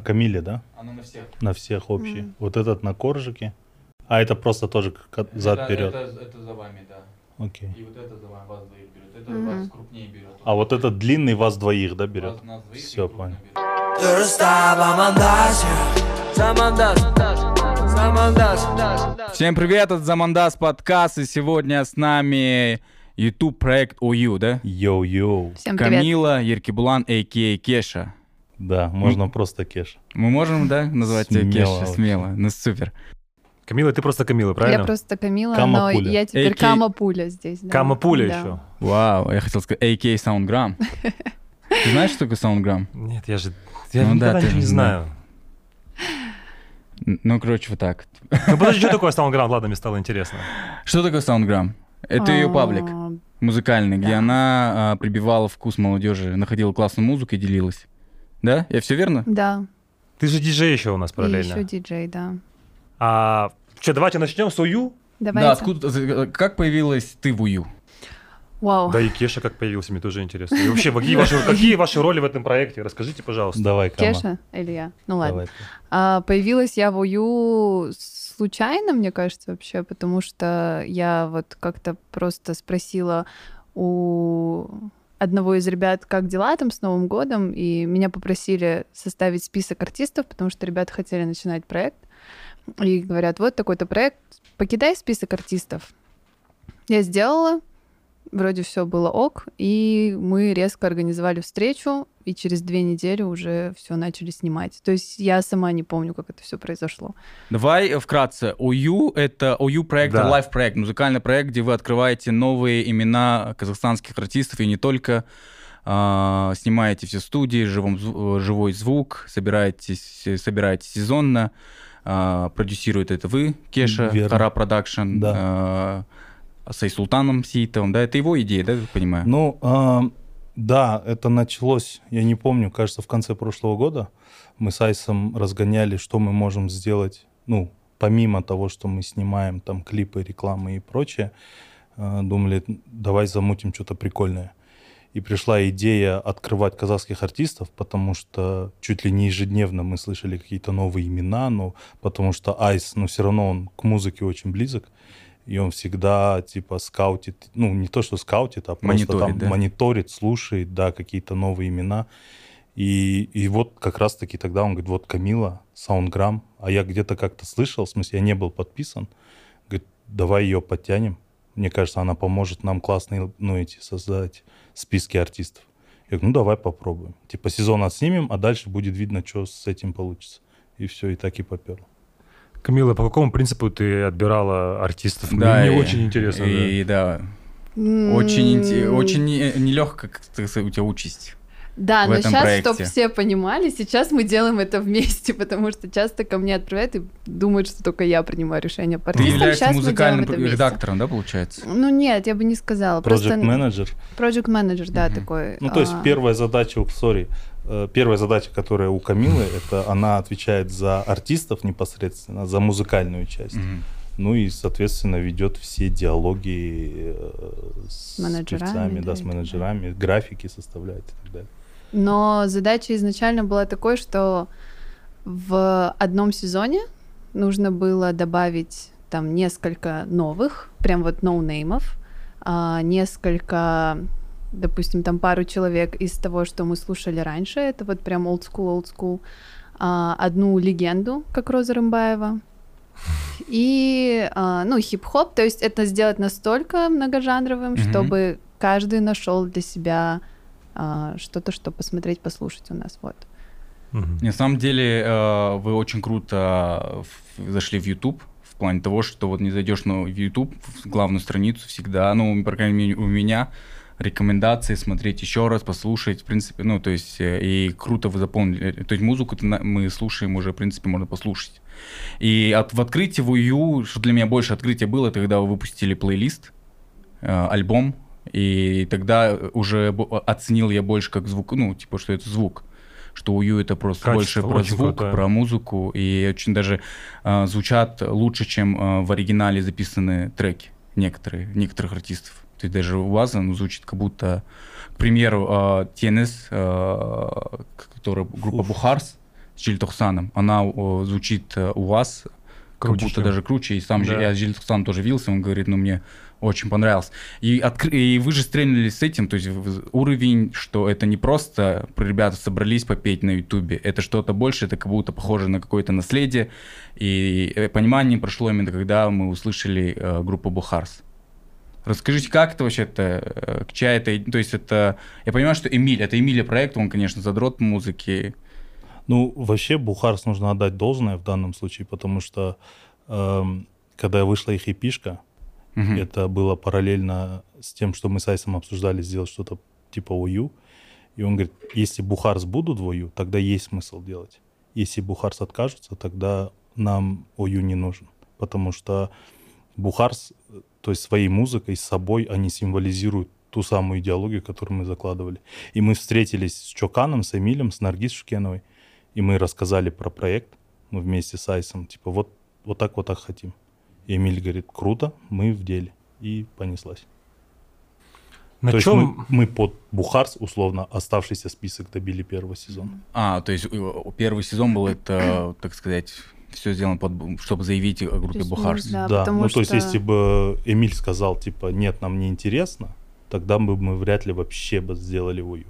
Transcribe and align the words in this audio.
На 0.00 0.04
Камиле, 0.04 0.40
да? 0.40 0.62
Оно 0.78 0.92
на 0.94 1.02
всех. 1.02 1.24
На 1.42 1.52
всех 1.52 1.90
общий. 1.90 2.22
Мгм. 2.22 2.34
Вот 2.38 2.56
этот 2.56 2.82
на 2.82 2.94
коржике. 2.94 3.52
А 4.08 4.22
это 4.22 4.34
просто 4.34 4.66
тоже 4.66 4.94
как 5.10 5.28
Это- 5.28 5.38
зад-вперед. 5.40 5.94
Это, 5.94 6.22
это 6.22 6.40
за 6.42 6.54
вами, 6.54 6.86
да. 6.88 7.44
Окей. 7.44 7.68
И 7.76 7.82
вот 7.84 7.96
это 7.98 8.16
за 8.16 8.26
вами 8.26 8.48
вас 8.48 8.60
двоих 8.66 8.86
берет. 8.94 9.22
Это 9.22 9.30
Мгм. 9.30 9.60
вас 9.60 9.70
крупнее 9.70 10.08
берет. 10.08 10.28
А 10.44 10.54
вот 10.54 10.72
этот 10.72 10.96
длинный 10.96 11.34
вас 11.34 11.58
двоих, 11.58 11.96
да, 11.96 12.06
берет? 12.06 12.32
Вас 12.32 12.42
нас 12.44 12.62
двоих 12.62 12.94
крупно 12.94 13.18
понял. 13.18 13.36
Всем 19.34 19.54
привет, 19.54 19.84
это 19.90 19.98
Замандас 19.98 20.56
подкаст, 20.56 21.18
и 21.18 21.26
сегодня 21.26 21.84
с 21.84 21.94
нами 21.96 22.80
YouTube 23.16 23.58
проект 23.58 23.98
ОЮ, 24.00 24.38
да? 24.38 24.60
Йоу-йоу. 24.62 25.54
Всем 25.56 25.76
привет. 25.76 25.92
Камила 26.00 26.40
Еркебулан, 26.40 27.04
а.к.а. 27.06 27.58
Кеша. 27.58 28.14
Да, 28.60 28.88
можно 28.90 29.28
просто 29.28 29.64
кеш. 29.64 29.96
Мы 30.14 30.28
можем, 30.30 30.68
да, 30.68 30.84
назвать 30.84 31.28
тебя 31.28 31.40
Смело 31.40 31.52
Кеша? 31.52 31.70
вообще. 31.80 31.94
Смело. 31.94 32.26
Ну, 32.36 32.50
супер. 32.50 32.92
Камила, 33.64 33.90
ты 33.92 34.02
просто 34.02 34.24
Камила, 34.24 34.52
правильно? 34.52 34.80
Я 34.80 34.84
просто 34.84 35.16
Камила, 35.16 35.54
Кама 35.54 35.78
но 35.78 35.92
Пуля. 35.92 36.10
я 36.10 36.26
теперь 36.26 36.52
AK. 36.52 36.58
Кама 36.58 36.90
Пуля 36.90 37.28
здесь. 37.30 37.60
да. 37.60 37.70
Кама 37.70 37.94
Пуля 37.96 38.28
Да. 38.28 38.38
еще. 38.38 38.60
Вау, 38.80 39.30
я 39.32 39.40
хотел 39.40 39.60
сказать 39.62 39.82
а.к.а. 39.82 40.18
Саундграм. 40.18 40.76
Ты 41.84 41.90
знаешь, 41.90 42.10
что 42.10 42.20
такое 42.20 42.36
Саундграм? 42.36 42.86
Нет, 42.94 43.24
я 43.28 43.38
же... 43.38 43.52
Я 43.92 44.02
Ну 44.02 44.08
да, 44.10 44.14
никогда 44.14 44.40
ты 44.40 44.46
ничего 44.46 44.60
не 44.60 44.66
знаю. 44.66 45.06
Ну, 47.06 47.40
короче, 47.40 47.70
вот 47.70 47.78
так. 47.78 48.06
Ну 48.46 48.58
подожди, 48.58 48.80
что 48.80 48.90
такое 48.90 49.10
Soundground? 49.10 49.48
Ладно, 49.48 49.68
мне 49.68 49.76
стало 49.76 49.98
интересно. 49.98 50.38
Что 50.84 51.02
такое 51.02 51.20
Саундграм? 51.22 51.74
Это 52.08 52.32
ее 52.32 52.46
А, 52.46 52.52
паблик 52.52 52.84
музыкальный, 53.40 53.96
где 53.98 54.08
Да. 54.10 54.18
она 54.18 54.72
а, 54.92 54.96
прибивала 54.96 55.48
вкус 55.48 55.78
молодежи, 55.78 56.36
находила 56.36 56.72
классную 56.72 57.06
музыку 57.06 57.34
и 57.34 57.38
делилась. 57.38 57.86
Да? 58.42 58.66
Я 58.70 58.80
все 58.80 58.94
верно? 58.94 59.22
Да, 59.26 59.64
Ты 60.18 60.26
же 60.26 60.38
диджей 60.40 60.72
еще 60.72 60.90
у 60.90 60.96
нас 60.96 61.12
и 61.12 61.14
параллельно. 61.14 61.52
еще 61.52 61.64
диджей, 61.64 62.08
да. 62.08 62.34
А 62.98 63.52
что, 63.80 63.94
давайте 63.94 64.18
начнем 64.18 64.50
с 64.50 64.58
УЮ? 64.58 64.92
Давайте. 65.20 65.46
Да, 65.46 65.52
откуда, 65.52 66.26
как 66.26 66.56
появилась 66.56 67.16
ты 67.20 67.32
в 67.32 67.42
УЮ? 67.42 67.66
Вау. 68.60 68.90
Да 68.90 69.00
и 69.00 69.08
Кеша 69.08 69.40
как 69.40 69.56
появился, 69.56 69.92
мне 69.92 70.02
тоже 70.02 70.22
интересно. 70.22 70.56
И 70.56 70.68
вообще, 70.68 70.92
какие 70.92 71.16
ваши, 71.16 71.42
какие 71.46 71.74
ваши 71.76 72.02
роли 72.02 72.20
в 72.20 72.24
этом 72.24 72.44
проекте? 72.44 72.82
Расскажите, 72.82 73.22
пожалуйста. 73.22 73.62
Давай, 73.62 73.88
Кама. 73.88 74.12
Кеша 74.12 74.38
или 74.52 74.72
я? 74.72 74.92
Ну 75.06 75.16
ладно. 75.16 75.32
Давай. 75.32 75.46
А, 75.90 76.20
появилась 76.22 76.76
я 76.76 76.90
в 76.90 76.98
УЮ 76.98 77.90
случайно, 77.96 78.92
мне 78.92 79.12
кажется, 79.12 79.50
вообще, 79.52 79.82
потому 79.82 80.20
что 80.20 80.84
я 80.86 81.28
вот 81.30 81.56
как-то 81.58 81.96
просто 82.10 82.52
спросила 82.54 83.24
у 83.74 84.66
одного 85.20 85.54
из 85.56 85.68
ребят, 85.68 86.06
как 86.06 86.28
дела 86.28 86.56
там 86.56 86.70
с 86.70 86.80
Новым 86.80 87.06
годом, 87.06 87.52
и 87.52 87.84
меня 87.84 88.08
попросили 88.08 88.86
составить 88.92 89.44
список 89.44 89.82
артистов, 89.82 90.26
потому 90.26 90.48
что 90.48 90.64
ребята 90.64 90.94
хотели 90.94 91.24
начинать 91.24 91.66
проект. 91.66 91.98
И 92.78 93.00
говорят, 93.00 93.38
вот 93.38 93.54
такой-то 93.54 93.84
проект, 93.84 94.18
покидай 94.56 94.96
список 94.96 95.34
артистов. 95.34 95.92
Я 96.88 97.02
сделала, 97.02 97.60
вроде 98.32 98.62
все 98.62 98.86
было 98.86 99.08
ok, 99.10 99.48
и 99.58 100.16
мы 100.18 100.52
резко 100.54 100.86
организовали 100.86 101.40
встречу, 101.40 102.06
и 102.24 102.34
через 102.34 102.62
две 102.62 102.82
недели 102.82 103.22
уже 103.22 103.72
все 103.76 103.96
начали 103.96 104.30
снимать. 104.30 104.80
То 104.84 104.92
есть 104.92 105.18
я 105.18 105.42
сама 105.42 105.72
не 105.72 105.82
помню, 105.82 106.14
как 106.14 106.30
это 106.30 106.42
все 106.42 106.58
произошло. 106.58 107.14
Давай 107.50 107.98
вкратце. 107.98 108.54
ОЮ— 108.58 109.10
это 109.14 109.56
ОЮ 109.58 109.84
проект, 109.84 110.14
Да. 110.14 110.28
live 110.28 110.50
проект, 110.50 110.76
музыкальный 110.76 111.20
проект, 111.20 111.50
где 111.50 111.62
вы 111.62 111.72
открываете 111.72 112.30
новые 112.30 112.88
имена 112.90 113.54
казахстанских 113.58 114.16
артистов 114.18 114.60
и 114.60 114.66
не 114.66 114.76
только. 114.76 115.24
а, 115.82 116.52
снимаете 116.56 117.06
все 117.06 117.20
студии, 117.20 117.64
живом, 117.64 117.96
э, 117.96 118.40
живой 118.40 118.74
звук, 118.74 119.24
собираетесь, 119.28 120.22
э, 120.26 120.36
собираете 120.36 120.86
сезонно, 120.86 121.52
а, 122.04 122.50
продюсирует 122.50 123.10
это 123.10 123.28
вы, 123.28 123.54
Кеша, 123.70 124.08
Верно. 124.08 124.28
Хара 124.28 124.50
Production, 124.50 125.18
Да. 125.20 125.32
а, 125.36 126.04
с 126.72 126.82
Айсултаном 126.82 127.44
Сиитовым, 127.44 127.92
да, 127.92 128.00
это 128.00 128.18
его 128.18 128.40
идея, 128.40 128.64
да, 128.64 128.72
я 128.72 128.86
понимаю? 128.92 129.28
Ну, 129.28 129.58
а, 129.62 130.02
да, 130.56 131.02
это 131.06 131.28
началось, 131.28 132.00
я 132.10 132.22
не 132.22 132.34
помню, 132.34 132.70
кажется, 132.70 133.02
в 133.02 133.06
конце 133.06 133.34
прошлого 133.34 133.76
года. 133.76 134.08
Мы 134.58 134.70
с 134.70 134.80
Айсом 134.80 135.36
разгоняли, 135.36 135.96
что 135.96 136.18
мы 136.18 136.32
можем 136.32 136.68
сделать, 136.68 137.26
ну, 137.46 137.72
помимо 137.98 138.42
того, 138.42 138.68
что 138.68 138.88
мы 138.88 139.02
снимаем 139.02 139.60
там 139.60 139.82
клипы, 139.82 140.22
рекламы 140.22 140.76
и 140.76 140.80
прочее. 140.80 141.32
а, 141.96 142.22
Думали, 142.22 142.62
давай 142.86 143.26
замутим 143.26 143.72
что-то 143.72 143.94
прикольное. 143.94 144.52
И 145.12 145.20
пришла 145.20 145.68
идея 145.70 146.20
открывать 146.20 146.76
казахских 146.76 147.24
артистов, 147.24 147.68
потому 147.70 148.14
что 148.14 148.72
чуть 148.80 149.04
ли 149.04 149.10
не 149.10 149.26
ежедневно 149.26 149.82
мы 149.82 149.96
слышали 149.96 150.38
какие-то 150.38 150.70
новые 150.70 151.08
имена, 151.08 151.50
но 151.50 151.74
потому 152.00 152.32
что 152.32 152.62
Айс, 152.62 152.94
ну, 152.94 153.06
все 153.08 153.24
равно 153.24 153.50
он 153.50 153.70
к 153.76 153.82
музыке 153.82 154.24
очень 154.24 154.52
близок, 154.52 154.88
и 155.50 155.58
он 155.58 155.72
всегда, 155.72 156.42
типа, 156.42 156.78
скаутит, 156.78 157.50
ну, 157.56 157.74
не 157.74 157.88
то, 157.88 158.02
что 158.02 158.16
скаутит, 158.16 158.68
а 158.68 158.76
просто 158.76 158.86
Мониторит, 158.86 159.20
там 159.20 159.38
да? 159.38 159.48
мониторит, 159.48 160.08
слушает, 160.08 160.74
да, 160.74 160.92
какие-то 160.92 161.34
новые 161.34 161.70
имена. 161.70 162.06
И, 162.76 163.24
и 163.32 163.48
вот 163.48 163.72
как 163.80 163.98
раз-таки 163.98 164.38
тогда 164.38 164.62
он 164.62 164.74
говорит, 164.74 164.88
вот 164.88 165.06
Камила, 165.08 165.62
Саундграм, 165.74 166.44
а 166.60 166.70
я 166.70 166.84
где-то 166.84 167.16
как-то 167.16 167.46
слышал, 167.46 167.84
в 167.84 167.90
смысле, 167.90 168.20
я 168.20 168.24
не 168.24 168.36
был 168.36 168.52
подписан, 168.52 169.08
говорит, 169.68 169.88
давай 170.06 170.44
ее 170.44 170.62
подтянем. 170.62 171.18
Мне 171.56 171.68
кажется, 171.68 172.00
она 172.00 172.14
поможет 172.14 172.62
нам 172.62 172.80
классные, 172.80 173.32
ну, 173.38 173.56
эти, 173.56 173.80
создать 173.80 174.44
списки 174.72 175.16
артистов. 175.16 175.64
Я 176.10 176.18
говорю, 176.18 176.28
ну, 176.28 176.32
давай 176.32 176.58
попробуем. 176.58 177.16
Типа, 177.26 177.50
сезон 177.50 177.82
отснимем, 177.82 178.28
а 178.30 178.38
дальше 178.38 178.70
будет 178.70 178.96
видно, 178.96 179.26
что 179.26 179.46
с 179.46 179.66
этим 179.66 179.94
получится. 179.94 180.42
И 180.78 180.86
все, 180.86 181.08
и 181.08 181.16
так 181.16 181.40
и 181.40 181.42
поперло. 181.42 181.88
Камила, 182.62 182.94
по 182.94 183.04
какому 183.04 183.32
принципу 183.32 183.70
ты 183.70 184.02
отбирала 184.02 184.84
артистов? 184.84 185.30
Да, 185.32 185.60
мне 185.60 185.74
и- 185.76 185.80
очень 185.80 186.04
интересно. 186.06 186.44
да. 186.44 186.50
И 186.50 186.84
да, 186.84 187.20
очень, 187.76 188.58
инте- 188.60 188.88
очень 188.88 189.24
нелегко, 189.24 190.08
как 190.08 190.20
сказать, 190.32 190.56
у 190.66 190.70
тебя 190.70 190.82
участь. 190.82 191.36
Да, 191.76 192.04
в 192.04 192.08
но 192.10 192.16
этом 192.16 192.32
сейчас, 192.32 192.58
чтобы 192.60 192.84
все 192.84 193.08
понимали, 193.08 193.70
сейчас 193.70 194.10
мы 194.10 194.24
делаем 194.24 194.58
это 194.58 194.80
вместе, 194.80 195.32
потому 195.40 195.70
что 195.70 195.88
часто 195.88 196.24
ко 196.24 196.36
мне 196.36 196.56
отправляют 196.56 196.96
и 196.96 197.02
думают, 197.24 197.68
что 197.68 197.82
только 197.82 198.04
я 198.04 198.22
принимаю 198.22 198.60
решение 198.60 198.98
по 198.98 199.12
Ты 199.12 199.20
артистам. 199.20 199.34
являешься 199.34 199.64
Сейчас 199.66 199.76
музыкальным 199.76 200.24
редактором, 200.44 200.98
да, 200.98 201.06
получается? 201.06 201.62
Ну 201.66 201.88
нет, 201.88 202.26
я 202.26 202.34
бы 202.34 202.44
не 202.44 202.54
сказала. 202.56 203.00
Project 203.00 203.04
Просто 203.04 203.36
менеджер. 203.38 203.88
Project 204.18 204.50
менеджер, 204.50 204.90
да, 204.90 205.06
Мгм. 205.06 205.14
такой. 205.14 205.56
Ну, 205.60 205.70
то 205.70 205.80
есть 205.80 205.92
а, 205.94 206.02
первая 206.02 206.34
задача, 206.34 206.84
сори, 206.90 207.28
э, 207.30 207.49
первая 207.92 208.16
задача, 208.16 208.50
которая 208.54 208.88
у 208.88 208.98
Камилы, 209.00 209.44
это 209.56 209.90
она 209.90 210.18
отвечает 210.18 210.70
за 210.70 211.02
артистов 211.02 211.64
непосредственно, 211.64 212.46
за 212.46 212.60
музыкальную 212.60 213.26
часть. 213.26 213.56
Мгм. 213.56 213.82
Ну 214.18 214.34
и, 214.34 214.50
соответственно, 214.50 215.16
ведет 215.16 215.56
все 215.56 215.88
диалоги 215.88 217.14
э, 217.16 217.30
с 217.88 218.18
Менеджерами, 218.18 218.60
певцами, 218.60 219.00
да, 219.00 219.16
с 219.16 219.22
менеджерами, 219.22 219.92
графики 219.92 220.46
составляет 220.46 221.04
и 221.04 221.24
так 221.24 221.32
далее. 221.32 221.48
Но 221.92 222.44
задача 222.46 222.94
изначально 222.96 223.44
была 223.44 223.64
такой, 223.66 223.96
что 223.96 224.48
в 225.24 225.94
одном 225.98 226.32
сезоне 226.32 226.80
нужно 227.32 227.72
было 227.72 228.12
добавить 228.12 228.90
там 229.08 229.34
несколько 229.34 230.04
новых, 230.06 230.70
прям 230.78 231.02
вот 231.02 231.22
ноунеймов, 231.22 231.96
а, 232.40 232.82
несколько, 232.82 233.98
допустим, 234.52 235.02
там 235.02 235.18
пару 235.18 235.44
человек 235.44 235.94
из 235.96 236.12
того, 236.12 236.44
что 236.44 236.64
мы 236.64 236.76
слушали 236.76 237.20
раньше, 237.20 237.60
это 237.60 237.84
вот 237.84 238.00
прям 238.00 238.26
old 238.26 238.42
school, 238.42 238.78
old 238.80 238.86
school, 238.96 239.20
а, 239.78 240.14
одну 240.18 240.58
легенду, 240.58 241.24
как 241.32 241.50
Роза 241.50 241.74
Рымбаева, 241.74 242.40
и, 243.48 244.28
а, 244.34 244.64
ну, 244.64 244.78
хип-хоп, 244.78 245.34
то 245.34 245.42
есть 245.42 245.62
это 245.62 245.86
сделать 245.86 246.18
настолько 246.18 246.88
многожанровым, 246.88 247.72
Мгм. 247.72 247.90
чтобы 247.90 248.38
каждый 248.58 249.00
нашел 249.00 249.46
для 249.46 249.62
себя 249.62 250.20
а, 250.74 251.14
что-то, 251.18 251.52
что 251.52 251.70
посмотреть, 251.70 252.20
послушать 252.20 252.70
у 252.70 252.74
нас, 252.74 252.98
вот. 253.02 253.16
Мгм. 253.92 254.18
На 254.22 254.32
самом 254.32 254.56
деле 254.56 255.02
э, 255.04 255.56
вы 255.56 255.74
очень 255.74 256.00
круто 256.00 257.02
в- 257.36 257.50
зашли 257.50 257.80
в 257.80 257.86
YouTube 257.86 258.22
в 258.42 258.54
плане 258.54 258.80
того, 258.80 259.02
что 259.02 259.28
вот 259.28 259.40
не 259.40 259.50
зайдешь 259.50 259.84
на 259.84 260.02
в 260.02 260.06
YouTube, 260.06 260.54
в 260.62 260.86
главную 260.86 261.18
страницу 261.20 261.66
всегда, 261.66 262.14
ну, 262.14 262.44
по 262.44 262.52
крайней 262.52 262.74
мере, 262.74 262.94
у 262.94 263.06
меня 263.06 263.48
рекомендации 264.00 264.74
смотреть 264.74 265.20
еще 265.22 265.48
раз, 265.48 265.62
послушать, 265.62 266.22
в 266.22 266.24
принципе, 266.24 266.62
ну, 266.64 266.80
то 266.80 266.90
есть, 266.90 267.20
э, 267.20 267.40
и 267.42 267.68
круто 267.70 268.08
вы 268.08 268.18
запомнили, 268.18 268.72
то 268.72 268.92
есть 268.94 269.02
музыку 269.02 269.36
мы 269.42 269.90
слушаем 269.90 270.36
уже, 270.36 270.52
в 270.52 270.56
принципе, 270.56 270.88
можно 270.88 271.06
послушать. 271.06 271.60
И 272.18 272.54
от, 272.56 272.72
в 272.72 272.80
открытии 272.80 273.20
в 273.20 273.30
UU, 273.30 273.84
что 273.84 274.00
для 274.00 274.12
меня 274.12 274.26
больше 274.26 274.54
открытие 274.54 274.86
было, 274.86 275.08
это 275.08 275.20
когда 275.20 275.40
вы 275.40 275.48
выпустили 275.48 275.94
плейлист, 275.94 276.52
э, 277.20 277.46
альбом, 277.50 277.94
и 278.32 278.86
тогда 278.90 279.38
уже 279.52 279.92
бо- 279.92 280.18
оценил 280.20 280.70
я 280.70 280.82
больше 280.82 281.10
как 281.10 281.28
звук, 281.28 281.52
ну, 281.52 281.74
типа, 281.74 281.98
что 281.98 282.12
это 282.12 282.28
звук, 282.28 282.64
что 283.12 283.34
УЮ 283.34 283.58
это 283.58 283.76
просто 283.76 284.12
Качество 284.12 284.42
больше 284.42 284.64
про 284.64 284.76
звук, 284.76 284.96
крутое. 284.96 285.12
про 285.12 285.28
музыку, 285.28 285.90
и 285.94 286.26
очень 286.30 286.54
даже 286.54 286.80
э, 287.22 287.46
звучат 287.46 288.00
лучше, 288.00 288.46
чем 288.46 288.76
э, 288.76 289.00
в 289.02 289.12
оригинале 289.12 289.60
записаны 289.62 290.30
треки 290.30 290.70
некоторые, 290.96 291.46
некоторых 291.54 291.92
артистов. 291.92 292.44
Есть 292.62 292.74
даже 292.74 292.96
у 292.96 293.08
вас 293.10 293.34
оно 293.34 293.54
звучит 293.54 293.84
как 293.84 293.98
будто, 293.98 294.42
к 294.94 294.96
примеру, 294.98 295.46
э, 295.50 295.86
TNS, 295.94 296.30
э, 296.50 297.28
которая 297.94 298.24
группа. 298.24 298.62
Бухарс, 298.62 299.16
с 299.56 299.64
Жильтохсаном. 299.64 300.30
Она 300.34 300.62
звучит 301.04 301.52
э, 301.56 301.72
у 301.74 301.84
вас 301.84 302.24
Круче, 302.78 302.98
как 303.00 303.08
будто 303.08 303.14
чем- 303.14 303.24
даже 303.24 303.42
круче. 303.42 303.74
И 303.76 303.80
сам 303.80 304.04
же 304.04 304.14
Да. 304.14 304.22
я 304.22 304.34
с 304.34 304.38
Жильтохсаном 304.38 304.84
тоже 304.84 305.02
виделся, 305.02 305.30
он 305.30 305.42
говорит, 305.42 305.68
ну 305.68 305.76
мне 305.76 306.00
очень 306.40 306.70
понравилось. 306.70 307.12
И, 307.42 307.58
откры- 307.58 307.90
и 307.90 308.18
вы 308.18 308.32
же 308.32 308.42
стрельнули 308.42 308.88
с 308.88 309.02
этим, 309.02 309.28
то 309.28 309.36
есть 309.36 309.50
уровень, 309.92 310.52
что 310.54 310.88
это 310.88 311.04
не 311.04 311.18
просто 311.18 311.86
про 311.94 312.06
ребята 312.06 312.36
собрались 312.36 312.84
попеть 312.84 313.22
на 313.22 313.32
Ютубе, 313.32 313.76
это 313.76 314.00
что-то 314.00 314.32
больше, 314.32 314.64
это 314.64 314.78
как 314.78 314.90
будто 314.90 315.12
похоже 315.12 315.48
на 315.48 315.60
какое-то 315.60 315.92
наследие. 315.92 316.48
И 316.96 317.52
э, 317.54 317.68
понимание 317.68 318.18
прошло 318.18 318.48
именно 318.48 318.72
когда 318.72 319.10
мы 319.10 319.28
услышали 319.28 319.92
э, 319.94 320.22
группу 320.22 320.48
Бухарс. 320.48 321.02
Расскажите, 321.90 322.30
как 322.30 322.54
это 322.54 322.62
вообще 322.64 322.82
это, 322.82 323.64
к 323.68 323.72
чья 323.72 323.92
это, 323.96 324.16
то 324.30 324.38
есть 324.38 324.54
это, 324.54 324.96
я 325.26 325.32
понимаю, 325.32 325.56
что 325.56 325.68
Эмиль, 325.68 326.00
это 326.00 326.16
Эмиля 326.18 326.44
проект, 326.44 326.76
он, 326.76 326.88
конечно, 326.88 327.20
задрот 327.20 327.60
музыки, 327.60 328.34
Ну, 329.08 329.32
вообще, 329.34 329.76
Бухарс 329.76 330.24
нужно 330.24 330.52
отдать 330.52 330.76
должное 330.76 331.16
в 331.16 331.24
данном 331.24 331.52
случае, 331.52 331.84
потому 331.86 332.20
что 332.20 332.56
эм, 333.08 333.66
когда 333.96 334.24
вышла 334.24 334.52
их 334.52 334.68
эпишка, 334.68 335.18
Мгм. 335.74 335.96
это 335.96 336.28
было 336.28 336.54
параллельно 336.54 337.42
с 337.60 337.74
тем, 337.74 337.92
что 337.94 338.08
мы 338.08 338.20
с 338.20 338.28
Айсом 338.28 338.54
обсуждали 338.56 339.02
сделать 339.02 339.28
что-то 339.28 339.58
типа 339.90 340.12
ОЮ. 340.12 340.52
И 341.16 341.22
он 341.24 341.34
говорит, 341.34 341.52
если 341.74 342.02
Бухарс 342.02 342.44
будут 342.44 342.78
в 342.78 342.88
ОЮ, 342.88 343.10
тогда 343.14 343.38
есть 343.38 343.64
смысл 343.64 344.00
делать. 344.00 344.40
Если 344.76 345.00
Бухарс 345.00 345.40
откажутся, 345.40 345.96
тогда 345.96 346.50
нам 346.76 347.26
ОЮ 347.36 347.62
не 347.62 347.74
нужен. 347.74 348.06
Потому 348.38 348.70
что 348.72 349.10
Бухарс, 349.76 350.32
э, 350.50 350.60
то 350.80 350.90
есть 350.90 351.02
своей 351.02 351.28
музыкой, 351.28 351.76
с 351.76 351.80
собой, 351.80 352.24
они 352.24 352.50
символизируют 352.50 353.28
ту 353.50 353.62
самую 353.62 354.00
идеологию, 354.00 354.42
которую 354.42 354.78
мы 354.78 354.84
закладывали. 354.84 355.40
И 355.74 355.80
мы 355.80 355.94
встретились 355.94 356.56
с 356.56 356.66
Чоканом, 356.66 357.22
с 357.22 357.34
Эмилем, 357.34 357.70
с 357.72 357.80
Наргиз 357.80 358.12
Шукеновой, 358.12 358.62
и 359.14 359.20
мы 359.20 359.38
рассказали 359.38 359.90
про 359.90 360.08
проект, 360.10 360.54
мы 360.90 361.00
вместе 361.00 361.36
с 361.36 361.48
Айсом, 361.48 361.86
типа, 361.86 362.10
вот, 362.10 362.32
вот 362.64 362.78
так, 362.78 362.96
вот 362.96 363.06
так 363.06 363.18
хотим. 363.18 363.52
И 364.06 364.16
Эмиль 364.16 364.40
говорит, 364.40 364.66
круто, 364.72 365.12
мы 365.28 365.52
в 365.52 365.62
деле. 365.64 365.92
И 366.20 366.46
понеслась. 366.56 367.06
На 368.60 368.72
То 368.72 368.76
есть 368.76 368.84
чем... 368.84 368.98
мы, 368.98 369.24
мы 369.28 369.46
под 369.46 369.74
Бухарс, 369.90 370.36
условно, 370.38 370.84
оставшийся 370.84 371.48
список 371.48 371.90
добили 371.90 372.22
первого 372.22 372.56
сезона. 372.56 373.00
А, 373.12 373.40
то 373.40 373.52
есть 373.52 373.66
э, 373.70 373.92
первый 374.16 374.42
сезон 374.42 374.74
был 374.74 374.86
это, 374.86 375.54
так 375.60 375.74
сказать, 375.74 376.12
все 376.54 376.72
сделано, 376.72 376.96
под, 376.96 377.40
чтобы 377.40 377.64
заявить 377.64 378.02
о 378.02 378.18
группе 378.18 378.40
ну, 378.40 378.44
Бухарс. 378.46 378.86
да. 378.86 379.08
Да, 379.08 379.24
ну 379.32 379.48
то 379.48 379.60
есть 379.60 379.70
что- 379.70 379.76
если 379.76 379.98
бы 379.98 380.58
Эмиль 380.64 380.94
сказал, 380.94 381.36
типа, 381.36 381.66
нет, 381.66 382.00
нам 382.00 382.18
не 382.18 382.28
интересно, 382.28 382.94
тогда 383.28 383.58
бы 383.58 383.76
мы 383.76 383.96
вряд 383.96 384.26
ли 384.26 384.32
вообще 384.32 384.80
бы 384.80 384.94
сделали 384.94 385.40
УЮ. 385.40 385.64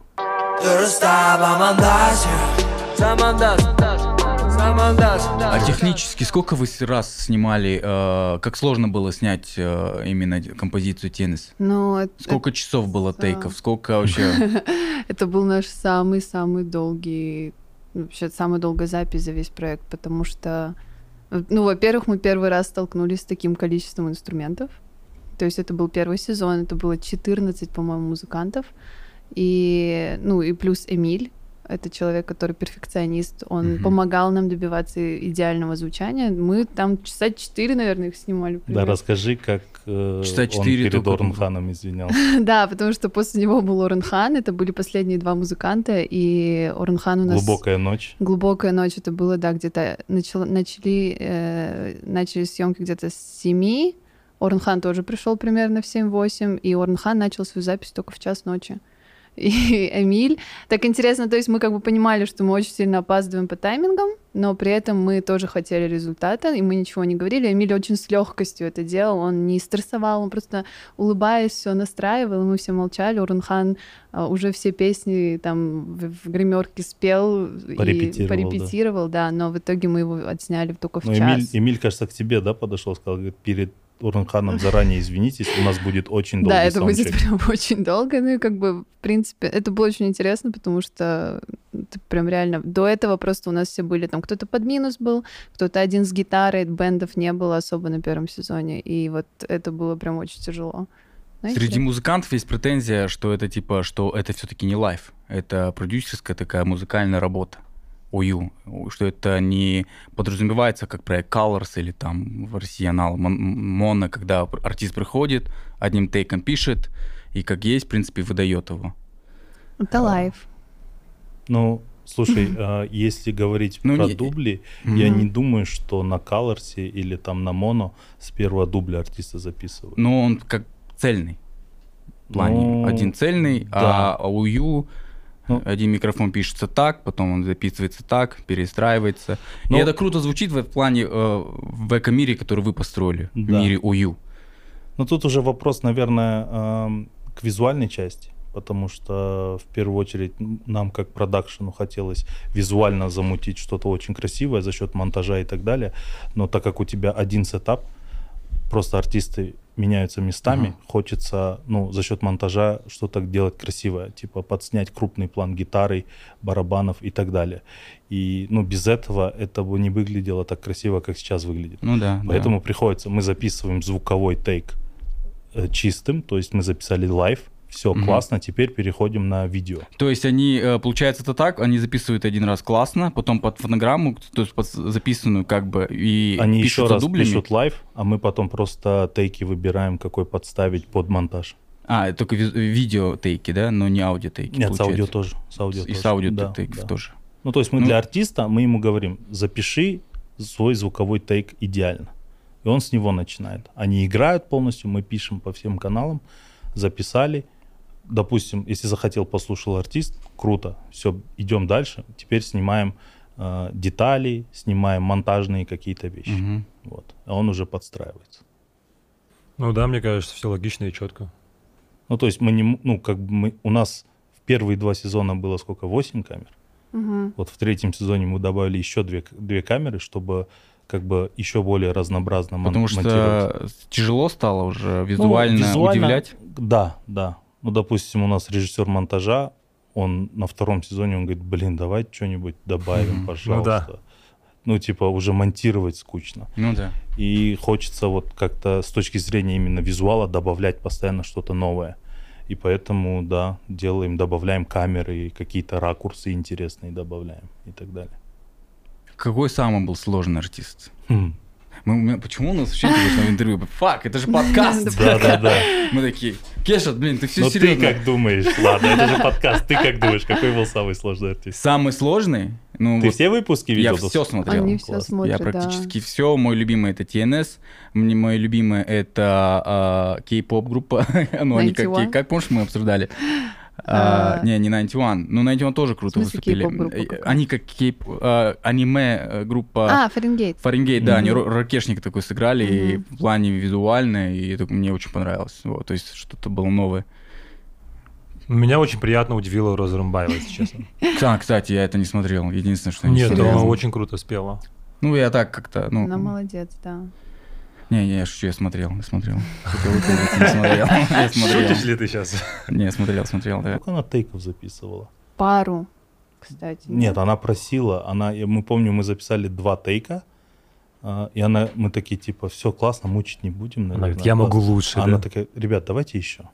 А 5.43 5.59
технически 5.67 6.25
сколько 6.25 6.55
вы 6.55 6.67
раз 6.81 7.25
снимали, 7.25 7.81
э, 7.82 8.38
как 8.41 8.56
сложно 8.56 8.88
было 8.88 9.12
снять 9.12 9.55
э, 9.56 10.03
именно 10.06 10.43
композицию 10.43 11.11
«Теннис»? 11.11 11.53
Ну, 11.59 11.97
это, 11.97 12.12
Сколько 12.23 12.53
часов 12.53 12.88
было 12.88 13.15
тейков? 13.15 13.56
Сколько 13.56 13.99
вообще? 13.99 14.62
это 15.09 15.27
был 15.27 15.44
наш 15.44 15.67
самый-самый 15.67 16.65
долгий, 16.65 17.55
вообще 17.94 18.28
самая 18.28 18.60
долгая 18.60 18.88
запись 18.88 19.25
за 19.25 19.32
весь 19.32 19.48
проект, 19.48 19.84
потому 19.87 20.25
что, 20.25 20.75
ну, 21.31 21.64
во-первых, 21.64 22.06
мы 22.06 22.19
первый 22.19 22.48
раз 22.48 22.69
столкнулись 22.69 23.20
с 23.20 23.25
таким 23.25 23.56
количеством 23.56 24.08
инструментов. 24.08 24.70
То 25.38 25.44
есть 25.46 25.58
это 25.58 25.72
был 25.72 25.88
первый 25.88 26.19
сезон, 26.19 26.62
это 26.62 26.75
было 26.75 26.98
14, 26.98 27.70
по-моему, 27.70 28.10
музыкантов. 28.10 28.66
И, 29.34 30.19
ну, 30.22 30.42
и 30.42 30.52
плюс 30.52 30.84
Эмиль, 30.87 31.31
это 31.70 31.88
человек, 31.90 32.26
который 32.26 32.52
перфекционист, 32.52 33.44
он 33.49 33.75
Мгм. 33.75 33.82
помогал 33.84 34.31
нам 34.32 34.49
добиваться 34.49 35.00
идеального 35.19 35.76
звучания. 35.76 36.31
Мы 36.31 36.64
там 36.64 37.02
часа 37.02 37.31
четыре, 37.31 37.75
наверное, 37.75 38.08
их 38.08 38.17
снимали. 38.17 38.56
Да, 38.56 38.61
примерно. 38.67 38.93
расскажи, 38.93 39.37
как 39.37 39.62
э, 39.87 40.22
Часа 40.25 40.43
он 40.58 40.64
перед 40.64 40.93
только- 40.93 41.12
Орнханом 41.14 41.70
извинялся. 41.72 42.14
Да, 42.40 42.67
потому 42.67 42.93
что 42.93 43.08
после 43.08 43.43
него 43.43 43.61
был 43.62 43.82
Оренхан, 43.82 44.37
это 44.37 44.52
были 44.52 44.70
последние 44.72 45.19
два 45.19 45.34
музыканта, 45.34 46.00
и 46.00 46.72
Оренхан 46.76 47.20
у 47.20 47.25
нас... 47.25 47.44
Глубокая 47.44 47.78
ночь. 47.78 48.17
Глубокая 48.20 48.72
ночь 48.72 48.94
это 48.99 49.12
было, 49.12 49.37
да, 49.37 49.52
где-то 49.52 49.99
начало, 50.08 50.44
начали, 50.44 51.17
э, 51.19 51.94
начали 52.02 52.44
съемки 52.44 52.82
где-то 52.82 53.08
с 53.11 53.14
7, 53.43 53.93
Оренхан 54.40 54.81
тоже 54.81 55.02
пришел 55.02 55.37
примерно 55.37 55.82
в 55.82 55.84
7-8, 55.84 56.58
и 56.58 56.75
Оренхан 56.75 57.19
начал 57.19 57.44
свою 57.44 57.62
запись 57.62 57.90
только 57.93 58.12
в 58.12 58.19
час 58.19 58.44
ночи. 58.46 58.78
И 59.40 59.90
Эмиль. 59.94 60.38
Так 60.69 60.84
интересно, 60.84 61.28
то 61.28 61.37
есть 61.37 61.48
мы 61.48 61.60
как 61.60 61.72
бы 61.72 61.81
понимали, 61.81 62.26
что 62.26 62.44
мы 62.44 62.52
очень 62.52 62.72
сильно 62.72 62.98
опаздываем 62.98 63.48
по 63.48 63.56
таймингам, 63.56 64.10
но 64.34 64.54
при 64.54 64.70
этом 64.70 65.02
мы 65.02 65.22
тоже 65.22 65.46
хотели 65.46 65.88
результата, 65.88 66.54
и 66.54 66.60
мы 66.60 66.75
ничего 66.75 67.04
не 67.04 67.14
говорили. 67.14 67.50
Эмиль 67.50 67.72
очень 67.72 67.96
с 67.96 68.10
легкостью 68.10 68.66
это 68.66 68.82
делал, 68.82 69.19
он 69.19 69.46
не 69.46 69.58
стрессовал, 69.58 70.22
он 70.22 70.28
просто 70.28 70.66
улыбаясь 70.98 71.52
все 71.52 71.72
настраивал, 71.72 72.42
и 72.42 72.44
мы 72.44 72.58
все 72.58 72.72
молчали. 72.72 73.19
Оренхан 73.19 73.78
а, 74.12 74.26
уже 74.28 74.52
все 74.52 74.72
песни 74.72 75.40
там 75.43 75.94
в, 75.94 76.12
в 76.25 76.31
гримерке 76.31 76.82
спел 76.82 77.48
Порепетировал, 77.76 78.12
и 78.12 78.22
да. 78.22 78.28
порепетировал, 78.28 79.08
да. 79.08 79.31
но 79.31 79.50
в 79.50 79.56
итоге 79.56 79.88
мы 79.88 80.00
его 80.00 80.20
отсняли 80.26 80.75
только 80.75 81.00
в 81.00 81.06
Ну, 81.06 81.14
час. 81.14 81.38
Эмиль, 81.38 81.48
Эмиль, 81.54 81.78
кажется, 81.78 82.06
к 82.06 82.12
тебе, 82.12 82.43
да, 82.43 82.52
подошел, 82.52 82.94
сказал, 82.94 83.16
говорит, 83.16 83.36
перед 83.36 83.72
Орнханом 84.02 84.58
заранее 84.58 85.00
извинитесь, 85.00 85.49
у 85.58 85.62
нас 85.62 85.79
будет 85.79 86.06
очень 86.08 86.43
долгий 86.43 86.55
Да, 86.55 86.64
это 86.64 86.81
будет 86.81 87.08
саундчек». 87.08 87.20
прям 87.20 87.41
очень 87.49 87.85
долго, 87.85 88.20
ну 88.20 88.35
и 88.35 88.38
как 88.38 88.58
бы, 88.58 88.82
в 88.82 88.85
принципе, 89.00 89.47
это 89.47 89.70
было 89.70 89.87
очень 89.87 90.06
интересно, 90.06 90.52
потому 90.52 90.81
что 90.81 91.41
это 91.73 91.99
прям 92.08 92.29
реально... 92.29 92.61
До 92.62 92.87
этого 92.87 93.17
просто 93.17 93.50
у 93.50 93.52
нас 93.52 93.69
все 93.69 93.82
были 93.82 94.06
там, 94.06 94.23
кто-то 94.23 94.47
под 94.47 94.64
минус 94.64 94.97
был, 94.99 95.25
кто-то 95.55 95.81
один 95.81 96.05
с 96.05 96.12
гитарой, 96.12 96.64
band 96.64 96.99
ов 96.99 97.17
не 97.17 97.32
было 97.32 97.56
особо 97.56 97.88
на 97.88 98.00
первом 98.00 98.29
сезоне, 98.29 98.81
и 98.81 99.08
вот 99.08 99.26
это 99.49 99.73
было 99.73 99.97
прям 99.97 100.19
очень 100.19 100.41
тяжело. 100.41 100.87
Знаете? 101.41 101.61
Среди 101.61 101.79
музыкантов 101.79 102.32
есть 102.32 102.46
претензия, 102.46 103.08
что 103.08 103.32
это 103.32 103.49
типа, 103.49 103.82
что 103.82 104.11
это 104.11 104.32
все-таки 104.32 104.67
не 104.67 104.76
live, 104.76 105.12
это 105.29 105.73
продюсерская 105.73 106.37
такая 106.37 106.64
музыкальная 106.64 107.20
работа. 107.20 107.58
ОЮ, 108.12 108.50
что 108.90 109.06
это 109.06 109.38
не 109.40 109.86
подразумевается 110.16 110.86
как 110.86 111.04
проект 111.04 111.32
Colors 111.34 111.78
или 111.80 111.92
там 111.92 112.46
в 112.46 112.56
России 112.56 112.86
канал 112.87 113.17
Моно, 113.16 114.08
когда 114.08 114.42
артист 114.62 114.94
приходит, 114.94 115.50
одним 115.78 116.08
take 116.08 116.30
ом 116.30 116.40
пишет, 116.40 116.90
и 117.32 117.42
как 117.42 117.64
есть, 117.64 117.86
в 117.86 117.88
принципе, 117.88 118.22
выдает 118.22 118.70
его. 118.70 118.94
Это 119.78 120.00
live. 120.02 120.34
Ну, 121.48 121.82
слушай, 122.04 122.48
а, 122.58 122.84
если 122.90 123.30
говорить 123.32 123.80
Ну, 123.84 123.96
про 123.96 124.06
не- 124.06 124.14
дубли, 124.14 124.62
я 124.84 125.08
не 125.08 125.24
думаю, 125.28 125.64
что 125.66 126.02
на 126.02 126.16
Colors 126.16 126.74
или 126.82 127.17
там 127.17 127.44
на 127.44 127.52
Моно 127.52 127.94
с 128.19 128.31
первого 128.31 128.67
дубля 128.67 128.98
артиста 129.00 129.38
записывают. 129.38 129.96
Но 129.98 130.22
он 130.24 130.38
как 130.38 130.64
цельный. 130.96 131.38
В 132.29 132.32
плане 132.32 132.60
Ну, 132.60 132.86
один 132.86 133.12
цельный, 133.12 133.60
да. 133.70 134.14
а 134.17 134.29
ОЮ 134.29 134.86
Ну. 135.49 135.63
один 135.65 135.91
микрофон 135.91 136.32
пишется 136.32 136.67
так, 136.67 137.03
потом 137.03 137.32
он 137.32 137.44
записывается 137.44 138.05
так, 138.05 138.37
перестраивается. 138.47 139.39
Ну. 139.69 139.77
И 139.77 139.81
это 139.81 139.93
круто 139.93 140.20
звучит 140.20 140.53
в 140.53 140.63
плане 140.63 141.03
э, 141.03 141.44
в 141.44 141.99
эко-мире, 141.99 142.35
который 142.37 142.63
вы 142.65 142.73
построили, 142.73 143.31
в 143.35 143.47
Да. 143.47 143.59
мире 143.61 143.79
ОЮ. 143.82 144.17
Но 144.97 145.06
тут 145.06 145.25
уже 145.25 145.41
вопрос, 145.41 145.82
наверное, 145.82 146.47
эм, 146.51 147.09
к 147.35 147.43
визуальной 147.43 147.89
части, 147.89 148.31
потому 148.53 148.89
что 148.89 149.59
в 149.59 149.75
первую 149.75 149.97
очередь 149.97 150.35
нам 150.67 150.91
как 150.91 151.13
продакшену 151.13 151.73
хотелось 151.73 152.27
визуально 152.55 153.09
замутить 153.11 153.59
что-то 153.59 153.89
очень 153.89 154.15
красивое 154.15 154.61
за 154.63 154.73
счет 154.73 154.94
монтажа 154.94 155.41
и 155.41 155.44
так 155.44 155.65
далее. 155.65 155.93
Но 156.35 156.47
так 156.47 156.63
как 156.63 156.81
у 156.81 156.85
тебя 156.85 157.11
один 157.11 157.44
сетап, 157.44 157.85
просто 158.70 158.99
артисты 158.99 159.55
меняются 159.81 160.20
местами, 160.20 160.69
Ага. 160.69 160.77
хочется, 160.87 161.60
ну, 161.67 161.93
за 161.93 162.03
счет 162.03 162.22
монтажа 162.22 162.81
что-то 162.87 163.20
делать 163.20 163.56
красивое, 163.58 164.10
типа 164.10 164.43
подснять 164.43 164.91
крупный 164.91 165.29
план 165.29 165.55
гитары, 165.56 166.05
барабанов 166.43 166.96
и 167.03 167.10
так 167.10 167.32
далее. 167.32 167.63
И, 168.10 168.46
ну, 168.51 168.63
без 168.63 168.87
этого 168.87 169.31
это 169.39 169.63
бы 169.63 169.79
не 169.79 169.91
выглядело 169.91 170.44
так 170.44 170.60
красиво, 170.60 171.01
как 171.01 171.17
сейчас 171.19 171.44
выглядит. 171.44 171.82
Ну 171.82 171.96
да. 171.99 172.22
Поэтому 172.29 172.60
приходится, 172.60 173.10
мы 173.10 173.22
записываем 173.22 173.82
звуковой 173.82 174.37
тейк 174.37 174.75
э, 175.55 175.69
чистым, 175.69 176.22
то 176.22 176.37
есть 176.37 176.55
мы 176.55 176.63
записали 176.63 177.06
live, 177.06 177.41
все 177.70 177.94
Мгм. 177.94 178.05
классно, 178.05 178.39
теперь 178.41 178.70
переходим 178.72 179.29
на 179.29 179.46
видео. 179.46 179.79
То 179.96 180.10
есть 180.10 180.24
они, 180.24 180.58
э, 180.62 180.79
получается 180.79 181.22
это 181.22 181.34
так, 181.34 181.60
они 181.60 181.79
записывают 181.79 182.24
один 182.24 182.44
раз 182.44 182.62
классно, 182.62 183.10
потом 183.10 183.41
под 183.41 183.58
фонограмму, 183.58 184.17
то 184.34 184.43
есть 184.43 184.53
под 184.53 184.67
записанную 184.67 185.44
как 185.44 185.69
бы, 185.70 185.86
и 185.91 186.36
Они 186.41 186.62
пишут 186.62 186.84
еще 186.86 186.94
раз 186.94 187.03
дублями. 187.03 187.24
пишут 187.24 187.50
live, 187.50 187.82
а 187.94 188.05
мы 188.05 188.19
потом 188.19 188.48
просто 188.48 189.10
take 189.15 189.39
и 189.39 189.44
выбираем, 189.44 189.98
какой 189.98 190.24
подставить 190.27 190.86
под 190.86 191.08
монтаж. 191.08 191.56
А, 191.86 192.12
только 192.12 192.36
ви- 192.36 192.50
видео 192.50 193.17
take 193.17 193.39
и, 193.39 193.50
да, 193.53 193.70
но 193.70 193.89
не 193.89 194.00
аудио 194.00 194.31
take 194.31 194.49
и. 194.49 194.58
Нет, 194.58 194.74
с 194.74 194.81
аудио 194.81 195.06
получается. 195.06 195.12
тоже. 195.12 195.36
С 195.48 195.60
аудио 195.60 195.82
И 195.82 195.86
тоже. 195.86 195.98
с 195.98 196.06
аудио 196.06 196.31
Да, 196.31 196.53
take 196.53 196.71
ов 196.71 196.81
да. 196.82 196.86
тоже. 196.86 197.10
Ну, 197.43 197.53
то 197.53 197.60
есть 197.60 197.72
мы 197.72 197.81
Ну. 197.81 197.86
для 197.86 197.98
артиста, 197.98 198.46
мы 198.48 198.62
ему 198.62 198.79
говорим, 198.81 199.19
запиши 199.31 200.00
свой 200.39 200.74
звуковой 200.74 201.19
take 201.20 201.55
идеально. 201.60 202.08
И 202.65 202.69
он 202.69 202.81
с 202.81 202.93
него 202.93 203.10
начинает. 203.12 203.69
Они 203.74 204.05
играют 204.06 204.48
полностью, 204.48 204.91
мы 204.91 205.03
пишем 205.03 205.41
по 205.41 205.53
всем 205.53 205.79
каналам, 205.79 206.20
записали. 206.74 207.44
Допустим, 208.10 208.64
если 208.67 208.86
захотел, 208.88 209.24
послушал 209.24 209.76
артист, 209.76 210.19
круто, 210.36 210.76
все, 210.90 211.20
идем 211.36 211.67
дальше. 211.67 212.05
Теперь 212.17 212.43
снимаем 212.43 212.94
э, 213.36 213.70
детали, 213.72 214.44
снимаем 214.52 215.02
монтажные 215.02 215.64
какие-то 215.64 216.08
вещи. 216.08 216.31
Мгм. 216.31 216.67
Вот. 216.84 217.14
А 217.26 217.34
он 217.34 217.48
уже 217.48 217.67
подстраивается. 217.67 218.43
Ну 219.58 219.72
да, 219.72 219.86
мне 219.86 220.00
кажется, 220.00 220.34
все 220.34 220.48
логично 220.48 220.84
и 220.84 220.93
четко. 220.93 221.31
Ну, 222.08 222.17
то 222.19 222.26
есть 222.26 222.40
мы 222.40 222.50
не, 222.52 222.81
ну, 222.82 222.98
как 223.00 223.19
бы 223.19 223.32
мы, 223.32 223.55
у 223.62 223.70
нас 223.70 224.05
в 224.36 224.40
первые 224.40 224.76
два 224.76 224.94
сезона 224.94 225.36
было 225.36 225.56
сколько, 225.58 225.86
8 225.86 226.22
камер. 226.22 226.48
Мгм. 226.93 227.34
Вот 227.36 227.48
в 227.50 227.56
третьем 227.56 227.93
сезоне 227.93 228.26
мы 228.26 228.38
добавили 228.40 228.79
еще 228.79 229.02
две, 229.05 229.22
две 229.31 229.62
камеры, 229.62 230.00
чтобы 230.00 230.48
как 230.88 231.05
бы 231.05 231.31
еще 231.36 231.62
более 231.62 231.93
разнообразно 231.93 232.56
мон- 232.58 232.72
Потому 232.72 232.88
монтировать. 232.93 233.70
что 233.70 233.88
тяжело 233.90 234.29
стало 234.29 234.64
уже 234.64 234.88
Ну, 235.00 235.05
визуально, 235.05 235.58
визуально, 235.58 235.90
удивлять. 236.06 236.34
Да, 236.40 236.96
да. 237.06 237.36
Ну, 237.62 237.70
допустим, 237.70 238.22
у 238.22 238.26
нас 238.26 238.50
режиссер 238.50 238.86
монтажа, 238.86 239.52
он 239.94 240.31
на 240.34 240.46
втором 240.46 240.82
сезоне, 240.82 241.17
он 241.17 241.26
говорит, 241.26 241.43
блин, 241.43 241.76
давай 241.76 242.06
что-нибудь 242.10 242.56
добавим, 242.64 243.26
пожалуйста. 243.26 244.00
Ну, 244.64 244.79
типа, 244.79 245.05
уже 245.05 245.32
монтировать 245.32 245.96
скучно. 245.96 246.48
Ну 246.56 246.74
да. 246.74 246.93
И 247.17 247.56
хочется 247.60 248.08
вот 248.08 248.32
как-то 248.34 248.82
с 248.82 248.90
точки 248.93 249.19
зрения 249.19 249.56
именно 249.56 249.81
визуала 249.81 250.29
добавлять 250.29 250.81
постоянно 250.81 251.22
что-то 251.24 251.55
новое. 251.55 251.96
И 252.48 252.55
поэтому, 252.55 253.22
да, 253.22 253.58
делаем, 253.69 254.17
добавляем 254.17 254.64
камеры, 254.64 255.31
какие-то 255.31 255.81
ракурсы 255.81 256.32
интересные 256.32 256.93
добавляем 256.93 257.48
и 257.64 257.72
так 257.72 257.93
далее. 257.93 258.19
Какой 259.17 259.48
самый 259.48 259.84
был 259.86 259.94
сложный 259.94 260.40
артист? 260.40 260.90
Хм. 261.08 261.34
Мы, 261.84 261.94
мы- 261.96 262.20
почему 262.20 262.51
у 262.51 262.55
нас 262.55 262.69
вообще 262.69 262.89
в 262.89 263.29
интервью? 263.31 263.60
Фак, 263.79 264.06
это 264.06 264.19
же 264.19 264.27
подкаст. 264.27 264.96
Да, 264.99 265.19
да, 265.19 265.37
да. 265.37 265.53
Мы 265.93 266.03
такие, 266.03 266.34
Кеша, 266.65 266.93
блин, 266.93 267.19
ты 267.19 267.27
все 267.27 267.41
Но 267.41 267.46
Ну, 267.46 267.53
ты 267.53 267.60
серьезно. 267.60 267.87
как 267.89 268.05
думаешь? 268.05 268.46
Ладно, 268.63 268.87
это 268.87 269.08
же 269.08 269.17
подкаст. 269.22 269.67
Ты 269.67 269.75
как 269.75 269.99
думаешь, 269.99 270.22
какой 270.25 270.53
был 270.53 270.67
самый 270.67 270.94
сложный 270.94 271.31
артист? 271.32 271.58
Самый 271.60 271.93
сложный? 271.93 272.51
Ну, 272.79 273.01
Ты 273.01 273.06
вот 273.06 273.15
все 273.15 273.29
выпуски 273.29 273.72
я 273.72 273.93
видел? 273.93 274.08
все 274.08 274.25
смотрел. 274.25 274.63
Они 274.65 274.79
все 274.79 275.01
смотрят, 275.01 275.39
Я 275.39 275.44
да. 275.44 275.51
практически 275.51 276.01
все. 276.01 276.37
Мой 276.37 276.55
любимый 276.55 276.93
это 276.93 277.03
TNS. 277.03 277.58
Мне 277.94 278.15
мой 278.15 278.37
любимый 278.37 278.82
это 278.82 279.63
а, 279.65 280.20
кей-поп 280.25 280.69
группа. 280.69 281.06
ну, 281.43 281.56
они 281.58 281.70
как, 281.70 281.87
91? 281.87 282.10
как 282.10 282.29
помнишь, 282.29 282.46
мы 282.51 282.63
обсуждали? 282.63 283.08
А, 283.84 284.41
А. 284.41 284.44
не, 284.44 284.58
не 284.58 284.69
91. 284.69 285.27
Ну, 285.29 285.43
91 285.43 285.75
тоже 285.75 285.94
круто 285.94 286.19
выступили. 286.19 286.67
Э? 286.67 287.22
Они 287.25 287.46
как 287.46 287.63
кей 287.65 287.96
а, 288.20 288.56
аниме 288.63 289.20
э, 289.22 289.44
группа 289.44 290.05
А, 290.05 290.08
Фаренгейт. 290.08 290.58
Фаренгейт, 290.58 291.05
да, 291.05 291.17
они 291.17 291.31
ракешник 291.31 292.01
такой 292.01 292.22
сыграли, 292.22 292.65
и 292.65 292.96
в 292.96 293.19
плане 293.19 293.51
визуально, 293.51 294.34
и 294.34 294.51
это 294.51 294.67
мне 294.72 294.93
очень 294.93 295.10
понравилось. 295.10 295.60
Вот, 295.65 295.87
то 295.87 295.93
есть 295.93 296.15
что-то 296.15 296.51
было 296.51 296.67
новое. 296.67 297.05
Меня 298.49 298.81
очень 298.81 298.99
приятно 298.99 299.37
удивила 299.37 299.77
Роза 299.77 299.96
Румбаева, 299.96 300.32
если 300.32 300.51
честно. 300.51 300.84
А, 301.22 301.39
кстати, 301.39 301.72
я 301.72 301.84
это 301.84 301.99
не 301.99 302.05
смотрел. 302.05 302.51
Единственное, 302.51 302.93
что 302.93 303.08
не 303.08 303.17
Нет, 303.17 303.39
она 303.39 303.63
очень 303.63 303.93
круто 303.93 304.17
спела. 304.17 304.60
Ну, 305.01 305.15
я 305.15 305.31
так 305.31 305.53
как-то, 305.53 305.89
ну... 305.91 306.05
Она 306.05 306.19
молодец, 306.19 306.70
да. 306.82 307.01
Не, 307.91 308.06
не, 308.06 308.19
я 308.19 308.27
шучу, 308.27 308.47
я 308.47 308.53
смотрел, 308.53 308.91
я 308.91 309.03
смотрел. 309.03 309.37
Хотел 309.65 309.93
выпендриться, 309.93 310.41
не 310.41 310.47
смотрел. 310.47 310.87
Я 311.11 311.29
смотрел. 311.29 311.69
Шутишь 311.69 311.85
ли 311.85 311.97
ты 311.97 312.06
сейчас? 312.06 312.44
Не, 312.69 312.93
смотрел, 312.93 313.27
смотрел, 313.27 313.63
да. 313.63 313.75
Сколько 313.77 313.91
она 313.91 314.03
тейков 314.05 314.41
записывала? 314.41 315.09
Пару, 315.37 315.87
кстати. 316.39 316.82
Нет, 316.87 317.19
она 317.19 317.37
просила, 317.37 318.06
она, 318.09 318.31
я- 318.31 318.47
мы 318.47 318.63
помню, 318.63 318.93
мы 318.93 319.03
записали 319.03 319.49
два 319.49 319.77
тейка, 319.77 320.23
а, 321.03 321.31
и 321.35 321.41
она, 321.41 321.69
мы 321.75 321.91
такие, 321.91 322.17
типа, 322.17 322.49
все 322.49 322.70
классно, 322.73 323.09
мучить 323.09 323.43
не 323.43 323.51
будем, 323.51 323.82
Она 323.82 323.89
наверное. 323.94 324.09
говорит, 324.11 324.27
я 324.27 324.35
могу 324.37 324.51
классно». 324.53 324.70
лучше. 324.73 324.99
А 325.01 325.03
она 325.05 325.19
такая, 325.19 325.47
ребят, 325.56 325.85
давайте 325.87 326.17
еще. 326.19 326.44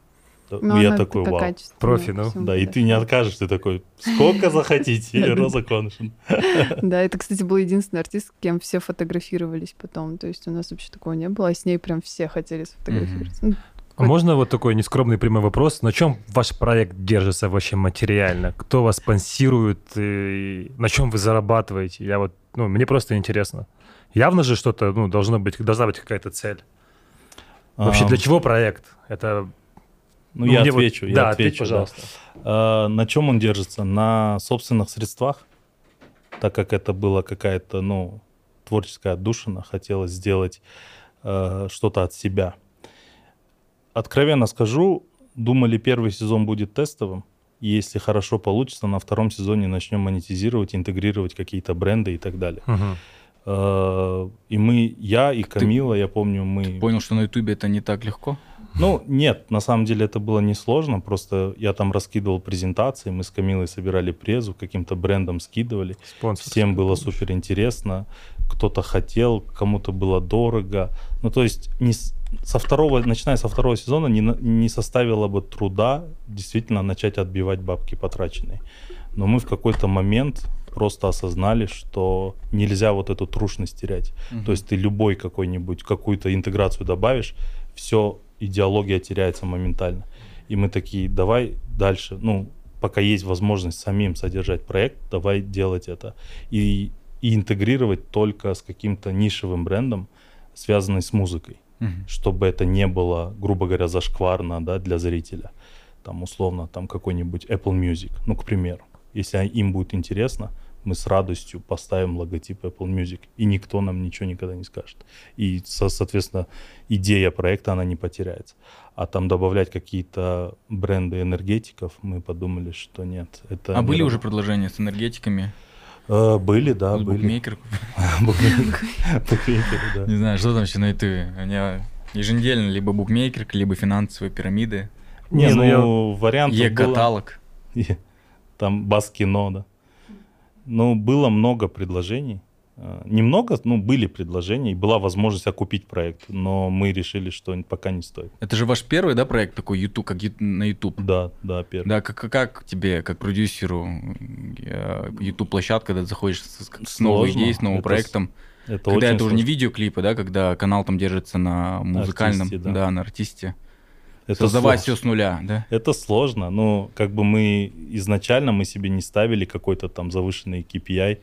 Но 0.50 0.80
я 0.80 0.88
она 0.88 0.96
такой, 0.96 1.24
такая 1.24 1.52
вау. 1.52 1.56
Профи, 1.78 2.10
ну. 2.10 2.30
Да, 2.34 2.56
и 2.56 2.66
ты 2.66 2.82
не 2.82 2.92
откажешь, 2.92 3.36
ты 3.36 3.48
такой, 3.48 3.82
сколько 3.98 4.50
захотите, 4.50 5.34
Роза 5.34 5.62
Коншин. 5.62 6.12
Да, 6.82 7.02
это, 7.02 7.18
кстати, 7.18 7.42
был 7.42 7.56
единственный 7.56 8.00
артист, 8.00 8.28
с 8.28 8.32
кем 8.40 8.60
все 8.60 8.78
фотографировались 8.78 9.74
потом. 9.78 10.18
То 10.18 10.26
есть 10.26 10.46
у 10.48 10.50
нас 10.50 10.70
вообще 10.70 10.90
такого 10.90 11.14
не 11.14 11.28
было, 11.28 11.48
а 11.48 11.54
с 11.54 11.64
ней 11.64 11.78
прям 11.78 12.00
все 12.00 12.28
хотели 12.28 12.64
сфотографироваться. 12.64 13.46
Ну, 13.46 13.54
А 13.96 14.04
можно 14.04 14.36
вот 14.36 14.50
такой 14.50 14.74
нескромный 14.74 15.18
прямой 15.18 15.42
вопрос? 15.42 15.82
На 15.82 15.92
чем 15.92 16.18
ваш 16.28 16.56
проект 16.56 16.96
держится 16.96 17.48
вообще 17.48 17.76
материально? 17.76 18.52
Кто 18.56 18.82
вас 18.82 18.96
спонсирует? 18.96 19.80
И 19.96 20.70
на 20.76 20.88
чем 20.88 21.10
вы 21.10 21.18
зарабатываете? 21.18 22.04
Я 22.04 22.18
вот, 22.18 22.34
ну, 22.54 22.68
мне 22.68 22.86
просто 22.86 23.16
интересно. 23.16 23.66
Явно 24.12 24.42
же 24.42 24.56
что-то, 24.56 24.92
ну, 24.92 25.08
должно 25.08 25.38
быть, 25.38 25.56
должна 25.58 25.86
быть 25.86 25.98
какая-то 25.98 26.30
цель. 26.30 26.62
Вообще, 27.76 28.06
для 28.06 28.16
чего 28.16 28.40
проект? 28.40 28.84
Это... 29.08 29.48
Ну, 30.36 30.44
я 30.46 30.60
мне 30.60 30.70
вот- 30.70 30.78
отвечу, 30.78 31.06
я 31.06 31.14
да, 31.14 31.30
ответь, 31.30 31.54
отвечу, 31.54 31.64
да. 31.64 31.70
пожалуйста. 31.70 32.02
А, 32.44 32.88
На 32.88 33.06
чем 33.06 33.28
он 33.28 33.38
держится? 33.38 33.84
На 33.84 34.38
собственных 34.38 34.90
средствах, 34.90 35.46
так 36.40 36.54
как 36.54 36.72
это 36.72 36.92
была 36.92 37.22
какая-то, 37.22 37.80
ну, 37.80 38.20
творческая 38.64 39.14
отдушина, 39.14 39.62
хотелось 39.62 40.10
сделать 40.10 40.60
э, 41.22 41.68
что-то 41.70 42.02
от 42.02 42.12
себя. 42.12 42.54
Откровенно 43.94 44.46
скажу, 44.46 45.06
думали, 45.34 45.78
первый 45.78 46.10
сезон 46.10 46.44
будет 46.46 46.74
тестовым, 46.74 47.24
и 47.60 47.68
если 47.68 47.98
хорошо 47.98 48.38
получится, 48.38 48.86
на 48.86 48.98
втором 48.98 49.30
сезоне 49.30 49.66
начнем 49.68 50.00
монетизировать, 50.00 50.74
интегрировать 50.74 51.34
какие-то 51.34 51.74
бренды 51.74 52.14
и 52.14 52.18
так 52.18 52.38
далее. 52.38 52.62
Мгм. 52.66 52.96
Э, 53.46 54.28
И 54.48 54.58
мы, 54.58 54.94
я 54.98 55.32
и 55.32 55.42
Камила, 55.42 55.94
я 55.94 56.08
помню, 56.08 56.44
мы... 56.44 56.78
Понял, 56.80 57.00
что 57.00 57.14
на 57.14 57.22
Ютубе 57.22 57.52
это 57.52 57.68
не 57.68 57.80
так 57.80 58.04
легко? 58.04 58.36
Ну, 58.78 59.02
нет, 59.06 59.50
на 59.50 59.60
самом 59.60 59.86
деле 59.86 60.04
это 60.04 60.18
было 60.18 60.40
несложно, 60.40 61.00
просто 61.00 61.54
я 61.56 61.72
там 61.72 61.92
раскидывал 61.92 62.40
презентации, 62.40 63.10
мы 63.10 63.22
с 63.22 63.30
Камилой 63.30 63.68
собирали 63.68 64.12
презу, 64.12 64.52
каким-то 64.52 64.96
брендом 64.96 65.40
скидывали, 65.40 65.96
Спонсор. 66.18 66.50
всем 66.50 66.74
было 66.74 66.94
супер 66.94 67.32
интересно, 67.32 68.06
кто-то 68.50 68.82
хотел, 68.82 69.40
кому-то 69.40 69.92
было 69.92 70.20
дорого. 70.20 70.90
Ну, 71.22 71.30
то 71.30 71.42
есть 71.42 71.70
не 71.80 71.92
со 72.42 72.58
второго, 72.58 72.98
начиная 72.98 73.36
со 73.36 73.48
второго 73.48 73.76
сезона 73.76 74.08
не, 74.08 74.20
не 74.20 74.68
составило 74.68 75.26
бы 75.28 75.40
труда 75.40 76.04
действительно 76.28 76.82
начать 76.82 77.16
отбивать 77.18 77.60
бабки 77.60 77.94
потраченные. 77.94 78.60
Но 79.14 79.26
мы 79.26 79.38
в 79.38 79.46
какой-то 79.46 79.88
момент 79.88 80.46
просто 80.76 81.08
осознали, 81.08 81.66
что 81.66 82.34
нельзя 82.52 82.92
вот 82.92 83.10
эту 83.10 83.26
трушность 83.26 83.80
терять. 83.80 84.12
То 84.44 84.52
есть 84.52 84.66
ты 84.68 84.76
любой 84.76 85.16
какой-нибудь, 85.16 85.82
какую-то 85.82 86.28
интеграцию 86.28 86.86
добавишь, 86.86 87.34
все, 87.74 88.18
идеология 88.40 88.98
теряется 88.98 89.46
моментально. 89.46 90.04
И 90.50 90.56
мы 90.56 90.68
такие, 90.68 91.08
давай 91.08 91.54
дальше, 91.78 92.18
ну, 92.22 92.46
пока 92.80 93.00
есть 93.00 93.24
возможность 93.24 93.78
самим 93.78 94.14
содержать 94.14 94.66
проект, 94.66 94.96
давай 95.10 95.40
делать 95.40 95.88
это. 95.88 96.14
И, 96.50 96.90
и 97.22 97.34
интегрировать 97.34 98.10
только 98.10 98.54
с 98.54 98.62
каким-то 98.62 99.12
нишевым 99.12 99.64
брендом, 99.64 100.06
связанный 100.54 101.00
с 101.00 101.12
музыкой, 101.12 101.56
Мгм. 101.80 102.04
чтобы 102.08 102.46
это 102.46 102.64
не 102.64 102.86
было, 102.86 103.34
грубо 103.38 103.66
говоря, 103.66 103.88
зашкварно 103.88 104.64
да, 104.64 104.78
для 104.78 104.98
зрителя. 104.98 105.50
Там, 106.04 106.22
условно, 106.22 106.68
там 106.68 106.86
какой-нибудь 106.86 107.46
Apple 107.50 107.72
Music, 107.80 108.12
ну, 108.26 108.34
к 108.34 108.44
примеру. 108.44 108.82
Если 109.14 109.46
им 109.58 109.72
будет 109.72 109.94
интересно, 109.94 110.50
мы 110.86 110.94
с 110.94 111.06
радостью 111.06 111.60
поставим 111.60 112.16
логотип 112.16 112.64
Apple 112.64 112.86
Music, 112.88 113.20
и 113.36 113.44
никто 113.44 113.80
нам 113.80 114.02
ничего 114.02 114.28
никогда 114.28 114.54
не 114.54 114.64
скажет. 114.64 114.96
И, 115.36 115.60
со- 115.64 115.88
соответственно, 115.88 116.46
идея 116.88 117.30
проекта, 117.30 117.72
она 117.72 117.84
не 117.84 117.96
потеряется. 117.96 118.54
А 118.94 119.06
там 119.06 119.28
добавлять 119.28 119.70
какие-то 119.70 120.54
бренды 120.68 121.20
энергетиков, 121.20 121.92
мы 122.02 122.20
подумали, 122.20 122.70
что 122.70 123.04
нет. 123.04 123.42
Это 123.50 123.76
А 123.76 123.82
не 123.82 123.86
были 123.86 123.98
раб- 124.00 124.06
уже 124.06 124.18
предложения 124.18 124.68
с 124.70 124.80
энергетиками? 124.80 125.52
Э, 126.08 126.38
были, 126.38 126.72
да, 126.72 126.96
были. 126.96 127.18
букмекеров? 127.18 127.58
Букмекеры, 128.22 129.80
да. 129.96 130.06
Не 130.06 130.16
знаю, 130.16 130.38
что 130.38 130.54
там 130.54 130.62
еще 130.62 130.78
на 130.78 130.88
Ютубе. 130.90 131.32
У 131.36 131.40
меня 131.46 131.84
еженедельно 132.14 132.70
либо 132.70 132.92
букмекерка, 132.92 133.58
либо 133.58 133.74
финансовые 133.74 134.30
пирамиды, 134.30 134.88
Не, 135.30 135.52
ну 135.52 135.64
ну, 135.64 136.12
вариантов 136.14 136.58
было... 136.58 136.66
Е-каталог. 136.66 137.40
Там 138.56 138.86
бас-кино, 138.86 139.50
да. 139.50 139.64
Ну, 140.66 140.94
было 140.94 141.28
много 141.28 141.68
предложений. 141.68 142.40
Э, 142.76 143.02
Немного, 143.06 143.58
ну, 143.64 143.78
были 143.78 144.06
предложения, 144.06 144.72
и 144.72 144.74
была 144.74 144.98
возможность 144.98 145.46
окупить 145.46 145.86
проект, 145.86 146.24
но 146.28 146.68
мы 146.68 146.92
решили, 146.92 147.30
что 147.30 147.56
пока 147.62 147.90
не 147.90 148.02
стоит. 148.02 148.32
Это 148.40 148.54
же 148.56 148.66
ваш 148.66 148.82
первый, 148.82 149.14
да, 149.14 149.24
проект 149.24 149.54
такой 149.54 149.78
YouTube, 149.78 150.06
как 150.06 150.18
на 150.38 150.64
YouTube? 150.64 151.00
Да, 151.00 151.30
да, 151.42 151.62
первый. 151.62 151.88
Да, 151.88 152.00
как, 152.02 152.30
как 152.30 152.64
тебе, 152.66 153.02
как 153.02 153.18
продюсеру, 153.18 153.88
YouTube-площадка, 155.20 155.86
когда 155.86 156.02
ты 156.02 156.08
заходишь 156.08 156.42
с, 156.42 156.70
с 156.84 157.00
новой 157.00 157.30
идеей, 157.30 157.54
с 157.54 157.62
новым 157.62 157.78
Это 157.78 157.88
проектом? 157.88 158.30
Это 158.66 158.90
когда 158.90 159.12
это 159.12 159.24
уже 159.24 159.34
не 159.34 159.42
видеоклипы, 159.42 160.02
да, 160.02 160.14
когда 160.14 160.56
канал 160.56 160.84
там 160.84 160.98
держится 160.98 161.38
на 161.38 161.82
музыкальном, 161.82 162.48
Артисте, 162.48 162.58
да. 162.58 162.72
да. 162.72 162.90
на 162.90 163.00
артисте. 163.00 163.54
Это 164.26 164.40
Создавать 164.42 164.80
сложно. 164.80 164.94
все 164.94 165.02
с 165.02 165.04
нуля, 165.04 165.40
да? 165.42 165.66
Это 165.70 165.92
сложно. 165.92 166.50
Ну, 166.50 166.90
как 166.94 167.10
бы 167.12 167.22
мы 167.22 167.72
изначально 167.92 168.50
мы 168.52 168.64
себе 168.64 168.90
не 168.90 169.00
ставили 169.00 169.44
какой-то 169.44 169.88
там 169.88 170.10
завышенный 170.10 170.66
KPI, 170.68 171.18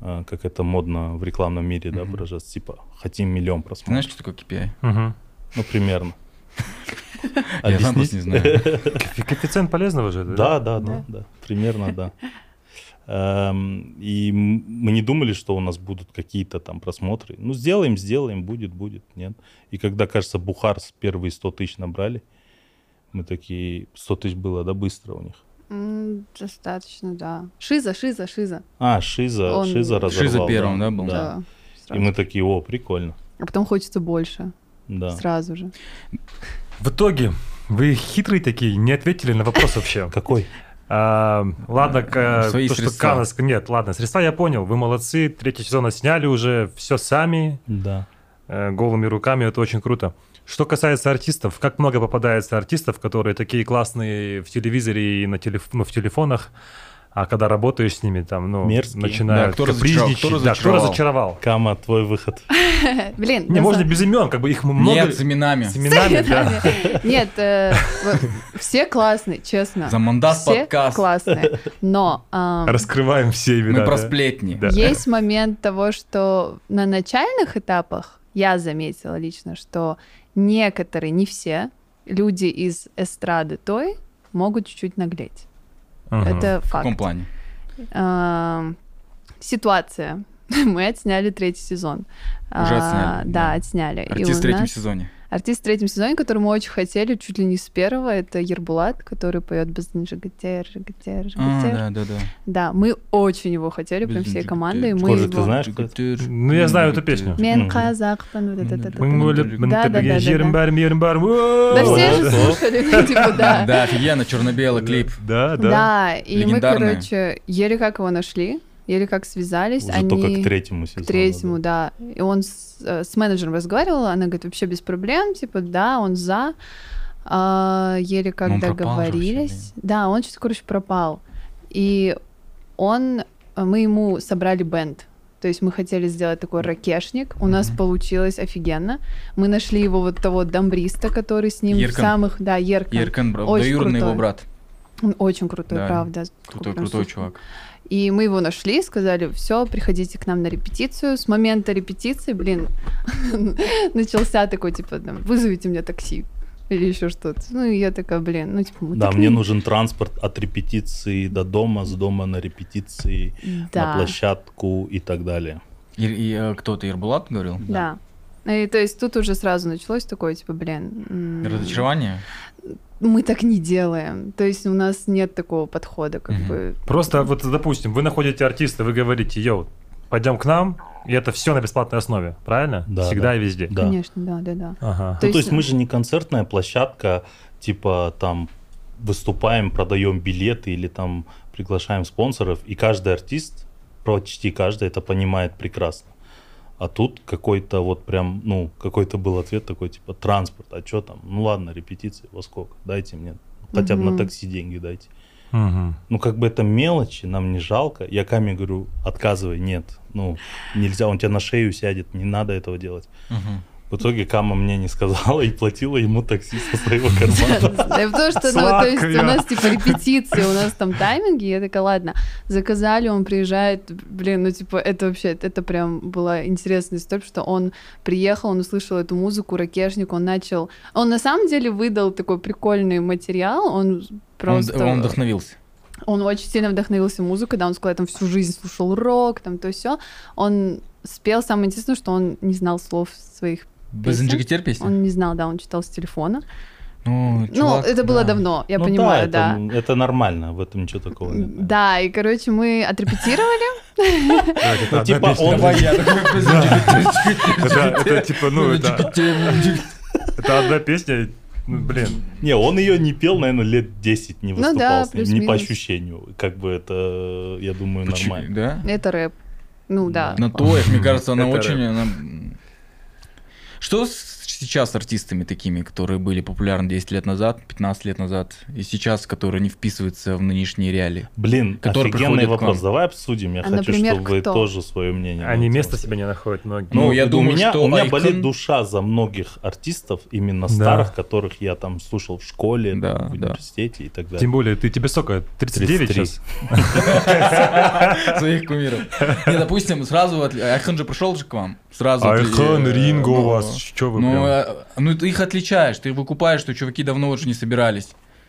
э, 0.00 0.24
как 0.26 0.44
это 0.44 0.62
модно 0.62 1.16
в 1.16 1.24
рекламном 1.24 1.64
мире, 1.64 1.90
да, 1.90 2.04
выражаться. 2.04 2.52
Типа, 2.52 2.78
хотим 2.96 3.28
миллион 3.30 3.62
просмотров. 3.62 3.88
знаешь, 3.88 4.04
что 4.04 4.18
такое 4.18 4.34
KPI? 4.34 4.68
Мгм. 4.82 5.14
Ну, 5.56 5.62
примерно. 5.72 6.12
Я 7.62 7.80
сам 7.80 7.96
не 7.96 8.04
знаю. 8.04 8.42
Коэффи- 8.42 9.22
Коэффициент 9.26 9.70
полезного 9.70 10.12
же. 10.12 10.24
Да, 10.24 10.60
да, 10.60 10.78
Да. 10.80 10.80
да, 10.80 11.04
да, 11.08 11.24
примерно, 11.46 11.92
да. 11.92 12.12
Эм, 13.06 13.96
И 14.00 14.32
мы 14.32 14.92
не 14.92 15.02
думали, 15.02 15.32
что 15.34 15.54
у 15.56 15.60
нас 15.60 15.76
будут 15.78 16.08
какие-то 16.12 16.58
там 16.60 16.80
просмотры. 16.80 17.34
Ну, 17.38 17.54
сделаем, 17.54 17.96
сделаем, 17.98 18.44
будет, 18.44 18.72
будет, 18.72 19.02
нет. 19.16 19.32
И 19.70 19.78
когда, 19.78 20.06
кажется, 20.06 20.38
Бухарс 20.38 20.92
первые 21.00 21.30
100 21.30 21.50
тысяч 21.50 21.78
набрали, 21.78 22.22
мы 23.12 23.24
такие, 23.24 23.86
100 23.94 24.16
тысяч 24.16 24.34
было, 24.36 24.64
да, 24.64 24.72
быстро 24.74 25.14
у 25.14 25.22
них. 25.22 25.34
Достаточно, 26.38 27.14
да. 27.14 27.48
Шиза, 27.58 27.94
Шиза, 27.94 28.26
Шиза. 28.26 28.62
А, 28.78 29.00
Шиза, 29.00 29.56
Он- 29.56 29.66
Шиза 29.66 29.98
разорвал. 29.98 30.10
Шиза 30.10 30.46
первым, 30.46 30.78
да, 30.78 30.90
был? 30.90 31.06
Да. 31.06 31.42
И 31.74 31.86
сразу. 31.86 32.00
мы 32.02 32.12
такие, 32.12 32.44
о, 32.44 32.60
прикольно. 32.60 33.14
А 33.38 33.46
потом 33.46 33.64
хочется 33.66 34.00
больше. 34.00 34.52
Да. 34.88 35.10
Сразу 35.10 35.56
же. 35.56 35.70
В 36.80 36.88
итоге, 36.90 37.32
вы 37.68 37.94
хитрые 37.94 38.40
такие, 38.42 38.76
не 38.76 38.92
ответили 38.92 39.32
на 39.32 39.44
вопрос 39.44 39.76
вообще. 39.76 40.10
Какой? 40.10 40.46
А, 40.96 41.44
ладно, 41.66 42.02
к- 42.02 42.50
Свои 42.50 42.68
то, 42.68 42.74
что 42.74 42.82
средства. 42.84 43.08
Канас... 43.08 43.36
Нет, 43.38 43.68
ладно, 43.68 43.92
средства 43.94 44.20
я 44.20 44.30
понял, 44.30 44.64
вы 44.64 44.76
молодцы, 44.76 45.28
третий 45.28 45.64
сезон 45.64 45.90
сняли 45.90 46.26
уже, 46.26 46.70
все 46.76 46.98
сами, 46.98 47.58
Да. 47.66 48.06
э, 48.46 48.70
голыми 48.70 49.06
руками, 49.06 49.44
это 49.44 49.60
очень 49.60 49.80
круто. 49.80 50.14
Что 50.46 50.66
касается 50.66 51.10
артистов, 51.10 51.58
как 51.58 51.80
много 51.80 51.98
попадается 51.98 52.56
артистов, 52.56 53.00
которые 53.00 53.34
такие 53.34 53.64
классные 53.64 54.40
в 54.42 54.50
телевизоре 54.50 55.24
и 55.24 55.26
на 55.26 55.38
телеф... 55.38 55.68
ну, 55.72 55.82
в 55.82 55.90
телефонах, 55.90 56.50
а 57.14 57.26
когда 57.26 57.46
работаешь 57.48 57.96
с 57.96 58.02
ними, 58.02 58.22
там, 58.22 58.50
ну, 58.50 58.64
Мерзкие. 58.64 59.02
начинают 59.02 59.46
Да, 59.46 59.52
кто 59.52 59.64
разочаровал, 59.66 60.08
капризничать. 60.08 60.18
кто 60.18 60.28
Да, 60.30 60.36
кто 60.36 60.48
разочаровал? 60.50 60.82
разочаровал? 60.84 61.38
Кама, 61.40 61.76
твой 61.76 62.04
выход. 62.04 62.42
Блин, 63.16 63.46
Не, 63.48 63.60
можно 63.60 63.84
без 63.84 64.02
имен, 64.02 64.28
как 64.28 64.40
бы 64.40 64.50
их 64.50 64.64
много. 64.64 64.94
Нет, 64.94 65.14
с 65.14 65.22
именами. 65.22 65.64
С 65.64 65.76
именами, 65.76 66.22
да. 66.28 66.62
Нет, 67.04 67.30
э, 67.36 67.72
все 68.58 68.84
классные, 68.86 69.40
честно. 69.40 69.88
Замандас 69.90 70.42
Все 70.42 70.60
подкаст. 70.62 70.96
классные. 70.96 71.60
Но 71.80 72.24
Раскрываем 72.66 73.30
все 73.30 73.60
имена. 73.60 73.80
Мы 73.80 73.84
про 73.84 73.96
сплетни. 73.96 74.58
Есть 74.72 75.06
момент 75.06 75.60
того, 75.60 75.92
что 75.92 76.58
на 76.68 76.84
начальных 76.86 77.56
этапах 77.56 78.20
я 78.34 78.58
заметила 78.58 79.16
лично, 79.16 79.54
что 79.54 79.98
некоторые, 80.34 81.12
не 81.12 81.26
все, 81.26 81.70
люди 82.06 82.46
из 82.46 82.88
эстрады 82.96 83.56
той 83.56 83.96
могут 84.32 84.66
чуть-чуть 84.66 84.96
наглеть. 84.96 85.46
Мгм. 86.10 86.22
Это 86.38 86.60
В 86.64 86.70
каком 86.70 86.92
факт. 86.92 86.98
плане? 86.98 87.24
Ам, 87.92 88.76
Ситуация. 89.40 90.22
Мы 90.64 90.86
отсняли 90.86 91.30
третий 91.30 91.60
сезон. 91.62 92.06
Уже 92.50 92.74
А, 92.74 92.76
отсняли, 92.76 93.32
Да, 93.32 93.48
да. 93.48 93.52
отсняли. 93.54 94.00
Артист 94.00 94.38
в 94.38 94.42
третьем 94.42 94.60
нас- 94.62 94.70
сезоне. 94.72 95.10
Артист 95.34 95.62
в 95.62 95.64
третьем 95.64 95.88
сезоне, 95.88 96.14
который 96.14 96.38
мы 96.38 96.50
очень 96.50 96.70
хотели, 96.70 97.16
чуть 97.16 97.38
ли 97.38 97.44
не 97.44 97.56
с 97.56 97.68
первого, 97.68 98.10
это 98.10 98.38
Ербулат, 98.38 99.02
который 99.02 99.40
поет 99.40 99.68
Безден 99.68 100.06
Жигатер, 100.06 100.64
Жигатер, 100.72 101.26
А, 101.36 101.60
Жигатер. 101.60 101.72
да, 101.72 101.90
да, 101.90 102.00
да. 102.04 102.14
Да, 102.46 102.72
мы 102.72 102.94
очень 103.10 103.52
его 103.52 103.68
хотели, 103.70 104.04
прям 104.04 104.22
всей 104.22 104.44
командой. 104.44 104.94
Мы 104.94 105.00
Кожа, 105.00 105.26
ты 105.26 105.32
его... 105.32 105.42
знаешь, 105.42 105.66
кто 105.66 105.82
это? 105.82 106.22
Ну, 106.28 106.52
я 106.52 106.68
знаю 106.68 106.92
эту 106.92 107.02
песню. 107.02 107.34
Мен 107.40 107.68
казахпан, 107.68 108.54
вот 108.54 108.64
это, 108.64 108.76
Да, 108.76 108.90
да, 108.90 109.88
да, 109.88 110.02
да, 111.74 111.84
все 111.84 112.14
же 112.14 112.30
слушали, 112.30 112.88
ну, 112.92 113.02
типа, 113.04 113.34
да. 113.36 113.64
Да, 113.66 113.82
офигенно, 113.82 114.24
черно-белый 114.24 114.84
клип. 114.84 115.10
Да, 115.26 115.56
да. 115.56 115.70
Да, 115.70 116.16
и 116.16 116.46
мы, 116.46 116.60
короче, 116.60 117.40
еле 117.48 117.76
как 117.76 117.98
его 117.98 118.12
нашли, 118.12 118.60
еле 118.86 119.06
как 119.06 119.24
связались. 119.24 119.84
Уже 119.84 119.92
Они... 119.92 120.08
только 120.08 120.40
к 120.40 120.42
третьему 120.44 120.86
сезону. 120.86 121.04
К 121.04 121.08
третьему, 121.08 121.58
да. 121.58 121.92
И 122.14 122.20
он 122.20 122.42
с, 122.42 122.76
э, 122.84 123.04
с 123.04 123.16
менеджером 123.16 123.54
разговаривал, 123.54 124.06
она 124.06 124.24
говорит, 124.26 124.44
вообще 124.44 124.66
без 124.66 124.80
проблем, 124.80 125.34
типа, 125.34 125.60
да, 125.60 125.98
он 126.00 126.16
за. 126.16 126.54
А, 127.26 127.96
еле 128.00 128.32
как 128.32 128.50
он 128.50 128.60
договорились. 128.60 129.72
да, 129.76 130.08
он 130.08 130.22
что-то, 130.22 130.40
короче, 130.40 130.62
пропал. 130.66 131.20
И 131.70 132.16
он, 132.76 133.22
мы 133.56 133.80
ему 133.80 134.20
собрали 134.20 134.62
бенд. 134.62 135.06
То 135.40 135.48
есть 135.48 135.60
мы 135.62 135.72
хотели 135.72 136.08
сделать 136.08 136.40
такой 136.40 136.62
ракешник. 136.62 137.34
У 137.40 137.46
нас 137.46 137.68
Мгм. 137.68 137.76
получилось 137.76 138.38
офигенно. 138.38 138.98
Мы 139.36 139.48
нашли 139.48 139.80
его 139.80 140.00
вот 140.00 140.16
того 140.16 140.44
дамбриста, 140.44 141.08
который 141.10 141.50
с 141.50 141.60
ним 141.62 141.76
в 141.76 141.80
Еркан. 141.80 142.04
самых... 142.04 142.36
Да, 142.38 142.56
Еркан. 142.56 142.98
Еркан, 142.98 143.28
Очень 143.36 143.44
двоюродный 143.46 143.98
его 144.00 144.08
крутой. 144.10 144.18
брат. 144.18 144.42
Он 145.02 145.14
очень 145.18 145.48
крутой, 145.48 145.78
Да, 145.78 145.86
правда. 145.86 146.24
Крутой, 146.46 146.74
крутой 146.74 147.04
чувак. 147.04 147.40
И 147.90 148.10
мы 148.10 148.24
его 148.24 148.40
нашли, 148.40 148.82
сказали, 148.82 149.28
все, 149.32 149.66
приходите 149.66 150.18
к 150.18 150.26
нам 150.26 150.42
на 150.42 150.46
репетицию. 150.48 151.16
С 151.18 151.28
момента 151.28 151.72
репетиции, 151.72 152.32
блин, 152.32 152.68
начался 153.94 154.46
такой, 154.46 154.72
типа, 154.72 154.98
там, 155.00 155.18
вызовите 155.22 155.68
мне 155.68 155.82
такси 155.82 156.24
или 156.70 156.86
еще 156.86 157.10
что-то. 157.10 157.42
Ну, 157.50 157.64
и 157.64 157.76
я 157.78 157.90
такая, 157.90 158.20
блин, 158.20 158.54
ну, 158.54 158.62
типа, 158.62 158.84
мы 158.84 158.96
Да, 158.96 159.06
так 159.06 159.16
мне 159.16 159.28
не- 159.28 159.34
нужен 159.34 159.60
транспорт 159.60 160.16
от 160.22 160.38
репетиции 160.38 161.28
до 161.28 161.44
дома, 161.44 161.84
с 161.84 161.92
дома 161.92 162.26
на 162.26 162.38
репетиции, 162.40 163.34
на 163.42 163.68
Да, 163.72 163.94
площадку 163.96 164.88
и 164.90 164.98
так 164.98 165.24
далее. 165.24 165.60
И, 165.98 166.06
и, 166.06 166.32
э, 166.32 166.54
кто-то 166.54 166.88
Ирбулат 166.88 167.26
говорил? 167.30 167.58
да. 167.68 167.98
И 168.46 168.66
то 168.66 168.76
есть 168.76 169.00
тут 169.00 169.16
уже 169.16 169.34
сразу 169.34 169.68
началось 169.70 170.04
такое, 170.04 170.34
типа, 170.34 170.52
блин, 170.52 171.44
Разочарование? 171.46 172.18
Мы 173.08 173.22
так 173.22 173.42
не 173.42 173.58
делаем. 173.58 174.32
То 174.32 174.44
есть 174.44 174.66
у 174.66 174.72
нас 174.74 175.06
нет 175.06 175.34
такого 175.34 175.66
подхода, 175.66 176.20
как 176.20 176.36
Мгм. 176.38 176.48
бы. 176.48 176.74
Просто 176.86 177.22
вот, 177.22 177.42
допустим, 177.50 177.92
вы 177.92 178.02
находите 178.02 178.44
артиста, 178.46 178.84
вы 178.84 178.92
говорите, 178.92 179.40
йоу, 179.40 179.66
пойдем 180.08 180.38
к 180.38 180.44
нам, 180.44 180.76
и 181.06 181.12
это 181.12 181.32
все 181.32 181.54
на 181.54 181.60
бесплатной 181.60 181.98
основе, 181.98 182.34
правильно? 182.44 182.84
Да, 182.88 183.02
Всегда 183.04 183.28
да. 183.28 183.34
и 183.36 183.38
везде. 183.38 183.68
Да. 183.70 183.82
Конечно, 183.82 184.22
да, 184.24 184.38
да, 184.40 184.54
да. 184.54 184.74
Ага. 184.80 185.18
То 185.20 185.26
ну, 185.26 185.32
то 185.32 185.38
есть- 185.38 185.38
есть 185.38 185.52
мы 185.52 185.62
же 185.62 185.74
не 185.74 185.86
концертная 185.86 186.44
площадка, 186.44 187.24
типа 187.60 188.14
там 188.18 188.48
выступаем, 188.98 189.70
продаем 189.70 190.20
билеты 190.20 190.70
или 190.72 190.88
там 190.88 191.24
приглашаем 191.52 192.04
спонсоров, 192.04 192.58
и 192.64 192.74
каждый 192.74 193.12
артист, 193.12 193.66
почти 194.04 194.50
каждый 194.50 194.88
это 194.88 195.00
понимает 195.00 195.52
прекрасно. 195.54 196.08
А 196.78 196.88
тут 196.88 197.20
какой-то 197.24 197.80
вот 197.80 198.04
прям, 198.04 198.40
ну, 198.44 198.70
какой-то 198.78 199.16
был 199.16 199.38
ответ 199.38 199.64
такой, 199.64 199.88
типа, 199.88 200.12
транспорт, 200.12 200.72
а 200.72 200.82
что 200.84 201.00
там? 201.02 201.20
Ну 201.22 201.42
ладно, 201.42 201.70
репетиции, 201.70 202.28
во 202.32 202.42
сколько? 202.42 202.76
Дайте 202.84 203.16
мне, 203.16 203.36
хотя 203.72 203.96
бы 203.96 204.02
на 204.02 204.16
такси 204.18 204.46
деньги 204.46 204.78
дайте. 204.78 205.08
Ну, 206.08 206.18
как 206.18 206.36
бы 206.36 206.48
это 206.48 206.64
мелочи, 206.64 207.26
нам 207.26 207.52
не 207.52 207.60
жалко. 207.60 208.04
Я 208.10 208.24
Каме 208.24 208.54
говорю, 208.54 208.88
отказывай, 209.04 209.60
нет. 209.60 210.00
Ну, 210.12 210.36
нельзя, 210.74 211.06
он 211.06 211.18
тебя 211.18 211.28
на 211.28 211.40
шею 211.40 211.72
сядет, 211.72 212.12
не 212.12 212.24
надо 212.24 212.52
этого 212.52 212.76
делать. 212.76 213.08
В 213.90 213.96
итоге 213.96 214.24
Кама 214.24 214.56
мне 214.56 214.76
не 214.76 214.88
сказала 214.88 215.42
и 215.42 215.50
платила 215.50 215.96
ему 215.96 216.22
такси 216.22 216.58
со 216.70 216.76
своего 216.76 217.08
кармана. 217.08 217.68
Да, 217.76 218.08
потому 218.10 218.30
что, 218.30 218.52
ну, 218.52 218.68
то 218.68 218.86
есть 218.88 219.04
у 219.04 219.22
нас 219.22 219.44
типа 219.44 219.66
репетиции, 219.66 220.42
у 220.42 220.52
нас 220.52 220.72
там 220.72 220.92
тайминги, 220.94 221.44
я 221.44 221.60
такая, 221.60 221.82
ладно, 221.82 222.14
заказали, 222.48 223.08
он 223.08 223.24
приезжает, 223.24 223.90
блин, 223.90 224.42
ну 224.42 224.50
типа 224.50 224.78
это 224.78 225.06
вообще, 225.06 225.28
это 225.40 225.62
прям 225.62 226.00
была 226.00 226.44
интересная 226.44 226.98
история, 226.98 227.22
что 227.24 227.42
он 227.42 227.72
приехал, 228.02 228.50
он 228.50 228.60
услышал 228.60 228.96
эту 228.96 229.14
музыку, 229.14 229.56
ракешник, 229.56 230.12
он 230.12 230.24
начал, 230.24 230.70
он 230.94 231.08
на 231.08 231.18
самом 231.18 231.46
деле 231.46 231.70
выдал 231.70 232.10
такой 232.10 232.38
прикольный 232.38 233.00
материал, 233.00 233.66
он 233.66 233.84
Он, 233.84 234.20
просто... 234.38 234.84
он 234.84 235.00
вдохновился. 235.00 235.54
Он 236.06 236.22
очень 236.22 236.48
сильно 236.48 236.70
вдохновился 236.70 237.22
музыкой, 237.22 237.58
да, 237.58 237.66
он 237.66 237.74
сказал, 237.74 237.90
я 237.90 237.96
там 237.96 238.06
всю 238.06 238.26
жизнь 238.26 238.58
слушал 238.58 238.94
рок, 238.94 239.40
там 239.40 239.58
то 239.58 239.70
все. 239.70 239.98
Он 240.34 240.80
спел, 241.04 241.42
самое 241.42 241.66
интересное, 241.66 241.94
что 241.94 242.12
он 242.12 242.36
не 242.40 242.54
знал 242.54 242.78
слов 242.78 243.10
своих 243.14 243.66
Без 243.94 244.16
Песня? 244.16 244.26
инжигитер 244.26 244.62
песня? 244.62 244.86
он 244.86 245.02
не 245.02 245.10
знал, 245.10 245.34
да, 245.34 245.46
он 245.46 245.58
читал 245.58 245.82
с 245.82 245.88
телефона. 245.88 246.42
Ну, 247.06 247.40
ну, 247.40 247.54
чувак, 247.54 247.86
это 247.86 248.02
было 248.04 248.20
да. 248.22 248.28
давно, 248.28 248.64
я 248.68 248.78
Ну 248.78 248.84
понимаю, 248.84 249.28
да. 249.28 249.56
да. 249.58 249.66
Это, 249.66 249.76
это 249.78 249.94
нормально, 249.94 250.52
в 250.52 250.60
этом 250.60 250.82
ничего 250.82 251.00
такого 251.00 251.34
нет. 251.34 251.66
Да, 251.66 252.00
и, 252.00 252.08
короче, 252.08 252.50
мы 252.50 252.82
отрепетировали. 252.82 253.84
Это 253.96 254.96
Ну, 254.96 255.04
типа 255.04 255.36
он-. 255.38 255.60
Это, 257.64 258.02
это 258.06 258.26
типа, 258.26 258.50
ну, 258.50 258.70
это, 258.72 259.12
это 260.38 260.58
одна 260.58 260.78
песня, 260.78 261.28
ну, 261.66 261.78
блин. 261.78 262.22
Не, 262.42 262.54
он 262.56 262.78
ее 262.78 262.98
не 262.98 263.12
пел, 263.12 263.38
наверное, 263.38 263.64
лет 263.64 264.00
10 264.00 264.42
не 264.42 264.52
Ну 264.52 264.58
выступал 264.58 264.78
да, 264.78 265.04
с 265.04 265.14
ним, 265.14 265.40
не 265.40 265.46
по 265.46 265.54
ощущению. 265.54 266.28
Как 266.36 266.56
бы 266.56 266.70
это, 266.70 267.58
я 267.60 267.72
думаю, 267.72 268.06
Почему? 268.06 268.34
нормально. 268.34 268.54
Да? 268.84 268.90
Это 268.90 269.10
рэп. 269.12 269.32
Ну 269.88 270.10
да. 270.10 270.34
На 270.38 270.50
то, 270.50 270.64
мне 270.88 270.98
кажется, 271.00 271.32
она 271.32 271.48
Это 271.48 271.58
очень... 271.58 272.53
Что 273.84 274.06
с- 274.06 274.40
сейчас 274.46 274.92
с 274.92 274.94
артистами 274.94 275.44
такими, 275.44 275.82
которые 275.82 276.18
были 276.18 276.40
популярны 276.40 276.88
10 276.88 277.10
лет 277.10 277.26
назад, 277.26 277.60
15 277.68 278.06
лет 278.06 278.18
назад, 278.18 278.54
и 278.74 278.82
сейчас, 278.82 279.26
которые 279.26 279.60
не 279.60 279.68
вписываются 279.68 280.38
в 280.38 280.40
нынешние 280.42 280.90
реалии? 280.90 281.28
Блин, 281.36 281.76
Который 281.82 282.08
офигенный 282.10 282.46
вопрос. 282.46 282.80
Давай 282.80 283.04
обсудим. 283.04 283.52
Я 283.52 283.60
А, 283.60 283.64
хочу, 283.64 283.76
например, 283.76 284.14
чтобы 284.14 284.30
вы 284.30 284.40
кто? 284.40 284.54
тоже 284.54 284.80
свое 284.80 285.12
мнение. 285.12 285.46
Они 285.46 285.68
этом 285.68 285.98
себе 285.98 286.16
не 286.16 286.26
находят 286.26 286.64
многие. 286.64 286.88
Ну, 286.94 287.12
я 287.12 287.26
у 287.26 287.28
думаю, 287.28 287.56
меня, 287.56 287.70
что 287.72 287.84
у 287.84 287.88
меня 287.88 288.06
Icon- 288.06 288.10
болит 288.10 288.40
душа 288.40 288.84
за 288.84 289.02
многих 289.02 289.58
артистов, 289.60 290.22
именно 290.30 290.66
Да. 290.68 290.72
старых, 290.74 291.14
которых 291.14 291.60
я 291.60 291.74
там 291.74 292.00
слушал 292.00 292.38
в 292.38 292.42
школе, 292.44 292.94
Да, 292.94 293.14
в 293.28 293.36
да. 293.38 293.48
университете 293.48 294.04
и 294.04 294.08
так 294.08 294.24
далее. 294.28 294.40
Тем 294.40 294.52
более, 294.52 294.76
ты 294.76 294.88
тебе 294.88 295.08
сколько? 295.08 295.42
39 295.58 296.08
33. 296.08 296.24
сейчас? 296.24 296.40
Своих 298.38 298.64
кумиров. 298.66 299.00
Не, 299.46 299.58
допустим, 299.58 300.02
сразу... 300.04 300.42
Айхан 300.42 300.96
же 300.96 301.04
пришел 301.04 301.36
же 301.36 301.44
к 301.44 301.52
вам. 301.52 301.76
Сразу... 301.96 302.28
Айхан, 302.28 302.86
э, 302.86 302.92
Ринго 302.92 303.28
у 303.28 303.36
ну, 303.36 303.42
вас, 303.44 303.76
что 303.76 304.10
вы 304.10 304.20
Ну, 304.20 304.46
э, 304.46 304.66
ну, 304.96 305.16
ты 305.16 305.28
их 305.28 305.40
отличаешь, 305.40 305.98
ты 305.98 306.12
выкупаешь, 306.12 306.60
что 306.60 306.74
чуваки 306.74 307.02
давно 307.04 307.30
уже 307.30 307.46
не 307.46 307.54
собирались. 307.54 308.08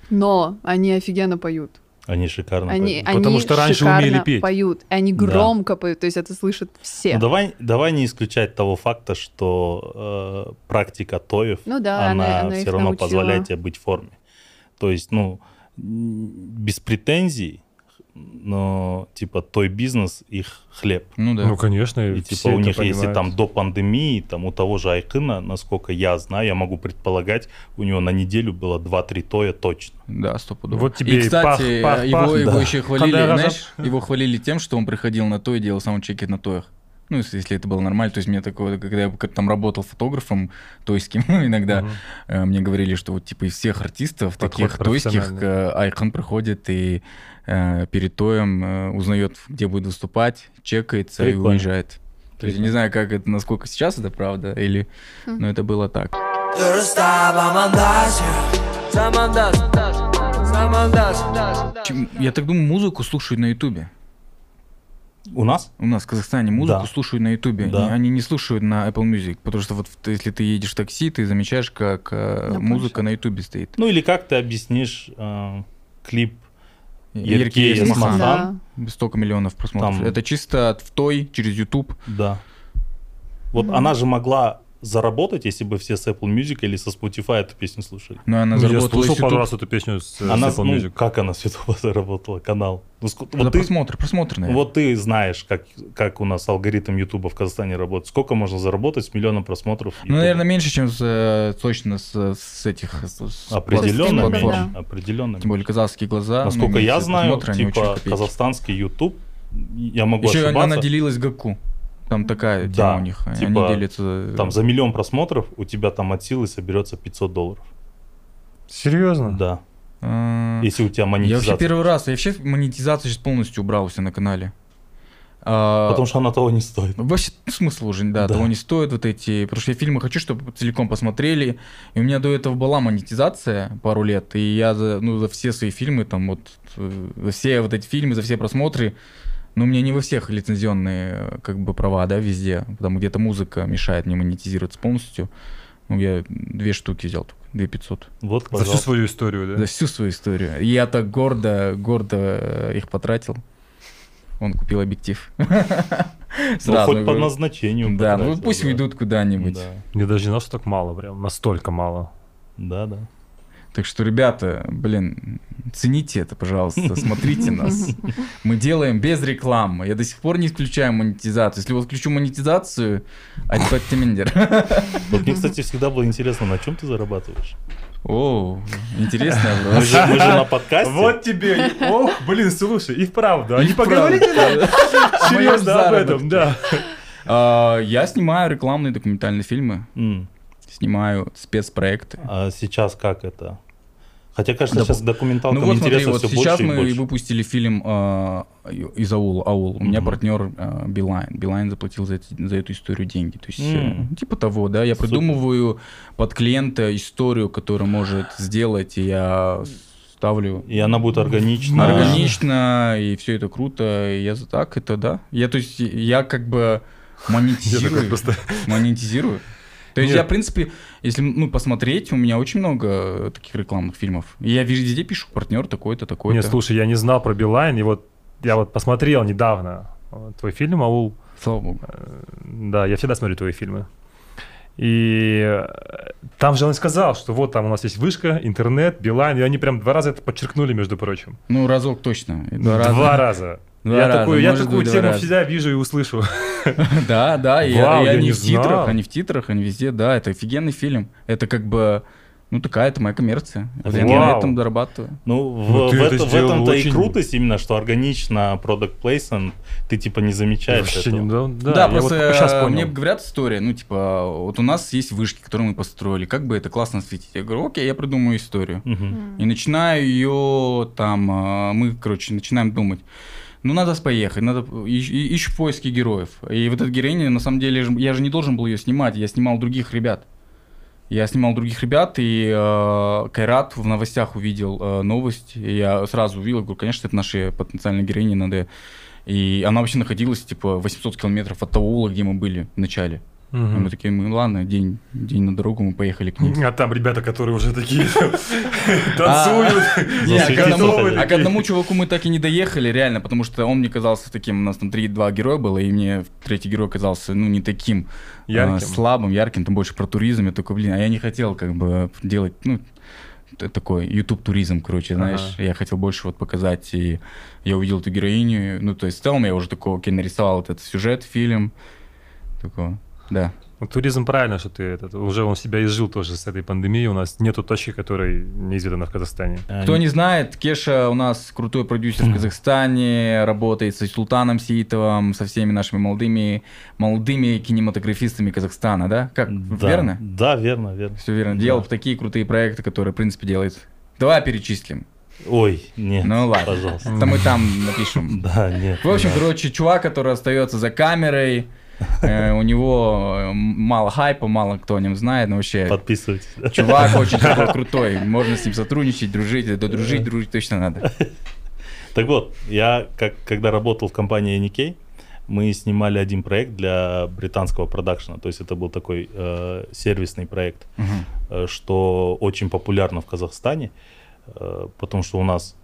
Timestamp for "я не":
52.57-52.69, 226.75-226.95, 310.97-311.19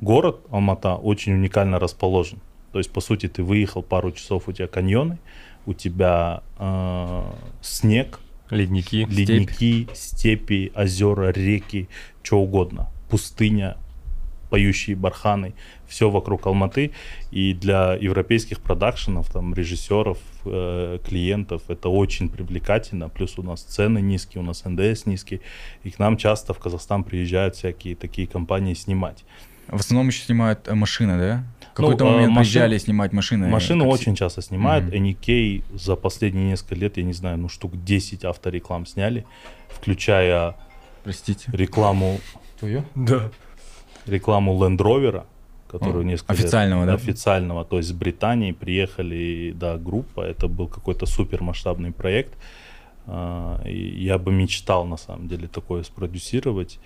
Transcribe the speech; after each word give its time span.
город 0.00 0.40
Алмата 0.50 0.94
очень 0.94 1.34
уникально 1.34 1.78
расположен. 1.78 2.40
То 2.72 2.78
есть, 2.78 2.90
по 2.90 3.00
сути, 3.00 3.28
ты 3.28 3.42
выехал 3.42 3.82
пару 3.82 4.12
часов, 4.12 4.48
у 4.48 4.52
тебя 4.52 4.68
каньоны, 4.68 5.18
у 5.66 5.74
тебя 5.74 6.42
э, 6.58 7.22
снег, 7.62 8.20
Ледники. 8.50 9.06
ледники, 9.08 9.88
степи, 9.94 10.72
озера, 10.74 11.30
реки, 11.32 11.88
что 12.22 12.40
угодно, 12.40 12.88
пустыня, 13.08 13.76
поющие 14.50 14.96
барханы, 14.96 15.54
все 15.86 16.10
вокруг 16.10 16.46
Алматы. 16.46 16.90
И 17.30 17.54
для 17.54 17.94
европейских 17.94 18.60
продакшенов, 18.60 19.30
там, 19.30 19.54
режиссеров, 19.54 20.18
э, 20.44 20.98
клиентов 21.06 21.62
это 21.68 21.88
очень 21.88 22.28
привлекательно. 22.28 23.08
Плюс 23.08 23.38
у 23.38 23.42
нас 23.42 23.62
цены 23.62 24.00
низкие, 24.00 24.42
у 24.42 24.44
нас 24.44 24.64
НДС 24.64 25.06
низкий. 25.06 25.40
И 25.84 25.90
к 25.90 25.98
нам 25.98 26.16
часто 26.16 26.52
в 26.52 26.58
Казахстан 26.58 27.04
приезжают 27.04 27.54
всякие 27.54 27.94
такие 27.94 28.26
компании 28.26 28.74
снимать. 28.74 29.24
В 29.68 29.78
основном 29.78 30.08
еще 30.08 30.24
снимают 30.24 30.66
э, 30.66 30.74
машины, 30.74 31.16
да? 31.16 31.44
В 31.80 31.82
Ну, 31.82 31.88
какой-то 31.88 32.04
э, 32.06 32.10
момент 32.12 32.32
машин- 32.32 32.52
приезжали 32.52 32.78
снимать 32.78 33.12
машины. 33.12 33.48
Машины 33.48 33.84
как 33.84 33.92
очень 33.92 34.14
часто 34.14 34.42
снимают. 34.42 34.92
NK 34.92 35.62
за 35.74 35.96
последние 35.96 36.46
несколько 36.50 36.74
лет, 36.74 36.96
я 36.96 37.02
не 37.02 37.12
знаю, 37.14 37.38
ну 37.38 37.48
штук 37.48 37.72
10 37.84 38.24
автореклам 38.24 38.86
сняли, 38.86 39.24
включая 39.68 40.56
Простите. 41.04 41.50
рекламу 41.52 42.20
Твое? 42.58 42.84
Да. 42.94 43.30
рекламу 44.06 44.54
Land 44.62 44.78
Rover, 44.78 45.24
которую 45.68 46.00
О, 46.02 46.04
несколько 46.04 46.32
официального, 46.32 46.80
лет, 46.84 46.88
да? 46.88 46.94
Официального, 46.94 47.64
то 47.64 47.78
есть 47.78 47.88
с 47.88 47.92
Британии 47.92 48.52
приехали, 48.52 49.52
да, 49.56 49.76
группа, 49.78 50.20
это 50.20 50.48
был 50.48 50.68
какой-то 50.68 51.06
супер 51.06 51.42
масштабный 51.42 51.92
проект. 51.92 52.34
А, 53.06 53.62
и 53.66 54.04
я 54.04 54.18
бы 54.18 54.30
мечтал, 54.32 54.84
на 54.84 54.96
самом 54.96 55.26
деле, 55.28 55.48
такое 55.48 55.82
спродюсировать. 55.82 56.78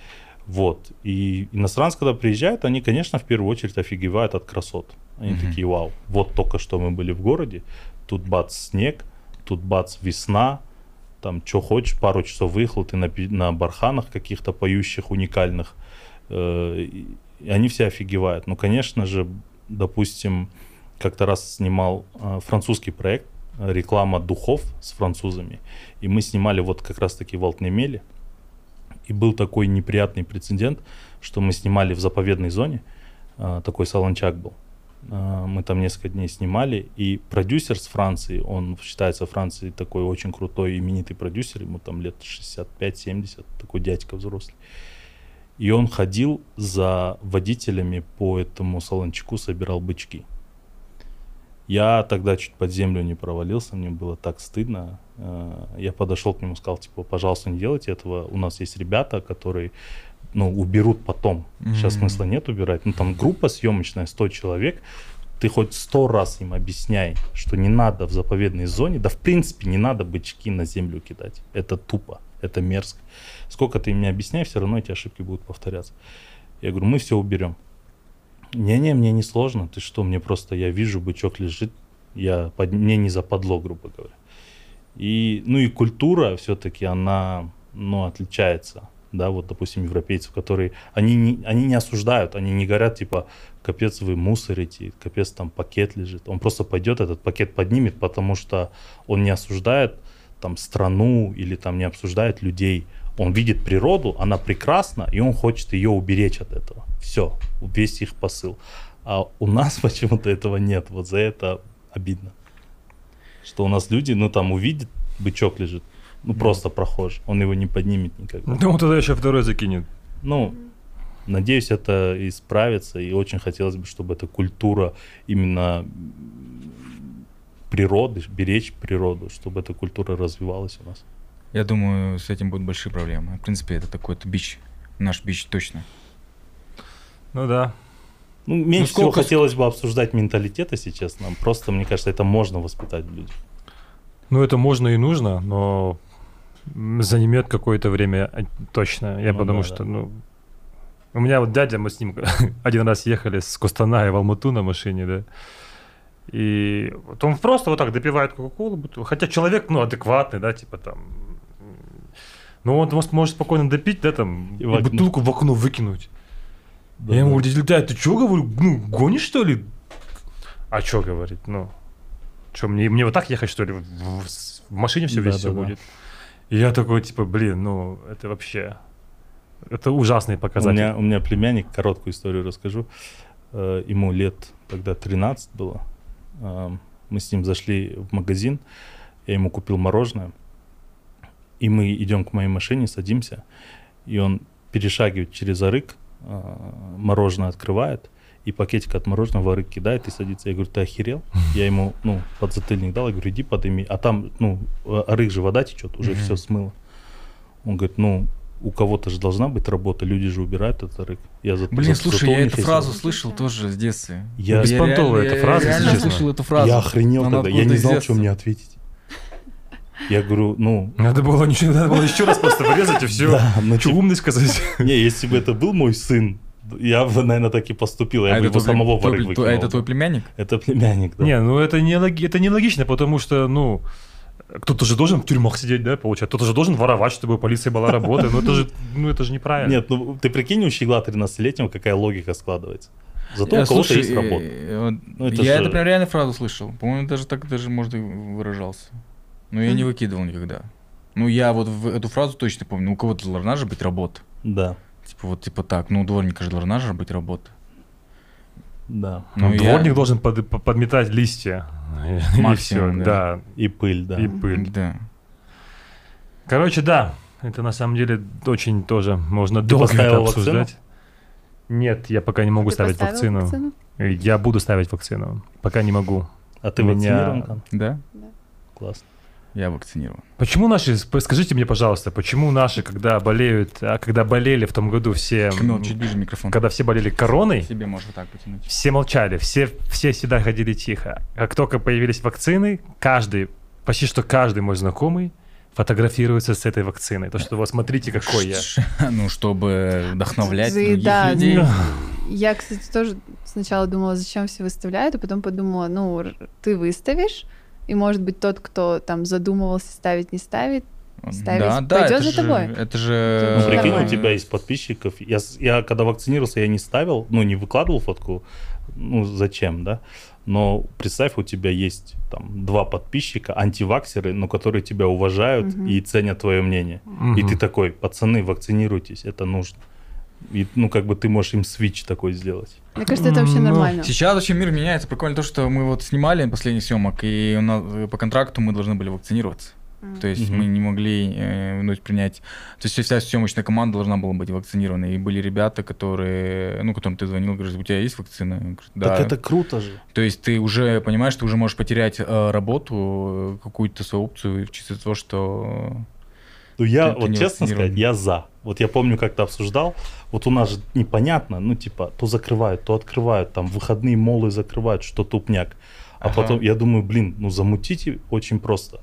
Вот. 0.46 0.92
И 1.02 1.48
иностранцы, 1.52 1.98
когда 1.98 2.14
приезжают, 2.14 2.64
они, 2.64 2.80
конечно, 2.80 3.18
в 3.18 3.24
первую 3.24 3.50
очередь 3.50 3.78
офигевают 3.78 4.34
от 4.34 4.44
красот. 4.44 4.86
Они 5.18 5.32
Мгм. 5.32 5.40
такие, 5.40 5.66
вау, 5.66 5.92
вот 6.08 6.34
только 6.34 6.58
что 6.58 6.78
мы 6.78 6.90
были 6.90 7.12
в 7.12 7.20
городе, 7.20 7.62
тут 8.06 8.22
бац 8.28 8.54
снег, 8.54 9.04
тут 9.44 9.60
бац 9.60 9.98
весна, 10.02 10.60
там 11.22 11.40
что 11.44 11.60
хочешь, 11.60 11.98
пару 11.98 12.22
часов 12.22 12.52
выехал, 12.52 12.84
ты 12.84 12.96
на, 12.96 13.10
на 13.30 13.52
барханах 13.52 14.10
каких-то 14.10 14.52
поющих, 14.52 15.10
уникальных, 15.10 15.74
Э, 16.30 16.78
и 16.78 17.06
и 17.40 17.50
они 17.50 17.68
все 17.68 17.86
офигевают. 17.86 18.46
Ну, 18.46 18.56
конечно 18.56 19.06
же, 19.06 19.26
допустим, 19.68 20.48
как-то 20.98 21.26
раз 21.26 21.56
снимал 21.56 22.04
э, 22.14 22.40
французский 22.42 22.90
проект, 22.90 23.26
э, 23.58 23.72
реклама 23.72 24.20
духов 24.20 24.62
с 24.80 24.92
французами, 24.92 25.60
и 26.00 26.08
мы 26.08 26.22
снимали 26.22 26.60
вот 26.60 26.80
как 26.80 26.98
раз-таки 26.98 27.36
в 27.36 27.44
Алтнемеле, 27.44 28.02
и 29.06 29.12
был 29.12 29.32
такой 29.32 29.66
неприятный 29.66 30.24
прецедент, 30.24 30.80
что 31.20 31.40
мы 31.40 31.52
снимали 31.52 31.94
в 31.94 32.00
заповедной 32.00 32.50
зоне, 32.50 32.82
э, 33.38 33.62
такой 33.64 33.86
салончак 33.86 34.36
был. 34.36 34.52
Э, 35.10 35.46
Мы 35.46 35.62
там 35.62 35.80
несколько 35.80 36.08
дней 36.08 36.28
снимали, 36.28 36.88
и 36.96 37.20
продюсер 37.30 37.78
с 37.78 37.86
Франции, 37.86 38.40
он 38.40 38.78
считается 38.82 39.26
Франции 39.26 39.70
такой 39.70 40.02
очень 40.02 40.32
крутой, 40.32 40.78
именитый 40.78 41.16
продюсер, 41.16 41.62
ему 41.62 41.78
там 41.78 42.02
лет 42.02 42.14
65-70, 42.20 43.44
такой 43.60 43.80
дядька 43.80 44.16
взрослый. 44.16 44.56
И 45.58 45.70
он 45.70 45.86
ходил 45.86 46.40
за 46.56 47.18
водителями 47.22 48.02
по 48.18 48.38
этому 48.40 48.80
салончику, 48.80 49.38
собирал 49.38 49.80
бычки. 49.80 50.24
Я 51.66 52.02
тогда 52.02 52.36
чуть 52.36 52.54
под 52.54 52.70
землю 52.70 53.02
не 53.02 53.14
провалился, 53.14 53.74
мне 53.76 53.88
было 53.90 54.16
так 54.16 54.40
стыдно. 54.40 54.98
Э, 55.16 55.66
Я 55.78 55.92
подошел 55.92 56.34
к 56.34 56.42
нему, 56.42 56.56
сказал, 56.56 56.78
типа, 56.78 57.02
пожалуйста, 57.02 57.50
не 57.50 57.58
делайте 57.58 57.92
этого. 57.92 58.24
У 58.26 58.36
нас 58.36 58.60
есть 58.60 58.76
ребята, 58.76 59.20
которые, 59.20 59.70
ну, 60.34 60.50
уберут 60.60 61.04
потом. 61.04 61.46
Сейчас 61.74 61.94
Мгм. 61.94 62.00
смысла 62.00 62.24
нет 62.24 62.48
убирать. 62.48 62.84
Ну, 62.86 62.92
там 62.92 63.14
группа 63.14 63.48
съемочная, 63.48 64.06
100 64.06 64.28
человек. 64.28 64.82
Ты 65.40 65.48
хоть 65.48 65.72
сто 65.74 66.06
раз 66.06 66.40
им 66.40 66.52
объясняй, 66.52 67.16
что 67.34 67.56
не 67.56 67.68
надо 67.68 68.06
в 68.06 68.12
заповедной 68.12 68.66
зоне, 68.66 68.98
да 68.98 69.08
в 69.08 69.16
принципе 69.16 69.68
не 69.70 69.78
надо 69.78 70.04
бычки 70.04 70.50
на 70.50 70.64
землю 70.64 71.00
кидать. 71.00 71.42
Это 71.54 71.76
тупо, 71.76 72.20
это 72.42 72.60
мерзко. 72.60 73.00
Сколько 73.48 73.78
ты 73.78 73.90
им 73.90 74.00
не 74.00 74.08
объясняй, 74.08 74.44
все 74.44 74.60
равно 74.60 74.78
эти 74.78 74.92
ошибки 74.92 75.22
будут 75.22 75.40
повторяться. 75.42 75.92
Я 76.62 76.70
говорю, 76.70 76.86
мы 76.86 76.98
все 76.98 77.16
уберем. 77.16 77.56
Не-не, 78.54 78.94
мне 78.94 79.12
не 79.12 79.22
сложно. 79.22 79.68
Ты 79.68 79.80
что, 79.80 80.04
мне 80.04 80.20
просто, 80.20 80.54
я 80.54 80.70
вижу, 80.70 81.00
бычок 81.00 81.40
лежит, 81.40 81.70
я 82.14 82.50
под, 82.56 82.72
мне 82.72 82.96
не 82.96 83.08
западло, 83.08 83.60
грубо 83.60 83.90
говоря. 83.96 84.14
И, 84.96 85.42
ну 85.46 85.58
и 85.58 85.68
культура 85.68 86.36
все-таки, 86.36 86.84
она, 86.84 87.50
ну, 87.72 88.04
отличается. 88.04 88.88
Да, 89.12 89.30
вот, 89.30 89.46
допустим, 89.46 89.84
европейцев, 89.84 90.32
которые, 90.32 90.72
они 90.92 91.14
не, 91.14 91.44
они 91.44 91.66
не 91.66 91.74
осуждают, 91.74 92.34
они 92.34 92.52
не 92.52 92.66
говорят, 92.66 92.96
типа, 92.96 93.28
капец, 93.62 94.00
вы 94.00 94.16
мусорите, 94.16 94.92
капец, 95.00 95.30
там 95.30 95.50
пакет 95.50 95.96
лежит. 95.96 96.28
Он 96.28 96.40
просто 96.40 96.64
пойдет, 96.64 97.00
этот 97.00 97.20
пакет 97.20 97.54
поднимет, 97.54 97.94
потому 97.98 98.34
что 98.34 98.72
он 99.06 99.22
не 99.22 99.30
осуждает 99.30 99.96
там 100.40 100.56
страну 100.56 101.32
или 101.32 101.54
там 101.54 101.78
не 101.78 101.84
обсуждает 101.84 102.42
людей. 102.42 102.86
Он 103.16 103.32
видит 103.32 103.64
природу, 103.64 104.16
она 104.18 104.38
прекрасна, 104.38 105.08
и 105.12 105.20
он 105.20 105.32
хочет 105.32 105.72
ее 105.72 105.90
уберечь 105.90 106.40
от 106.40 106.52
этого. 106.52 106.84
Все, 107.00 107.38
весь 107.60 108.02
их 108.02 108.14
посыл. 108.14 108.56
А 109.04 109.26
у 109.38 109.46
нас 109.46 109.78
почему-то 109.82 110.30
этого 110.30 110.56
нет. 110.56 110.86
Вот 110.90 111.08
за 111.08 111.18
это 111.18 111.60
обидно. 111.92 112.32
Что 113.44 113.64
у 113.64 113.68
нас 113.68 113.90
люди, 113.90 114.12
ну 114.12 114.30
там 114.30 114.52
увидит, 114.52 114.88
бычок 115.18 115.60
лежит, 115.60 115.82
ну 116.22 116.34
просто 116.34 116.70
прохожий, 116.70 117.22
он 117.26 117.40
его 117.42 117.54
не 117.54 117.66
поднимет 117.66 118.18
никогда. 118.18 118.56
Ну, 118.60 118.78
тогда 118.78 118.96
еще 118.96 119.14
второй 119.14 119.42
закинет. 119.42 119.84
Ну, 120.22 120.54
надеюсь, 121.26 121.70
это 121.70 122.16
исправится, 122.28 122.98
и 122.98 123.12
очень 123.12 123.38
хотелось 123.38 123.76
бы, 123.76 123.86
чтобы 123.86 124.14
эта 124.14 124.26
культура 124.26 124.94
именно 125.26 125.84
природы, 127.70 128.22
беречь 128.28 128.72
природу, 128.72 129.28
чтобы 129.28 129.60
эта 129.60 129.74
культура 129.74 130.16
развивалась 130.16 130.78
у 130.84 130.88
нас. 130.88 131.04
Я 131.54 131.64
думаю, 131.64 132.18
с 132.18 132.30
этим 132.30 132.50
будут 132.50 132.66
большие 132.66 132.92
проблемы. 132.92 133.36
В 133.38 133.40
принципе, 133.40 133.76
это 133.76 133.90
такой-то 133.90 134.28
бич. 134.28 134.58
Наш 134.98 135.24
бич 135.24 135.44
точно. 135.46 135.82
Ну 137.32 137.46
да. 137.46 137.72
Ну, 138.46 138.56
меньше 138.56 138.90
всего 138.92 139.02
сколько 139.04 139.22
с- 139.22 139.24
хотелось 139.24 139.54
бы 139.54 139.64
обсуждать 139.64 140.14
менталитет, 140.14 140.72
если 140.72 140.90
честно. 140.90 141.28
Просто, 141.40 141.70
мне 141.72 141.84
кажется, 141.84 142.10
это 142.10 142.24
можно 142.24 142.58
воспитать 142.60 143.04
в 143.04 143.14
людях. 143.14 143.34
Ну, 144.30 144.42
это 144.42 144.56
можно 144.56 144.88
и 144.88 144.96
нужно, 144.96 145.40
но 145.40 145.96
м, 146.74 147.02
займет 147.02 147.46
какое-то 147.48 147.88
время 147.90 148.30
а, 148.32 148.42
точно. 148.72 149.20
Я 149.20 149.32
Ну 149.32 149.38
потому 149.38 149.62
да, 149.62 149.68
что, 149.68 149.76
да. 149.78 149.84
ну... 149.84 150.12
У 151.12 151.20
меня 151.20 151.38
вот 151.38 151.52
дядя, 151.52 151.78
мы 151.78 151.88
с 151.88 152.00
ним 152.00 152.16
один 152.64 152.88
раз 152.88 153.06
ехали 153.06 153.38
с 153.38 153.56
Костаная 153.58 154.10
в 154.10 154.16
Алмату 154.16 154.50
на 154.50 154.62
машине, 154.62 155.06
да. 155.06 155.22
И 156.32 156.92
вот 157.06 157.22
он 157.22 157.36
просто 157.38 157.70
вот 157.70 157.76
так 157.76 157.92
допивает 157.92 158.32
Кока-Колу, 158.32 158.82
хотя 159.04 159.28
человек, 159.28 159.70
ну, 159.70 159.80
адекватный, 159.82 160.40
да, 160.40 160.52
типа 160.52 160.78
там... 160.78 160.98
Ну, 162.64 162.78
он 162.78 162.88
может, 162.92 163.12
может 163.12 163.34
спокойно 163.34 163.68
допить, 163.68 164.00
да, 164.00 164.12
там, 164.12 164.56
И 164.58 164.62
и 164.62 164.66
в 164.66 164.80
бутылку 164.82 165.20
в 165.20 165.28
окно 165.30 165.54
выкинуть. 165.54 166.08
Да, 166.98 167.12
я 167.14 167.20
ему 167.20 167.30
да. 167.30 167.42
говорю, 167.42 167.50
Виталий, 167.62 167.86
ты 167.86 167.94
что, 167.96 168.16
говорю, 168.16 168.44
ну, 168.58 168.78
гонишь, 168.88 169.22
что 169.22 169.42
ли? 169.44 169.64
А 170.70 170.80
что 170.80 171.02
говорит, 171.02 171.46
ну, 171.46 171.70
что, 172.52 172.68
мне, 172.68 172.88
мне 172.88 173.04
вот 173.04 173.12
так 173.14 173.28
ехать, 173.30 173.50
что 173.50 173.64
ли? 173.64 173.72
В, 173.72 173.82
в- 173.82 174.26
в 174.70 174.74
машине 174.74 175.06
все 175.08 175.16
Да, 175.22 175.30
весь 175.30 175.42
да, 175.42 175.50
да. 175.50 175.54
будет. 175.54 175.78
И 176.50 176.56
я 176.58 176.72
такой, 176.72 177.02
типа, 177.02 177.24
блин, 177.24 177.62
ну, 177.62 177.98
это 178.10 178.28
вообще... 178.28 178.76
Это 179.70 179.90
ужасный 179.90 180.34
У 180.36 180.38
показатель. 180.38 180.74
меня, 180.76 180.96
у 180.96 181.00
меня 181.00 181.20
племянник, 181.20 181.70
короткую 181.72 182.12
историю 182.12 182.44
расскажу. 182.44 182.86
Э, 183.52 183.82
Ему 183.86 184.12
лет 184.12 184.34
тогда 184.68 184.94
13 184.94 185.50
было. 185.54 185.80
Э, 186.40 186.70
Мы 187.10 187.20
с 187.20 187.30
ним 187.32 187.44
зашли 187.44 187.96
в 187.96 188.12
магазин, 188.12 188.58
я 189.26 189.34
ему 189.34 189.48
купил 189.50 189.76
мороженое. 189.78 190.32
И 191.64 191.68
мы 191.70 191.94
идем 191.94 192.24
к 192.24 192.34
моей 192.34 192.48
машине, 192.48 192.86
садимся, 192.86 193.42
и 194.04 194.18
он 194.18 194.40
перешагивает 194.70 195.32
через 195.32 195.62
арык, 195.62 195.96
э, 196.26 196.56
мороженое 196.98 197.48
открывает, 197.48 198.10
и 198.44 198.52
пакетик 198.52 198.94
от 198.94 199.06
мороженого 199.06 199.44
в 199.44 199.48
арык 199.48 199.68
кидает 199.70 200.06
и 200.06 200.10
садится. 200.10 200.50
Я 200.50 200.54
говорю, 200.56 200.70
ты 200.70 200.82
охерел? 200.82 201.22
Я 201.54 201.64
ему, 201.64 201.94
ну, 202.04 202.20
подзатыльник 202.38 202.92
дал, 202.92 203.06
я 203.08 203.12
говорю, 203.12 203.30
иди 203.30 203.42
подыми. 203.42 203.86
А 203.88 203.96
там, 203.96 204.30
ну, 204.40 204.58
арык 204.84 205.30
же 205.30 205.40
вода 205.40 205.64
течет, 205.64 205.96
уже 205.98 206.10
Мгм. 206.10 206.20
все 206.20 206.36
смыло. 206.36 206.72
Он 207.64 207.78
говорит, 207.78 207.96
ну, 207.96 208.26
у 208.60 208.70
кого-то 208.70 209.08
же 209.08 209.18
должна 209.18 209.48
быть 209.48 209.66
работа, 209.68 210.04
люди 210.04 210.28
же 210.28 210.42
убирают 210.42 210.82
этот 210.82 211.00
арык. 211.00 211.18
Я 211.42 211.56
за, 211.56 211.68
Блин, 211.68 211.94
за- 211.94 212.02
слушай, 212.02 212.28
я 212.28 212.40
эту 212.40 212.56
фразу 212.60 212.88
работа. 212.88 212.98
слышал 212.98 213.30
тоже 213.32 213.70
с 213.70 213.76
детства. 213.78 214.16
Я- 214.36 214.60
Беспонтовая 214.62 215.22
эта 215.24 215.36
фраза, 215.40 215.66
Я 215.68 215.78
реально 215.80 216.00
слышал 216.00 216.28
эту 216.28 216.42
фразу. 216.42 216.68
Я 216.68 216.76
охренел 216.78 217.24
Она 217.24 217.42
тогда, 217.42 217.48
я 217.58 217.64
не 217.64 217.76
знал, 217.78 218.02
что 218.02 218.12
мне 218.14 218.30
ответить. 218.30 218.73
Я 220.10 220.22
говорю, 220.22 220.56
ну, 220.58 220.92
Надо 220.98 221.22
было, 221.22 221.44
ничего, 221.44 221.72
надо 221.72 221.88
было 221.88 222.02
еще 222.02 222.24
раз 222.24 222.38
просто 222.38 222.64
вырезать 222.64 223.02
и 223.02 223.06
все. 223.06 223.30
да, 223.30 223.54
ну, 223.62 223.76
типа, 223.78 223.94
умный 223.94 224.16
сказать? 224.16 224.60
не, 224.78 224.94
если 224.98 225.26
бы 225.26 225.36
это 225.36 225.52
был 225.54 225.72
мой 225.72 225.94
сын, 225.94 226.38
я 226.80 227.04
бы, 227.04 227.22
наверное, 227.22 227.50
так 227.50 227.70
и 227.70 227.74
поступил. 227.74 228.26
Я 228.26 228.36
А 228.36 228.40
бы 228.40 228.46
его 228.46 228.60
самого 228.60 228.96
в 228.96 229.00
твой- 229.00 229.12
арык 229.12 229.22
твой- 229.22 229.28
выкинул. 229.36 229.48
а 229.48 229.52
это 229.52 229.68
твой 229.68 229.82
племянник? 229.84 230.24
Это 230.36 230.58
племянник, 230.58 231.14
да. 231.16 231.24
Не, 231.24 231.40
ну 231.40 231.58
это 231.58 231.80
не, 231.80 231.92
это 232.24 232.38
нелогично, 232.38 232.84
потому 232.84 233.18
что, 233.18 233.46
ну, 233.48 233.82
кто-то 234.60 234.84
же 234.84 234.96
должен 234.96 235.20
в 235.20 235.26
тюрьмах 235.26 235.56
сидеть, 235.58 235.82
да, 235.84 235.96
получается. 235.96 236.26
Кто-то 236.26 236.44
же 236.46 236.54
должен 236.54 236.74
воровать, 236.74 237.12
чтобы 237.12 237.34
у 237.34 237.38
полиции 237.38 237.70
была 237.70 237.90
работа. 237.92 238.28
Ну 238.30 238.40
это 238.40 238.52
же, 238.54 238.68
ну 238.96 239.08
это 239.08 239.24
же 239.24 239.32
неправильно. 239.32 239.72
Нет, 239.72 239.90
ну 239.90 240.18
ты 240.20 240.28
прикинь, 240.30 240.64
у 240.64 240.70
щегла 240.70 241.00
13-летнего 241.06 241.68
какая 241.68 241.94
логика 241.94 242.34
складывается. 242.34 242.90
Зато 243.36 243.56
Э, 243.56 243.62
у 243.62 243.66
кого-то 243.66 243.94
есть 243.94 244.14
работа. 244.14 244.44
э, 244.44 244.90
Ну, 245.18 245.26
это 245.26 245.42
я 245.42 245.56
же- 245.56 245.62
это 245.62 245.70
прям 245.70 245.84
реально 245.86 246.06
фразу 246.06 246.32
слышал. 246.32 246.72
По-моему, 246.80 247.08
даже 247.08 247.26
так 247.26 247.48
даже, 247.48 247.68
может, 247.70 247.94
и 247.94 247.98
выражался. 247.98 248.86
Но 249.54 249.62
я 249.62 249.72
не 249.72 249.84
выкидывал 249.84 250.24
никогда. 250.24 250.62
Ну, 251.14 251.28
я 251.28 251.52
вот 251.52 251.68
в- 251.68 251.86
эту 251.86 252.08
фразу 252.08 252.36
точно 252.36 252.66
помню. 252.66 252.86
Ну, 252.86 252.92
У 252.94 252.96
кого-то 252.96 253.30
должна 253.30 253.54
же 253.56 253.66
быть 253.66 253.80
работа. 253.82 254.20
Да, 254.42 254.74
Типа 255.04 255.28
вот, 255.28 255.42
типа 255.42 255.62
так. 255.62 255.90
Ну, 255.90 256.00
у 256.00 256.04
дворника 256.04 256.42
же 256.44 256.50
должна 256.50 256.78
же 256.80 256.92
быть 256.92 257.10
работа. 257.10 257.50
да. 258.88 259.22
Ну, 259.36 259.52
я- 259.52 259.58
дворник 259.58 259.94
должен 259.94 260.18
под- 260.18 260.48
по- 260.48 260.58
подметать 260.58 261.08
листья. 261.10 261.66
И 262.36 262.40
Максимум, 262.40 262.94
всё, 262.96 263.04
да. 263.04 263.36
да. 263.36 263.40
И 263.56 263.68
пыль, 263.68 264.04
да. 264.04 264.18
И 264.18 264.26
пыль. 264.28 264.68
Да. 264.70 264.96
Короче, 266.46 266.82
да, 266.82 267.14
это 267.42 267.62
на 267.62 267.72
самом 267.72 267.96
деле 267.96 268.20
очень 268.46 268.82
тоже 268.82 269.16
можно 269.16 269.60
Ты 269.62 269.68
долго 269.68 269.92
это 269.94 270.18
обсуждать. 270.18 270.76
Нет, 271.68 272.10
я 272.10 272.20
пока 272.20 272.44
не 272.44 272.50
могу 272.50 272.70
Ты 272.70 272.74
ставить 272.74 272.98
поставил 272.98 273.40
вакцину. 273.40 273.72
Я 273.98 274.36
буду 274.38 274.58
ставить 274.60 274.90
вакцину. 274.90 275.42
Пока 275.62 275.82
не 275.82 275.92
могу. 275.92 276.26
А 276.60 276.70
ты 276.70 276.82
меня- 276.82 276.94
вакцинирован 276.94 277.42
там? 277.42 277.62
Да? 277.72 277.98
Классно. 278.74 279.06
Я 279.54 279.70
вакцинирован. 279.70 280.20
Почему 280.36 280.66
наши, 280.66 280.96
скажите 280.96 281.54
мне, 281.54 281.64
пожалуйста, 281.64 282.10
почему 282.10 282.50
наши, 282.50 282.82
когда 282.82 283.20
болеют, 283.20 283.78
а 283.82 283.98
когда 283.98 284.24
болели 284.24 284.66
в 284.66 284.72
том 284.72 284.90
году 284.90 285.12
все, 285.12 285.52
Камил, 285.56 285.80
чуть 285.80 285.96
ближе 285.96 286.16
микрофон. 286.16 286.50
когда 286.50 286.68
все 286.68 286.82
болели 286.82 287.08
короной, 287.08 287.62
Себе 287.62 287.86
можно 287.86 288.12
так 288.12 288.26
потянуть. 288.28 288.66
все 288.66 288.90
молчали, 288.90 289.38
все, 289.38 289.70
все 289.88 290.10
всегда 290.10 290.40
ходили 290.40 290.72
тихо. 290.72 291.22
Как 291.36 291.54
только 291.54 291.78
появились 291.78 292.20
вакцины, 292.22 292.80
каждый, 292.98 293.48
почти 293.84 294.06
что 294.06 294.24
каждый 294.24 294.60
мой 294.60 294.74
знакомый 294.74 295.32
фотографируется 295.74 296.54
с 296.54 296.66
этой 296.66 296.82
вакциной. 296.82 297.30
То, 297.30 297.38
что 297.38 297.56
вот 297.56 297.68
смотрите, 297.68 298.12
какой 298.12 298.48
я. 298.48 298.58
Ну, 299.10 299.28
чтобы 299.28 300.10
вдохновлять 300.14 300.72
других 300.72 301.02
да, 301.02 301.32
людей. 301.32 301.60
Я, 302.28 302.54
кстати, 302.54 302.90
тоже 302.90 303.16
сначала 303.44 303.86
думала, 303.86 304.16
зачем 304.16 304.46
все 304.46 304.62
выставляют, 304.62 305.14
а 305.14 305.18
потом 305.18 305.42
подумала, 305.42 305.88
ну, 305.88 306.24
ты 306.62 306.76
выставишь, 306.76 307.44
и, 307.86 307.94
может 307.94 308.22
быть, 308.22 308.40
тот, 308.40 308.60
кто 308.60 308.98
там 308.98 309.24
задумывался 309.26 309.92
ставить, 309.92 310.32
не 310.32 310.38
ставит, 310.38 310.84
ставить, 311.32 311.60
Да, 311.60 311.80
да, 311.80 312.00
пойдет 312.00 312.20
это 312.20 312.24
за 312.24 312.30
же, 312.32 312.42
тобой. 312.42 312.64
это 312.76 312.98
же... 312.98 313.56
Ну, 313.60 313.68
прикинь, 313.70 314.04
у 314.04 314.06
тебя 314.08 314.30
есть 314.30 314.48
подписчиков. 314.48 315.14
Я, 315.20 315.38
я 315.58 315.82
когда 315.82 316.04
вакцинировался, 316.04 316.60
я 316.60 316.68
не 316.68 316.78
ставил, 316.78 317.26
ну, 317.30 317.42
не 317.42 317.56
выкладывал 317.56 318.00
фотку. 318.00 318.44
Ну, 318.96 319.24
зачем, 319.24 319.84
да? 319.84 320.00
Но 320.46 320.84
представь, 320.98 321.32
у 321.36 321.42
тебя 321.42 321.70
есть 321.70 322.16
там 322.30 322.66
два 322.66 322.84
подписчика, 322.84 323.58
антиваксеры, 323.58 324.34
но 324.34 324.46
которые 324.46 324.82
тебя 324.82 325.08
уважают 325.08 325.74
Мгм. 325.74 325.86
и 325.86 326.00
ценят 326.02 326.40
твое 326.40 326.60
мнение. 326.60 327.00
И 327.06 327.08
Мгм. 327.40 327.48
ты 327.48 327.56
такой, 327.56 327.90
пацаны, 327.92 328.42
вакцинируйтесь, 328.44 329.24
это 329.24 329.46
нужно. 329.46 329.78
И, 330.52 330.66
ну, 330.74 330.88
как 330.88 331.06
бы 331.06 331.16
ты 331.16 331.28
можешь 331.28 331.54
им 331.54 331.64
свич 331.64 332.04
такой 332.04 332.32
сделать. 332.32 332.76
Мне 332.94 333.06
кажется, 333.06 333.30
это 333.30 333.40
вообще 333.40 333.56
Ну, 333.58 333.70
нормально. 333.70 334.04
Сейчас 334.04 334.34
вообще 334.34 334.54
мир 334.54 334.70
меняется. 334.70 335.08
Прикольно 335.08 335.34
то, 335.36 335.42
что 335.42 335.68
мы 335.68 335.84
вот 335.84 336.02
снимали 336.02 336.48
последний 336.48 336.80
съемок, 336.80 337.20
и 337.22 337.56
у 337.58 337.62
нас 337.62 337.82
э, 337.86 338.08
по 338.08 338.16
контракту 338.18 338.60
мы 338.60 338.72
должны 338.72 338.94
были 338.94 339.08
вакцинироваться. 339.08 339.70
М. 340.02 340.16
То 340.20 340.28
есть 340.28 340.50
Мгм. 340.50 340.58
мы 340.58 340.64
не 340.66 340.80
могли 340.80 341.32
э, 341.34 341.82
ну, 341.82 341.96
принять... 341.96 342.36
То 342.78 342.86
есть 342.88 343.00
вся 343.02 343.20
съемочная 343.20 343.64
команда 343.64 343.98
должна 343.98 344.16
была 344.18 344.32
быть 344.34 344.50
вакцинирована. 344.50 345.06
И 345.06 345.18
были 345.18 345.40
ребята, 345.40 345.82
которые... 345.82 346.82
Ну, 346.82 346.92
которым 346.94 347.16
ты 347.16 347.26
звонил, 347.26 347.54
говоришь, 347.54 347.74
у 347.74 347.82
тебя 347.82 348.00
есть 348.00 348.18
вакцина? 348.18 348.56
Говорю, 348.58 348.76
Да. 348.94 349.16
Так 349.16 349.26
это 349.26 349.36
круто 349.38 349.80
же. 349.80 350.00
То 350.12 350.20
есть 350.20 350.42
ты 350.42 350.60
уже 350.60 351.00
понимаешь, 351.00 351.34
ты 351.34 351.44
уже 351.46 351.56
можешь 351.56 351.76
потерять 351.76 352.20
э, 352.20 352.50
работу, 352.50 353.56
э, 353.56 353.64
какую-то 353.64 354.04
свою 354.04 354.24
опцию, 354.24 354.66
чисто 354.66 354.92
из-за 354.92 355.02
того, 355.04 355.14
что... 355.14 355.96
Ну, 356.76 356.84
я, 356.84 357.10
Ты- 357.10 357.14
ты 357.14 357.20
вот 357.20 357.30
не 357.30 357.36
честно 357.36 357.66
сказать, 357.68 357.92
я 357.94 358.14
за. 358.14 358.46
Вот 358.64 358.80
я 358.80 358.88
помню, 358.88 359.16
как-то 359.16 359.44
обсуждал, 359.44 359.94
вот 360.34 360.48
у 360.48 360.50
нас 360.50 360.70
же 360.70 360.80
непонятно, 360.94 361.60
ну, 361.60 361.76
типа, 361.76 362.10
то 362.18 362.26
закрывают, 362.26 362.82
то 362.82 362.94
открывают, 362.96 363.52
там, 363.52 363.68
выходные 363.68 364.16
молы 364.16 364.50
закрывают, 364.50 365.04
что 365.04 365.22
тупняк. 365.22 365.76
А 366.18 366.26
Ага. 366.26 366.34
потом 366.34 366.60
я 366.60 366.74
думаю, 366.74 367.04
блин, 367.04 367.36
ну, 367.38 367.50
замутите 367.50 368.18
очень 368.30 368.58
просто. 368.58 368.98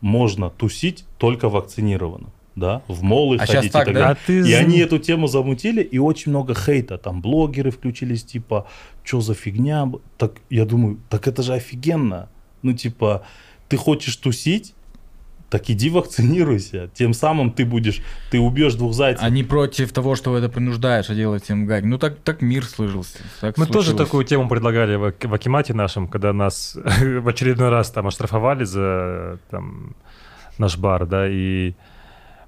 Можно 0.00 0.50
тусить 0.50 1.04
только 1.18 1.48
вакцинированным, 1.48 2.32
да, 2.56 2.82
в 2.88 3.04
молы 3.04 3.36
А 3.36 3.46
ходить 3.46 3.70
так, 3.70 3.82
и 3.82 3.84
так 3.84 3.94
да? 3.94 4.00
далее. 4.00 4.16
А 4.20 4.26
ты 4.26 4.50
И 4.50 4.52
они 4.52 4.78
эту 4.78 4.98
тему 4.98 5.28
замутили, 5.28 5.80
и 5.80 5.98
очень 5.98 6.30
много 6.32 6.54
хейта. 6.56 6.98
Там 6.98 7.20
блогеры 7.20 7.70
включились, 7.70 8.24
типа, 8.24 8.66
что 9.04 9.20
за 9.20 9.34
фигня? 9.34 9.88
Так 10.18 10.32
я 10.50 10.64
думаю, 10.64 10.98
так 11.08 11.28
это 11.28 11.44
же 11.44 11.54
офигенно. 11.54 12.28
Ну, 12.62 12.72
типа, 12.72 13.22
ты 13.68 13.76
хочешь 13.76 14.16
тусить, 14.16 14.74
так 15.54 15.70
иди 15.70 15.88
вакцинируйся. 15.88 16.90
Тем 16.94 17.14
самым 17.14 17.52
ты 17.52 17.64
будешь, 17.64 18.02
ты 18.32 18.40
убьешь 18.40 18.74
двух 18.74 18.92
зайцев. 18.92 19.22
Они 19.22 19.44
против 19.44 19.92
того, 19.92 20.16
что 20.16 20.36
это 20.36 20.48
принуждаешь, 20.48 21.08
а 21.10 21.14
делать 21.14 21.48
им 21.48 21.64
гайки. 21.64 21.84
Ну, 21.84 21.96
так, 21.96 22.16
так 22.24 22.42
мир 22.42 22.64
сложился. 22.64 23.18
так 23.40 23.56
Мы 23.56 23.66
тоже 23.66 23.90
случилось. 23.90 24.08
такую 24.08 24.24
тему 24.24 24.48
предлагали 24.48 24.96
в, 24.96 25.14
в 25.16 25.32
Акимате 25.32 25.72
нашем, 25.72 26.08
когда 26.08 26.32
нас 26.32 26.76
в 27.00 27.28
очередной 27.28 27.68
раз 27.68 27.92
там 27.92 28.08
оштрафовали 28.08 28.64
за 28.64 29.38
там, 29.48 29.94
наш 30.58 30.76
бар, 30.76 31.06
да, 31.06 31.28
и 31.28 31.74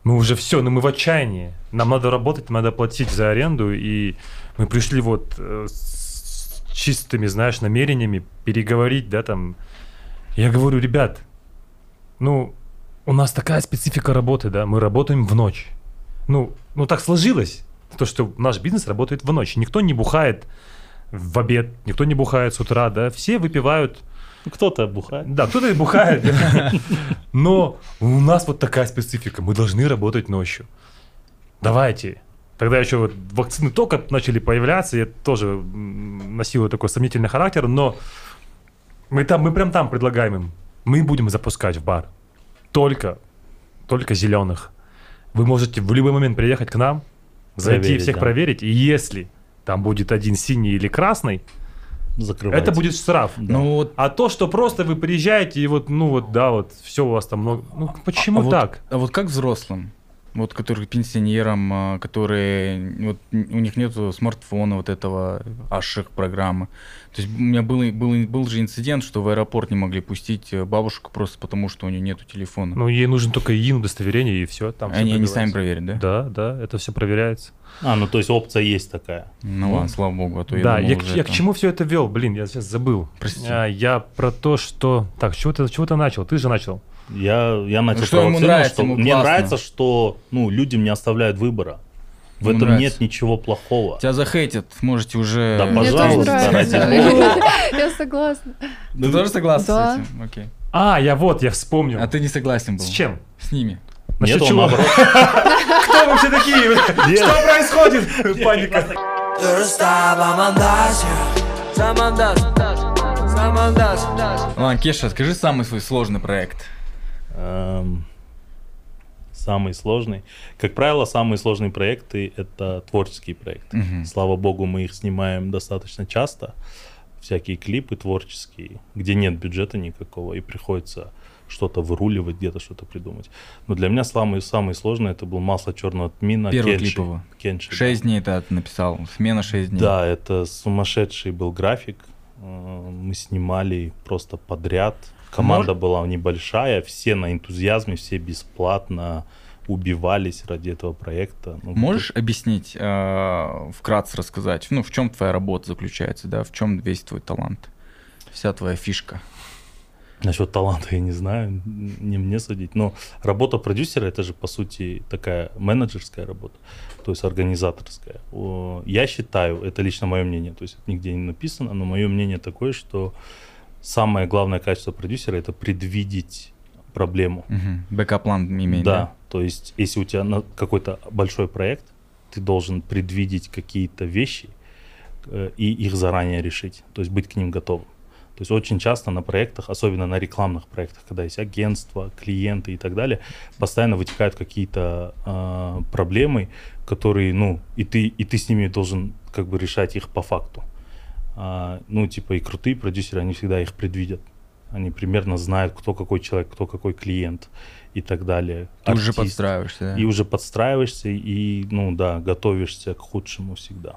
мы 0.03 0.17
уже 0.17 0.35
все, 0.35 0.61
ну 0.61 0.71
мы 0.71 0.81
в 0.81 0.87
отчаянии. 0.89 1.53
Нам 1.71 1.91
надо 1.91 2.11
работать, 2.11 2.51
надо 2.51 2.73
платить 2.73 3.11
за 3.11 3.31
аренду, 3.31 3.73
и 3.73 4.17
мы 4.57 4.67
пришли 4.67 5.01
вот 5.01 5.33
э, 5.39 5.67
с 5.69 6.61
чистыми, 6.73 7.27
знаешь, 7.27 7.61
намерениями 7.61 8.25
переговорить, 8.45 9.09
да, 9.09 9.23
там. 9.23 9.55
Я 10.35 10.51
говорю, 10.51 10.81
ребят, 10.81 11.21
ну, 12.19 12.53
у 13.07 13.13
нас 13.13 13.33
такая 13.33 13.61
специфика 13.61 14.13
работы, 14.13 14.51
да, 14.51 14.67
мы 14.67 14.81
работаем 14.81 15.25
в 15.27 15.35
ночь. 15.35 15.69
Ну, 16.27 16.53
ну 16.75 16.87
так 16.87 17.01
сложилось, 17.01 17.65
то, 17.97 18.05
что 18.05 18.33
наш 18.37 18.61
бизнес 18.61 18.89
работает 18.89 19.23
в 19.23 19.33
ночь. 19.33 19.57
Никто 19.57 19.81
не 19.81 19.95
бухает 19.95 20.45
в 21.13 21.39
обед, 21.39 21.71
никто 21.87 22.05
не 22.05 22.15
бухает 22.15 22.53
с 22.53 22.61
утра, 22.61 22.91
да, 22.91 23.11
все 23.11 23.39
выпивают, 23.39 24.03
Кто-то 24.51 24.89
бухает. 24.89 25.33
да, 25.33 25.47
кто-то 25.47 25.69
и 25.69 25.73
бухает, 25.73 26.25
но 27.33 27.79
у 28.01 28.21
нас 28.21 28.49
вот 28.49 28.59
такая 28.59 28.87
специфика, 28.87 29.41
мы 29.41 29.55
должны 29.55 29.87
работать 29.87 30.29
ночью. 30.29 30.67
Давайте. 31.63 32.21
Тогда 32.59 32.79
еще 32.79 32.97
вот 32.97 33.13
вакцины 33.33 33.71
только 33.71 34.03
начали 34.11 34.39
появляться, 34.41 34.97
я 34.97 35.07
тоже 35.07 35.47
носил 35.47 36.69
такой 36.69 36.89
сомнительный 36.89 37.29
характер, 37.29 37.69
но 37.69 37.97
мы 39.11 39.25
там, 39.25 39.43
мы 39.43 39.53
прям 39.53 39.71
там 39.71 39.91
предлагаем 39.91 40.35
им, 40.35 40.53
мы 40.85 41.05
будем 41.05 41.29
запускать 41.31 41.77
в 41.77 41.85
бар 41.85 42.09
только, 42.73 43.19
только 43.87 44.15
зеленых. 44.15 44.73
Вы 45.35 45.47
можете 45.47 45.81
в 45.81 45.93
любой 45.93 46.13
момент 46.13 46.37
приехать 46.37 46.71
к 46.71 46.77
нам, 46.77 47.03
зайти 47.57 47.81
Проверить, 47.81 48.03
всех 48.03 48.15
да. 48.17 48.21
проверить, 48.21 48.63
и 48.63 48.69
если 48.69 49.29
там 49.65 49.83
будет 49.83 50.13
один 50.13 50.35
синий 50.37 50.71
или 50.71 50.89
красный, 50.89 51.43
закрывайте. 52.17 52.63
Это 52.63 52.73
будет 52.73 52.95
штраф. 52.95 53.33
Ну 53.37 53.75
вот 53.75 53.93
А 53.97 54.09
то, 54.09 54.29
что 54.29 54.49
просто 54.49 54.85
вы 54.85 54.97
приезжаете 54.97 55.61
и 55.61 55.67
вот, 55.67 55.89
ну 55.89 56.09
вот, 56.09 56.33
да, 56.33 56.51
вот, 56.51 56.73
все 56.83 57.05
у 57.05 57.11
вас 57.11 57.27
там 57.27 57.41
много. 57.41 57.65
Ну, 57.77 57.91
почему 58.05 58.41
а 58.41 58.43
вот- 58.45 58.51
так? 58.51 58.81
А 58.91 58.99
вот 58.99 59.11
как 59.11 59.27
взрослым? 59.27 59.93
Вот, 60.37 60.53
которые 60.53 60.87
пенсионерам, 60.87 61.73
а, 61.73 61.99
которые 61.99 62.95
вот, 63.01 63.19
у 63.33 63.59
них 63.59 63.77
нету 63.77 64.13
смартфона 64.13 64.77
вот 64.77 64.91
этого 64.91 65.43
аших 65.71 66.11
программы. 66.11 66.67
То 67.15 67.23
есть 67.23 67.35
у 67.35 67.41
меня 67.41 67.63
был, 67.63 67.91
был, 67.93 68.27
был 68.27 68.47
же 68.47 68.61
инцидент, 68.61 69.03
что 69.03 69.23
в 69.23 69.29
аэропорт 69.29 69.71
не 69.71 69.77
могли 69.79 70.03
пустить 70.03 70.53
э, 70.53 70.67
бабушку 70.67 71.11
просто 71.11 71.39
потому, 71.39 71.71
что 71.71 71.87
у 71.87 71.89
нее 71.89 72.01
нету 72.01 72.27
телефона. 72.31 72.77
Ну, 72.77 72.89
ей 72.89 73.07
нужен 73.07 73.33
только 73.33 73.55
ИИН, 73.57 73.77
удостоверение, 73.77 74.43
и 74.43 74.45
все. 74.45 74.73
Там 74.73 74.93
они, 74.93 75.15
они 75.15 75.27
сами 75.27 75.51
проверят, 75.51 75.87
да? 75.87 75.95
Да, 75.95 76.23
да, 76.29 76.63
это 76.63 76.77
все 76.77 76.93
проверяется. 76.93 77.53
А, 77.81 77.97
ну 77.97 78.07
то 78.07 78.19
есть 78.19 78.29
опция 78.29 78.63
есть 78.63 78.91
такая. 78.91 79.33
Ну 79.43 79.73
ладно, 79.73 79.89
слава 79.89 80.13
богу, 80.13 80.41
а 80.41 80.45
то 80.45 80.57
я 80.57 80.63
да, 80.63 80.77
думал 80.77 80.91
я, 80.91 80.97
к- 80.97 81.03
уже 81.03 81.17
я 81.17 81.23
к 81.25 81.27
там- 81.29 81.35
чему 81.37 81.53
все 81.55 81.71
это 81.71 81.85
вел? 81.85 82.09
Блин, 82.09 82.35
я 82.35 82.47
сейчас 82.47 82.65
забыл. 82.65 83.09
Прости. 83.19 83.47
А, 83.49 83.65
я 83.65 84.01
про 84.01 84.31
то, 84.31 84.59
что... 84.59 85.07
Так, 85.19 85.35
с 85.35 85.39
чего 85.39 85.55
ты, 85.55 85.67
с 85.67 85.71
чего 85.71 85.87
ты 85.87 85.97
начал? 85.97 86.27
Ты 86.27 86.37
же 86.37 86.49
начал. 86.51 86.83
Я, 87.11 87.63
я 87.67 87.83
начал 87.83 88.01
Ну, 88.01 88.07
что 88.07 88.23
ему 88.23 88.39
нравится, 88.41 88.73
что 88.75 88.83
ему 88.83 88.97
мне 88.97 89.13
классно. 89.13 89.31
нравится, 89.31 89.57
что 89.59 90.17
ну, 90.31 90.51
людям 90.51 90.83
не 90.85 90.91
оставляют 90.91 91.39
выбора. 91.39 91.79
В 92.41 92.49
Ему 92.49 92.59
этом 92.59 92.69
нравится. 92.69 92.83
нет 92.83 93.01
ничего 93.01 93.37
плохого. 93.39 93.99
Тебя 93.99 94.13
захейтят, 94.13 94.67
можете 94.83 95.17
уже... 95.17 95.57
Да, 95.59 95.67
Мне 95.67 95.91
тоже 95.91 95.97
Пожалуйста, 96.05 96.33
нравится. 96.51 96.79
ради 96.81 97.77
Я 97.79 97.91
согласна. 97.97 98.53
Ты 98.93 99.13
тоже 99.13 99.29
согласен 99.31 99.65
Да. 99.69 99.95
с 99.95 99.99
этим? 100.01 100.23
Окей. 100.23 100.45
А, 100.73 101.01
я 101.01 101.17
вот, 101.17 101.43
я 101.43 101.51
вспомнил. 101.51 102.03
А 102.03 102.07
ты 102.09 102.21
не 102.21 102.29
согласен 102.29 102.77
был? 102.77 102.85
С 102.85 102.89
чем? 102.89 103.19
С 103.39 103.53
ними. 103.53 103.79
Насчет 104.19 104.41
Нет, 104.41 104.43
он 104.43 104.49
чего? 104.49 104.61
наоборот. 104.67 104.87
Кто 105.85 106.11
вы 106.11 106.19
все 106.19 106.31
такие? 106.31 106.77
Что 107.17 107.43
происходит? 107.43 108.45
Паника. 108.45 108.85
Ладно, 114.57 114.79
Кеша, 114.79 115.11
скажи 115.11 115.35
самый 115.35 115.65
свой 115.65 115.81
сложный 115.81 116.21
проект. 116.21 116.65
Эм, 117.37 118.05
Самый 119.33 119.75
сложный. 119.75 120.25
Как 120.59 120.75
правило, 120.75 121.05
самые 121.05 121.37
сложные 121.37 121.71
проекты— 121.71 122.33
это 122.37 122.83
творческие 122.91 123.37
проекты. 123.37 123.77
Мгм. 123.77 124.05
Слава 124.07 124.37
богу, 124.37 124.65
мы 124.65 124.85
их 124.85 124.95
снимаем 124.95 125.51
достаточно 125.51 126.07
часто. 126.07 126.55
Всякие 127.21 127.57
клипы 127.59 127.97
творческие, 127.97 128.81
где 128.95 129.15
нет 129.15 129.39
бюджета 129.39 129.77
никакого, 129.79 130.33
и 130.35 130.41
приходится 130.41 131.13
что-то 131.49 131.83
выруливать, 131.83 132.37
где-то 132.37 132.61
что-то 132.61 132.87
придумать. 132.87 133.31
Но 133.67 133.75
для 133.75 133.89
меня 133.89 134.05
самый, 134.05 134.41
самый 134.41 134.75
сложный 134.75 135.13
это 135.13 135.27
был 135.27 135.39
масло 135.41 135.75
черного 135.75 136.11
тмина. 136.11 136.51
Первый 136.51 136.73
Кенши. 136.79 136.85
клип 136.87 136.99
его. 136.99 137.23
Кенши, 137.39 137.71
да. 137.71 137.77
Шесть 137.77 138.03
дней 138.03 138.21
ты 138.23 138.43
написал. 138.49 138.99
Смена 139.17 139.43
шесть 139.43 139.71
дней. 139.71 139.81
Да, 139.81 140.07
это 140.07 140.45
сумасшедший 140.47 141.33
был 141.33 141.53
график. 141.53 141.99
Э, 142.39 142.91
Мы 142.91 143.15
снимали 143.15 143.93
просто 144.05 144.39
подряд. 144.39 144.97
Команда 145.37 145.75
была 145.75 146.07
небольшая, 146.07 146.83
все 146.83 147.15
на 147.15 147.33
энтузиазме, 147.33 147.97
все 147.97 148.19
бесплатно 148.19 149.25
убивались 149.69 150.45
ради 150.47 150.71
этого 150.71 150.93
проекта. 150.93 151.59
Ну, 151.63 151.75
Можешь 151.75 152.13
объяснить, 152.15 152.77
э, 152.79 153.71
вкратце 153.73 154.17
рассказать, 154.17 154.69
ну, 154.71 154.83
в 154.83 154.91
чем 154.91 155.11
твоя 155.11 155.33
работа 155.33 155.69
заключается, 155.69 156.29
да, 156.29 156.45
в 156.45 156.53
чем 156.53 156.79
весь 156.79 157.03
твой 157.03 157.21
талант, 157.21 157.69
вся 158.33 158.53
твоя 158.53 158.77
фишка? 158.77 159.21
Насчет 160.25 160.51
таланта 160.51 160.89
я 160.93 161.01
не 161.01 161.13
знаю, 161.13 161.63
не 161.67 162.17
мне 162.17 162.39
судить. 162.39 162.75
Но 162.75 162.95
работа 163.23 163.59
продюсера 163.59 164.07
это 164.07 164.23
же 164.23 164.33
по 164.33 164.47
сути 164.47 165.03
такая 165.11 165.51
менеджерская 165.59 166.25
работа, 166.25 166.55
то 167.05 167.13
есть 167.13 167.23
организаторская. 167.25 168.21
Я 168.87 169.07
считаю, 169.07 169.63
это 169.63 169.83
лично 169.83 170.07
мое 170.07 170.25
мнение, 170.25 170.55
то 170.55 170.63
есть 170.63 170.75
это 170.75 170.91
нигде 170.91 171.13
не 171.13 171.19
написано, 171.19 171.75
но 171.75 171.85
мое 171.85 172.09
мнение 172.09 172.39
такое, 172.39 172.73
что 172.73 173.13
самое 173.87 174.27
главное 174.27 174.59
качество 174.59 174.93
продюсера 174.93 175.37
это 175.37 175.53
предвидеть 175.53 176.53
проблему. 176.93 177.45
Мгм. 177.49 177.87
Бэкап-план 177.91 178.49
иметь, 178.49 178.85
да, 178.85 178.93
да? 178.93 179.13
то 179.29 179.43
есть 179.43 179.75
если 179.77 180.01
у 180.01 180.05
тебя 180.05 180.43
какой-то 180.57 180.99
большой 181.11 181.47
проект, 181.47 181.85
ты 182.31 182.41
должен 182.41 182.83
предвидеть 182.83 183.49
какие-то 183.49 184.05
вещи 184.05 184.49
э, 185.27 185.51
и 185.57 185.73
их 185.73 185.95
заранее 185.95 186.43
решить, 186.43 186.83
то 186.95 187.01
есть 187.01 187.13
быть 187.13 187.29
к 187.29 187.37
ним 187.37 187.51
готовым. 187.51 187.87
То 188.37 188.43
есть 188.43 188.51
очень 188.51 188.79
часто 188.79 189.11
на 189.11 189.23
проектах, 189.23 189.71
особенно 189.71 190.07
на 190.07 190.19
рекламных 190.19 190.67
проектах, 190.67 191.05
когда 191.09 191.23
есть 191.23 191.39
агентство, 191.39 192.11
клиенты 192.21 192.73
и 192.73 192.77
так 192.77 192.95
далее, 192.95 193.21
постоянно 193.59 193.97
вытекают 193.97 194.35
какие-то 194.35 195.15
а, 195.25 195.81
проблемы, 195.91 196.51
которые, 196.87 197.33
ну, 197.33 197.61
и 197.77 197.85
ты, 197.85 198.09
и 198.09 198.25
ты 198.25 198.37
с 198.37 198.51
ними 198.51 198.69
должен 198.69 199.15
как 199.33 199.47
бы 199.47 199.59
решать 199.59 199.97
их 199.97 200.11
по 200.11 200.21
факту. 200.21 200.63
А, 201.37 201.81
ну, 201.89 202.07
типа 202.07 202.35
и 202.35 202.41
крутые 202.41 202.75
продюсеры, 202.77 203.21
они 203.21 203.35
всегда 203.35 203.61
их 203.61 203.73
предвидят. 203.75 204.21
Они 204.71 204.91
примерно 204.91 205.37
знают, 205.37 205.75
кто 205.77 205.95
какой 205.95 206.21
человек, 206.21 206.49
кто 206.51 206.67
какой 206.67 206.93
клиент 206.93 207.49
и 207.95 208.01
так 208.01 208.25
далее. 208.25 208.69
Ты 208.85 208.93
уже 208.93 209.11
Артист. 209.11 209.17
подстраиваешься, 209.19 209.81
да? 209.81 209.97
И 210.01 210.05
уже 210.05 210.25
подстраиваешься, 210.25 211.09
и, 211.09 211.65
ну 211.71 211.95
да, 211.95 212.21
готовишься 212.21 212.95
к 212.95 212.99
худшему 212.99 213.55
всегда. 213.55 213.97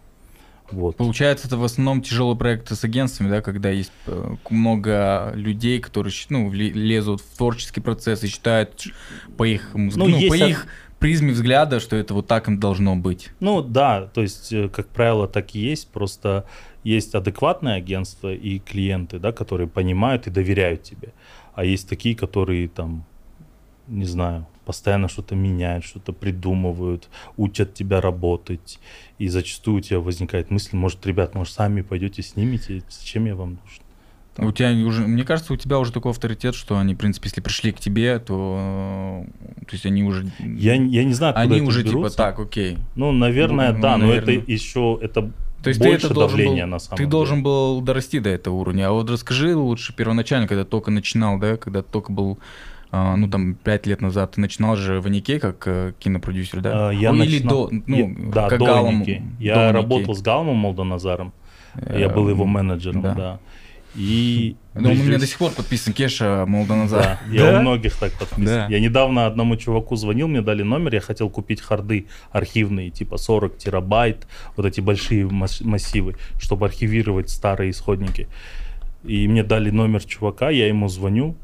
Вот. 0.71 0.97
Получается, 0.97 1.47
это 1.47 1.57
в 1.57 1.63
основном 1.63 2.01
тяжелые 2.01 2.37
проекты 2.37 2.75
с 2.75 2.83
агентствами, 2.83 3.29
да, 3.29 3.41
когда 3.41 3.69
есть 3.69 3.91
э, 4.05 4.35
много 4.49 5.31
людей, 5.33 5.79
которые 5.79 6.13
ну, 6.29 6.51
лезут 6.51 7.21
в 7.21 7.37
творческий 7.37 7.81
процесс 7.81 8.23
и 8.23 8.27
считают 8.27 8.83
по 9.35 9.45
их, 9.45 9.71
Ну, 9.73 10.07
ну, 10.07 10.29
по 10.29 10.35
их 10.35 10.67
призме 10.99 11.31
взгляда, 11.31 11.79
что 11.79 11.95
это 11.95 12.13
вот 12.13 12.27
так 12.27 12.47
им 12.47 12.59
должно 12.59 12.95
быть. 12.95 13.29
Ну 13.39 13.61
да, 13.61 14.09
то 14.13 14.21
есть, 14.21 14.53
э, 14.53 14.69
как 14.69 14.89
правило, 14.89 15.27
так 15.27 15.55
и 15.55 15.59
есть. 15.59 15.89
Просто 15.89 16.45
есть 16.83 17.15
адекватные 17.15 17.75
агентства 17.75 18.33
и 18.33 18.59
клиенты, 18.59 19.19
да, 19.19 19.31
которые 19.31 19.67
понимают 19.67 20.27
и 20.27 20.31
доверяют 20.31 20.83
тебе. 20.83 21.13
А 21.53 21.63
есть 21.65 21.89
такие, 21.89 22.15
которые 22.15 22.67
там, 22.69 23.03
не 23.87 24.05
знаю, 24.05 24.45
постоянно 24.65 25.07
что-то 25.09 25.35
меняют, 25.35 25.83
что-то 25.83 26.13
придумывают, 26.13 27.09
учат 27.37 27.73
тебя 27.73 28.01
работать. 28.01 28.79
И 29.17 29.27
зачастую 29.27 29.77
у 29.77 29.81
тебя 29.81 29.99
возникает 29.99 30.51
мысль, 30.51 30.75
может, 30.77 31.05
ребят, 31.07 31.35
может, 31.35 31.53
сами 31.53 31.81
пойдете 31.81 32.21
снимете, 32.21 32.83
зачем 32.89 33.25
я 33.25 33.35
вам 33.35 33.49
нужен? 33.63 33.83
Там. 34.35 34.45
У 34.45 34.51
тебя 34.51 34.69
уже, 34.87 35.01
мне 35.07 35.23
кажется, 35.23 35.53
у 35.53 35.57
тебя 35.57 35.79
уже 35.79 35.91
такой 35.91 36.11
авторитет, 36.11 36.53
что 36.53 36.77
они, 36.77 36.93
в 36.93 36.97
принципе, 36.99 37.27
если 37.29 37.41
пришли 37.41 37.71
к 37.71 37.79
тебе, 37.79 38.19
то, 38.19 39.25
э, 39.25 39.61
то 39.65 39.71
есть 39.71 39.85
они 39.87 40.03
уже, 40.03 40.31
Я, 40.39 40.75
я 40.75 41.03
не 41.03 41.13
знаю, 41.13 41.33
они 41.35 41.61
уже 41.61 41.83
берутся. 41.83 42.09
типа 42.11 42.15
так, 42.15 42.39
окей. 42.39 42.77
Ну, 42.95 43.11
наверное, 43.11 43.73
Ну, 43.73 43.81
да, 43.81 43.97
но 43.97 44.05
наверное. 44.05 44.37
это 44.37 44.51
еще 44.51 44.99
это 45.01 45.31
То 45.63 45.69
есть 45.69 45.79
больше 45.81 45.99
ты 46.01 46.05
это 46.07 46.13
должен 46.15 46.37
давления 46.37 46.63
был, 46.65 46.71
на 46.71 46.79
самом 46.79 46.97
ты 46.97 47.03
деле. 47.03 47.11
должен 47.11 47.43
был 47.43 47.81
дорасти 47.81 48.19
до 48.19 48.29
этого 48.29 48.55
уровня. 48.55 48.87
А 48.87 48.91
вот 48.91 49.09
расскажи 49.09 49.55
лучше 49.55 49.93
первоначально, 49.93 50.47
когда 50.47 50.63
только 50.63 50.89
начинал, 50.91 51.37
да, 51.37 51.57
когда 51.57 51.81
только 51.81 52.11
был, 52.13 52.39
а, 52.91 53.15
ну 53.17 53.27
там 53.29 53.55
пять 53.55 53.85
лет 53.85 53.99
назад, 54.01 54.31
ты 54.31 54.41
начинал 54.41 54.75
же 54.77 55.01
в 55.01 55.09
Нике 55.09 55.39
как 55.39 55.63
э, 55.67 55.93
кинопродюсер, 55.99 56.61
да? 56.61 56.89
А, 56.89 56.91
Я 56.91 57.11
Или 57.11 57.19
начинал- 57.35 57.69
до, 57.69 57.81
ну, 57.87 57.97
я- 57.97 58.31
да, 58.33 58.47
как 58.49 58.59
до 58.59 58.89
Ники. 58.91 59.21
до 59.37 59.43
Я 59.43 59.67
Ники. 59.67 59.73
работал 59.75 60.15
с 60.15 60.21
Галмом 60.21 60.55
Молдоназаром. 60.55 61.33
Я 61.95 62.09
был 62.09 62.29
его 62.29 62.45
менеджером, 62.45 63.01
да. 63.01 63.13
да. 63.13 63.39
И 63.99 64.55
Да, 64.75 64.89
он 64.89 64.99
у 64.99 65.03
меня 65.03 65.17
до 65.19 65.27
сих 65.27 65.37
пор 65.37 65.51
подписан 65.51 65.91
Кеша 65.93 66.45
Молдоназар. 66.47 67.01
Да, 67.01 67.19
я 67.33 67.51
Да? 67.51 67.57
у 67.57 67.61
многих 67.61 67.95
так 67.97 68.13
подписан. 68.13 68.45
Да. 68.45 68.67
Я 68.69 68.79
недавно 68.79 69.25
одному 69.27 69.57
чуваку 69.57 69.97
звонил, 69.97 70.29
мне 70.29 70.41
дали 70.41 70.63
номер, 70.63 70.93
я 70.95 71.01
хотел 71.01 71.29
купить 71.29 71.59
харды 71.59 72.05
архивные, 72.31 72.91
типа 72.91 73.17
40 73.17 73.57
терабайт, 73.57 74.25
вот 74.55 74.65
эти 74.65 74.79
большие 74.79 75.27
масс- 75.27 75.59
массивы, 75.61 76.15
чтобы 76.39 76.65
архивировать 76.65 77.29
старые 77.29 77.71
исходники. 77.71 78.29
И 79.03 79.27
мне 79.27 79.43
дали 79.43 79.69
номер 79.69 80.01
чувака, 80.05 80.49
я 80.49 80.67
ему 80.67 80.87
звоню, 80.87 81.35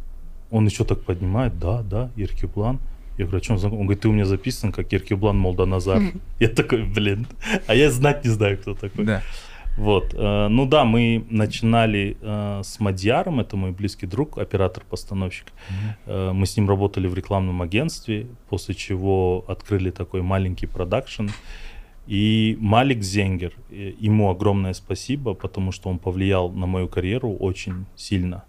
он 0.50 0.66
еще 0.66 0.86
так 0.86 1.04
поднимает, 1.04 1.60
да, 1.60 1.82
да, 1.82 2.10
Иркюблан. 2.16 2.80
Я 3.18 3.26
говорю, 3.26 3.38
о 3.38 3.42
чем 3.42 3.58
знаком? 3.58 3.80
Он 3.80 3.86
говорит, 3.86 4.02
ты 4.02 4.08
у 4.10 4.12
меня 4.14 4.26
записан 4.26 4.72
как 4.72 4.94
Иркюблан 4.94 5.38
Молдоназар. 5.38 6.02
Я 6.40 6.48
такой, 6.50 6.84
блин, 6.84 7.28
а 7.68 7.76
я 7.76 7.92
знать 7.92 8.24
не 8.26 8.30
знаю, 8.32 8.58
кто 8.58 8.76
такой. 8.76 9.06
Да. 9.06 9.22
Вот. 9.78 10.14
э, 10.14 10.48
Ну 10.48 10.66
да, 10.66 10.86
мы 10.86 11.26
начинали 11.30 12.18
э, 12.22 12.62
с 12.64 12.80
Мадьяром, 12.80 13.40
это 13.40 13.58
мой 13.58 13.72
близкий 13.72 14.08
друг, 14.08 14.38
оператор-постановщик. 14.38 15.48
Э, 16.06 16.32
Мы 16.34 16.46
с 16.46 16.58
ним 16.58 16.70
работали 16.70 17.08
в 17.08 17.14
рекламном 17.16 17.62
агентстве, 17.62 18.28
после 18.50 18.74
чего 18.76 19.44
открыли 19.48 19.92
такой 19.92 20.22
маленький 20.22 20.68
продакшн. 20.68 21.28
И 22.08 22.56
Малик 22.60 23.02
Зенгер, 23.02 23.54
ему 23.72 24.30
огромное 24.30 24.74
спасибо, 24.74 25.34
потому 25.34 25.72
что 25.72 25.90
он 25.90 25.98
повлиял 25.98 26.52
на 26.52 26.68
мою 26.68 26.88
карьеру 26.88 27.34
очень 27.34 27.86
сильно. 27.96 28.44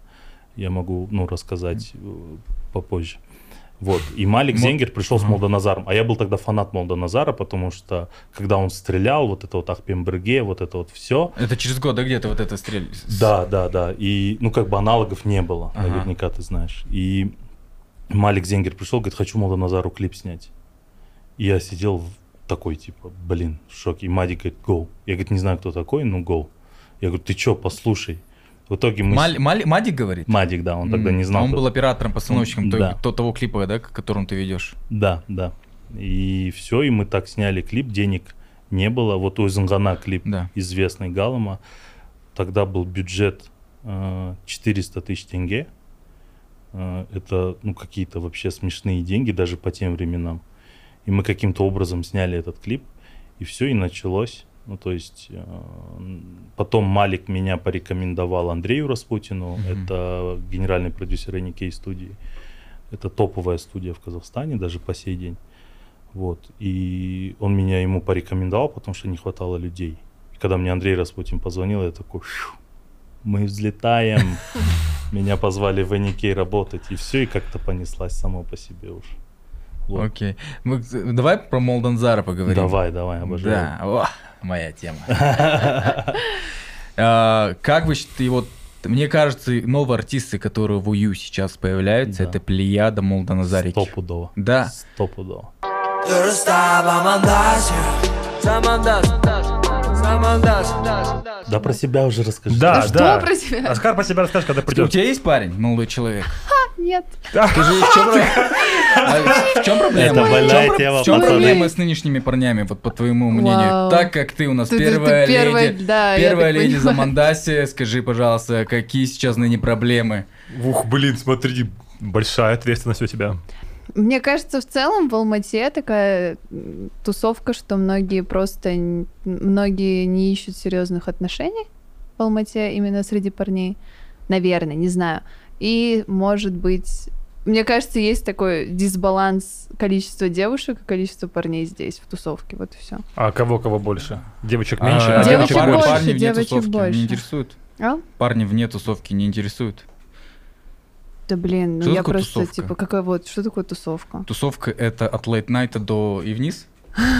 Я 0.55 0.69
могу 0.69 1.07
ну, 1.11 1.27
рассказать 1.27 1.91
э, 1.93 2.37
попозже. 2.73 3.17
Вот. 3.79 4.01
И 4.15 4.25
Малик 4.25 4.57
Зенгер 4.57 4.91
пришел 4.91 5.19
с. 5.19 5.23
Молдоназаром. 5.23 5.83
А 5.87 5.93
я 5.93 6.03
был 6.03 6.15
тогда 6.15 6.37
фанат 6.37 6.73
Молдоназара, 6.73 7.31
потому 7.31 7.69
что 7.71 8.09
когда 8.33 8.57
он 8.57 8.69
стрелял, 8.69 9.27
вот 9.27 9.43
это 9.43 9.57
вот 9.57 9.69
Ахпемберге, 9.69 10.41
вот 10.41 10.61
это 10.61 10.77
вот 10.79 10.89
все. 10.91 11.31
Это 11.37 11.55
через 11.55 11.79
год, 11.79 11.95
да, 11.95 12.03
где-то 12.03 12.27
вот 12.29 12.39
это 12.39 12.57
стрель? 12.57 12.89
Да, 13.19 13.45
да, 13.45 13.69
да. 13.69 13.93
И, 13.97 14.37
ну, 14.39 14.49
как 14.51 14.69
бы 14.69 14.77
аналогов 14.77 15.25
не 15.25 15.41
было, 15.41 15.71
Ага. 15.75 15.89
наверняка 15.89 16.29
ты 16.29 16.41
знаешь. 16.41 16.85
И 16.89 17.35
Малик 18.09 18.45
Зенгер 18.45 18.73
пришел, 18.75 18.99
говорит, 18.99 19.17
хочу 19.17 19.37
Молдоназару 19.37 19.89
клип 19.91 20.15
снять. 20.15 20.49
И 21.37 21.45
я 21.45 21.59
сидел 21.59 22.03
такой, 22.47 22.75
типа, 22.77 23.11
блин, 23.27 23.59
в 23.69 23.75
шоке. 23.75 24.05
И 24.07 24.09
Мади 24.09 24.33
говорит, 24.35 24.55
go. 24.65 24.87
Я, 25.05 25.13
говорит, 25.15 25.31
не 25.31 25.39
знаю, 25.39 25.57
кто 25.59 25.71
такой, 25.71 26.03
ну, 26.03 26.21
go. 26.23 26.47
Я 27.01 27.09
говорю, 27.09 27.23
ты 27.23 27.33
чё, 27.35 27.53
послушай. 27.53 28.19
В 28.69 28.75
итоге 28.75 29.03
мы... 29.03 29.15
Мали- 29.15 29.37
Мали- 29.37 29.63
Мадик 29.65 29.95
говорит? 29.95 30.27
Мадик, 30.27 30.63
да, 30.63 30.75
он 30.77 30.91
тогда 30.91 31.09
М, 31.09 31.17
не 31.17 31.23
знал. 31.23 31.41
а 31.41 31.45
Он 31.45 31.51
кто- 31.51 31.57
был 31.61 31.67
оператором-постановщиком 31.67 32.69
той- 32.69 32.79
Да. 32.79 32.93
то- 33.01 33.11
того 33.11 33.31
клипа, 33.31 33.65
да, 33.67 33.79
к 33.79 33.91
которому 33.91 34.25
ты 34.25 34.35
ведешь. 34.35 34.73
Да, 34.89 35.23
да. 35.27 35.53
И 35.97 36.51
все, 36.55 36.81
и 36.81 36.89
мы 36.89 37.05
так 37.05 37.27
сняли 37.29 37.61
клип, 37.61 37.87
денег 37.87 38.35
не 38.71 38.89
было. 38.89 39.15
Вот 39.15 39.39
у 39.39 39.47
Зангана 39.47 39.95
клип 39.95 40.23
Да. 40.25 40.49
известный 40.55 41.09
Галама. 41.09 41.59
Тогда 42.35 42.65
был 42.65 42.83
бюджет 42.83 43.49
э, 43.83 44.35
400 44.45 44.99
тысяч 45.01 45.25
тенге. 45.25 45.67
Э, 46.73 47.05
Это 47.13 47.55
ну, 47.63 47.73
какие-то 47.73 48.19
вообще 48.19 48.51
смешные 48.51 49.01
деньги 49.01 49.31
даже 49.31 49.55
по 49.55 49.71
тем 49.71 49.95
временам. 49.95 50.41
И 51.05 51.11
мы 51.11 51.23
каким-то 51.23 51.65
образом 51.65 52.03
сняли 52.03 52.37
этот 52.37 52.59
клип, 52.59 52.83
и 53.39 53.45
все, 53.45 53.67
и 53.67 53.73
началось. 53.73 54.43
Ну, 54.67 54.77
то 54.77 54.91
есть 54.91 55.27
э, 55.29 55.43
потом 56.57 56.83
Малик 56.83 57.29
меня 57.29 57.57
порекомендовал 57.57 58.49
Андрею 58.49 58.87
Распутину, 58.87 59.55
Мгм. 59.57 59.65
это 59.85 60.39
генеральный 60.51 60.89
продюсер 60.91 61.35
NK 61.35 61.71
студии. 61.71 62.11
Это 62.91 63.09
топовая 63.09 63.57
студия 63.57 63.93
в 63.93 63.99
Казахстане 63.99 64.55
даже 64.57 64.79
по 64.79 64.93
сей 64.93 65.15
день. 65.15 65.35
Вот. 66.13 66.39
И 66.59 67.35
он 67.39 67.55
меня 67.55 67.81
ему 67.81 68.01
порекомендовал, 68.01 68.69
потому 68.69 68.93
что 68.95 69.07
не 69.07 69.17
хватало 69.17 69.57
людей. 69.57 69.97
И 70.33 70.37
когда 70.37 70.57
мне 70.57 70.71
Андрей 70.71 70.95
Распутин 70.95 71.39
позвонил, 71.39 71.83
я 71.83 71.91
такой, 71.91 72.21
«Фью, 72.21 72.51
мы 73.23 73.45
взлетаем. 73.45 74.37
Меня 75.13 75.37
позвали 75.37 75.83
в 75.83 75.93
NK 75.93 76.33
работать, 76.33 76.81
и 76.91 76.95
все, 76.95 77.23
и 77.23 77.25
как-то 77.25 77.59
понеслась 77.59 78.11
само 78.13 78.43
по 78.43 78.57
себе 78.57 78.89
уж. 78.91 79.05
Вот. 79.87 80.01
Окей. 80.05 80.35
Мы- 80.65 80.81
давай 81.13 81.37
про 81.37 81.59
Молданзара 81.61 82.23
поговорим. 82.23 82.55
Давай, 82.55 82.91
давай, 82.91 83.21
обожаю. 83.21 83.55
Да, 83.55 83.77
моя 84.43 84.71
тема. 84.71 84.99
А, 86.99 87.53
Как 87.61 87.85
вы 87.85 87.93
считаете, 87.95 88.29
вот 88.29 88.47
мне 88.83 89.07
кажется, 89.07 89.51
новые 89.51 89.97
артисты, 89.97 90.39
которые 90.39 90.79
в 90.79 90.89
УЮ 90.89 91.13
сейчас 91.13 91.57
появляются, 91.57 92.23
это 92.23 92.39
Плеяда 92.39 93.01
Молданазарич. 93.01 93.73
Стопудово. 93.73 94.31
Да. 94.35 94.65
Стопудово. 94.65 95.51
Abamandaz 98.47 99.56
Да 101.49 101.59
про 101.59 101.73
себя 101.73 102.05
уже 102.05 102.23
расскажи. 102.23 102.57
Да, 102.57 102.81
что 102.83 102.93
да. 102.97 103.19
про 103.19 103.35
тебя? 103.35 103.69
Оскар 103.69 103.95
про 103.95 104.03
себя 104.03 104.23
расскажешь, 104.23 104.45
когда 104.47 104.61
У 104.61 104.65
придет. 104.65 104.91
тебя 104.91 105.03
есть 105.03 105.23
парень, 105.23 105.53
молодой 105.59 105.87
человек? 105.87 106.25
Нет. 106.77 107.05
Скажи, 107.29 107.73
в 107.81 107.93
чем, 107.93 108.09
а 108.95 109.59
в 109.61 109.63
чем 109.63 109.79
проблема? 109.79 110.05
Это 110.11 110.23
В 110.23 110.29
больная 110.31 110.49
чем 110.65 110.67
про- 110.69 110.77
тема, 110.77 110.99
В 111.01 111.05
чем 111.05 111.21
проблема 111.21 111.69
с 111.69 111.77
нынешними 111.77 112.19
парнями, 112.19 112.61
вот 112.69 112.81
по 112.81 112.91
твоему 112.91 113.31
мнению? 113.31 113.69
Вау. 113.69 113.89
Так 113.89 114.13
как 114.13 114.31
ты 114.31 114.47
у 114.47 114.53
нас 114.53 114.69
Ты- 114.69 114.77
ты- 114.77 114.85
ты 114.91 115.27
первая 115.27 115.71
леди, 115.71 115.83
да, 115.85 116.17
первая 116.17 116.51
леди 116.51 116.75
понимаю. 116.75 116.81
Замандаси, 116.83 117.65
скажи, 117.65 118.03
пожалуйста, 118.03 118.65
какие 118.65 119.05
сейчас 119.05 119.37
ныне 119.37 119.57
проблемы? 119.57 120.25
Ух, 120.63 120.85
блин, 120.85 121.17
смотри, 121.17 121.69
большая 121.99 122.53
ответственность 122.53 123.01
у 123.01 123.07
тебя. 123.07 123.35
Мне 123.95 124.19
кажется, 124.19 124.61
в 124.61 124.65
целом 124.65 125.09
в 125.09 125.15
Алмате 125.15 125.69
такая 125.69 126.37
тусовка, 127.03 127.53
что 127.53 127.77
многие 127.77 128.21
просто 128.21 128.73
многие 129.25 130.05
не 130.05 130.31
ищут 130.33 130.55
серьезных 130.57 131.07
отношений 131.07 131.65
в 132.17 132.21
Алмате 132.21 132.73
именно 132.73 133.03
среди 133.03 133.29
парней. 133.29 133.77
Наверное, 134.29 134.75
не 134.75 134.89
знаю. 134.89 135.21
И, 135.59 136.03
может 136.07 136.53
быть, 136.53 137.09
мне 137.45 137.63
кажется, 137.63 137.99
есть 137.99 138.25
такой 138.25 138.67
дисбаланс 138.67 139.69
количества 139.79 140.27
девушек 140.27 140.79
и 140.81 140.85
количества 140.85 141.27
парней 141.27 141.65
здесь, 141.65 141.99
в 141.99 142.07
тусовке. 142.07 142.57
Вот 142.57 142.73
и 142.75 142.77
все. 142.77 142.97
А 143.15 143.31
кого 143.31 143.57
кого 143.57 143.79
больше? 143.79 144.19
Девочек 144.43 144.81
меньше, 144.81 145.11
А, 145.11 145.21
а 145.21 145.23
Девочек 145.23 145.29
девочек 145.49 145.55
парни- 145.57 145.73
больше, 145.73 145.89
Парни 145.89 146.09
вне 146.09 146.19
девочек 146.19 146.49
тусовки 146.49 146.69
больше. 146.69 146.97
не 146.99 147.03
интересуют? 147.05 147.57
А? 147.79 147.99
Парни 148.17 148.43
вне 148.45 148.67
тусовки 148.67 149.13
не 149.13 149.25
интересуют? 149.25 149.85
Да 151.27 151.35
блин, 151.35 151.77
ну 151.79 151.81
Что 151.83 151.91
я 151.91 152.03
просто 152.03 152.33
тусовка? 152.33 152.55
типа 152.55 152.75
какая 152.75 153.01
вот, 153.01 153.27
что 153.27 153.43
такое 153.43 153.63
тусовка? 153.63 154.23
Тусовка 154.27 154.71
это 154.71 155.07
от 155.07 155.27
лейт-найта 155.27 155.79
до 155.79 156.21
и 156.23 156.33
вниз? 156.33 156.67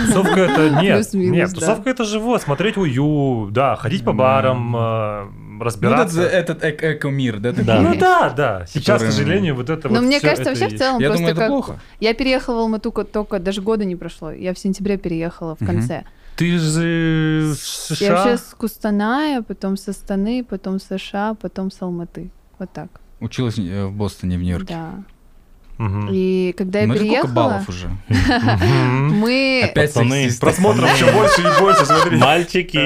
Тусовка 0.08 0.40
это 0.40 0.70
нет, 0.82 1.14
нет, 1.14 1.54
тусовка 1.54 1.90
это 1.90 2.04
живот, 2.04 2.42
смотреть 2.42 2.78
ую, 2.78 3.52
да, 3.52 3.76
ходить 3.76 4.04
по 4.04 4.14
барам, 4.14 4.76
э, 4.76 5.26
Ну, 5.60 5.64
разбираться. 5.64 6.22
этот, 6.24 6.64
этот 6.64 6.84
эк- 6.84 6.96
эко-мир, 6.98 7.40
да? 7.40 7.52
Да. 7.52 7.82
Ну 7.82 7.96
да, 7.96 8.30
да. 8.30 8.66
Сейчас, 8.68 9.04
к 9.04 9.12
сожалению, 9.12 9.56
вот 9.56 9.70
это 9.70 9.88
Но 9.90 9.96
вот 9.96 10.04
мне 10.06 10.20
всё 10.20 10.30
кажется, 10.30 10.50
вообще 10.50 10.76
в 10.76 10.80
целом 10.80 11.04
просто 11.04 11.36
как... 11.36 11.80
Я 12.00 12.14
переехала 12.14 12.56
в 12.56 12.60
Алмату 12.60 12.92
ко- 12.92 13.04
только, 13.04 13.40
даже 13.40 13.62
года 13.62 13.86
не 13.86 13.96
прошло. 13.96 14.32
Я 14.32 14.54
в 14.54 14.58
сентябре 14.60 14.98
переехала 14.98 15.56
в 15.60 15.66
конце. 15.66 16.04
Ты 16.38 16.58
же 16.60 17.54
с 17.56 17.90
Я 17.92 17.96
США. 17.96 18.16
вообще 18.16 18.38
с 18.38 18.54
Кустаная, 18.54 19.42
потом 19.42 19.76
с 19.76 19.88
Астаны, 19.90 20.44
потом 20.48 20.80
с 20.80 20.84
США, 20.86 21.34
потом 21.34 21.72
с 21.72 21.82
Алматы. 21.82 22.30
Вот 22.60 22.72
так. 22.72 22.90
Училась 23.20 23.58
э, 23.58 23.86
в 23.86 23.94
Бостоне, 23.94 24.38
в 24.38 24.42
Нью-Йорке. 24.42 24.74
Да. 24.74 25.04
И 26.12 26.54
когда 26.58 26.80
я 26.80 26.88
Ну, 26.88 26.94
переехала, 26.96 27.32
баллов 27.32 27.70
уже? 27.70 27.88
Мгм. 28.08 29.14
мы... 29.20 29.62
Опять 29.64 29.94
Пацаны. 29.94 30.30
Просмотров 30.40 30.92
все 30.94 31.12
больше 31.12 31.42
и 31.42 31.60
больше, 31.62 31.86
смотри. 31.86 32.18
Мальчики. 32.18 32.78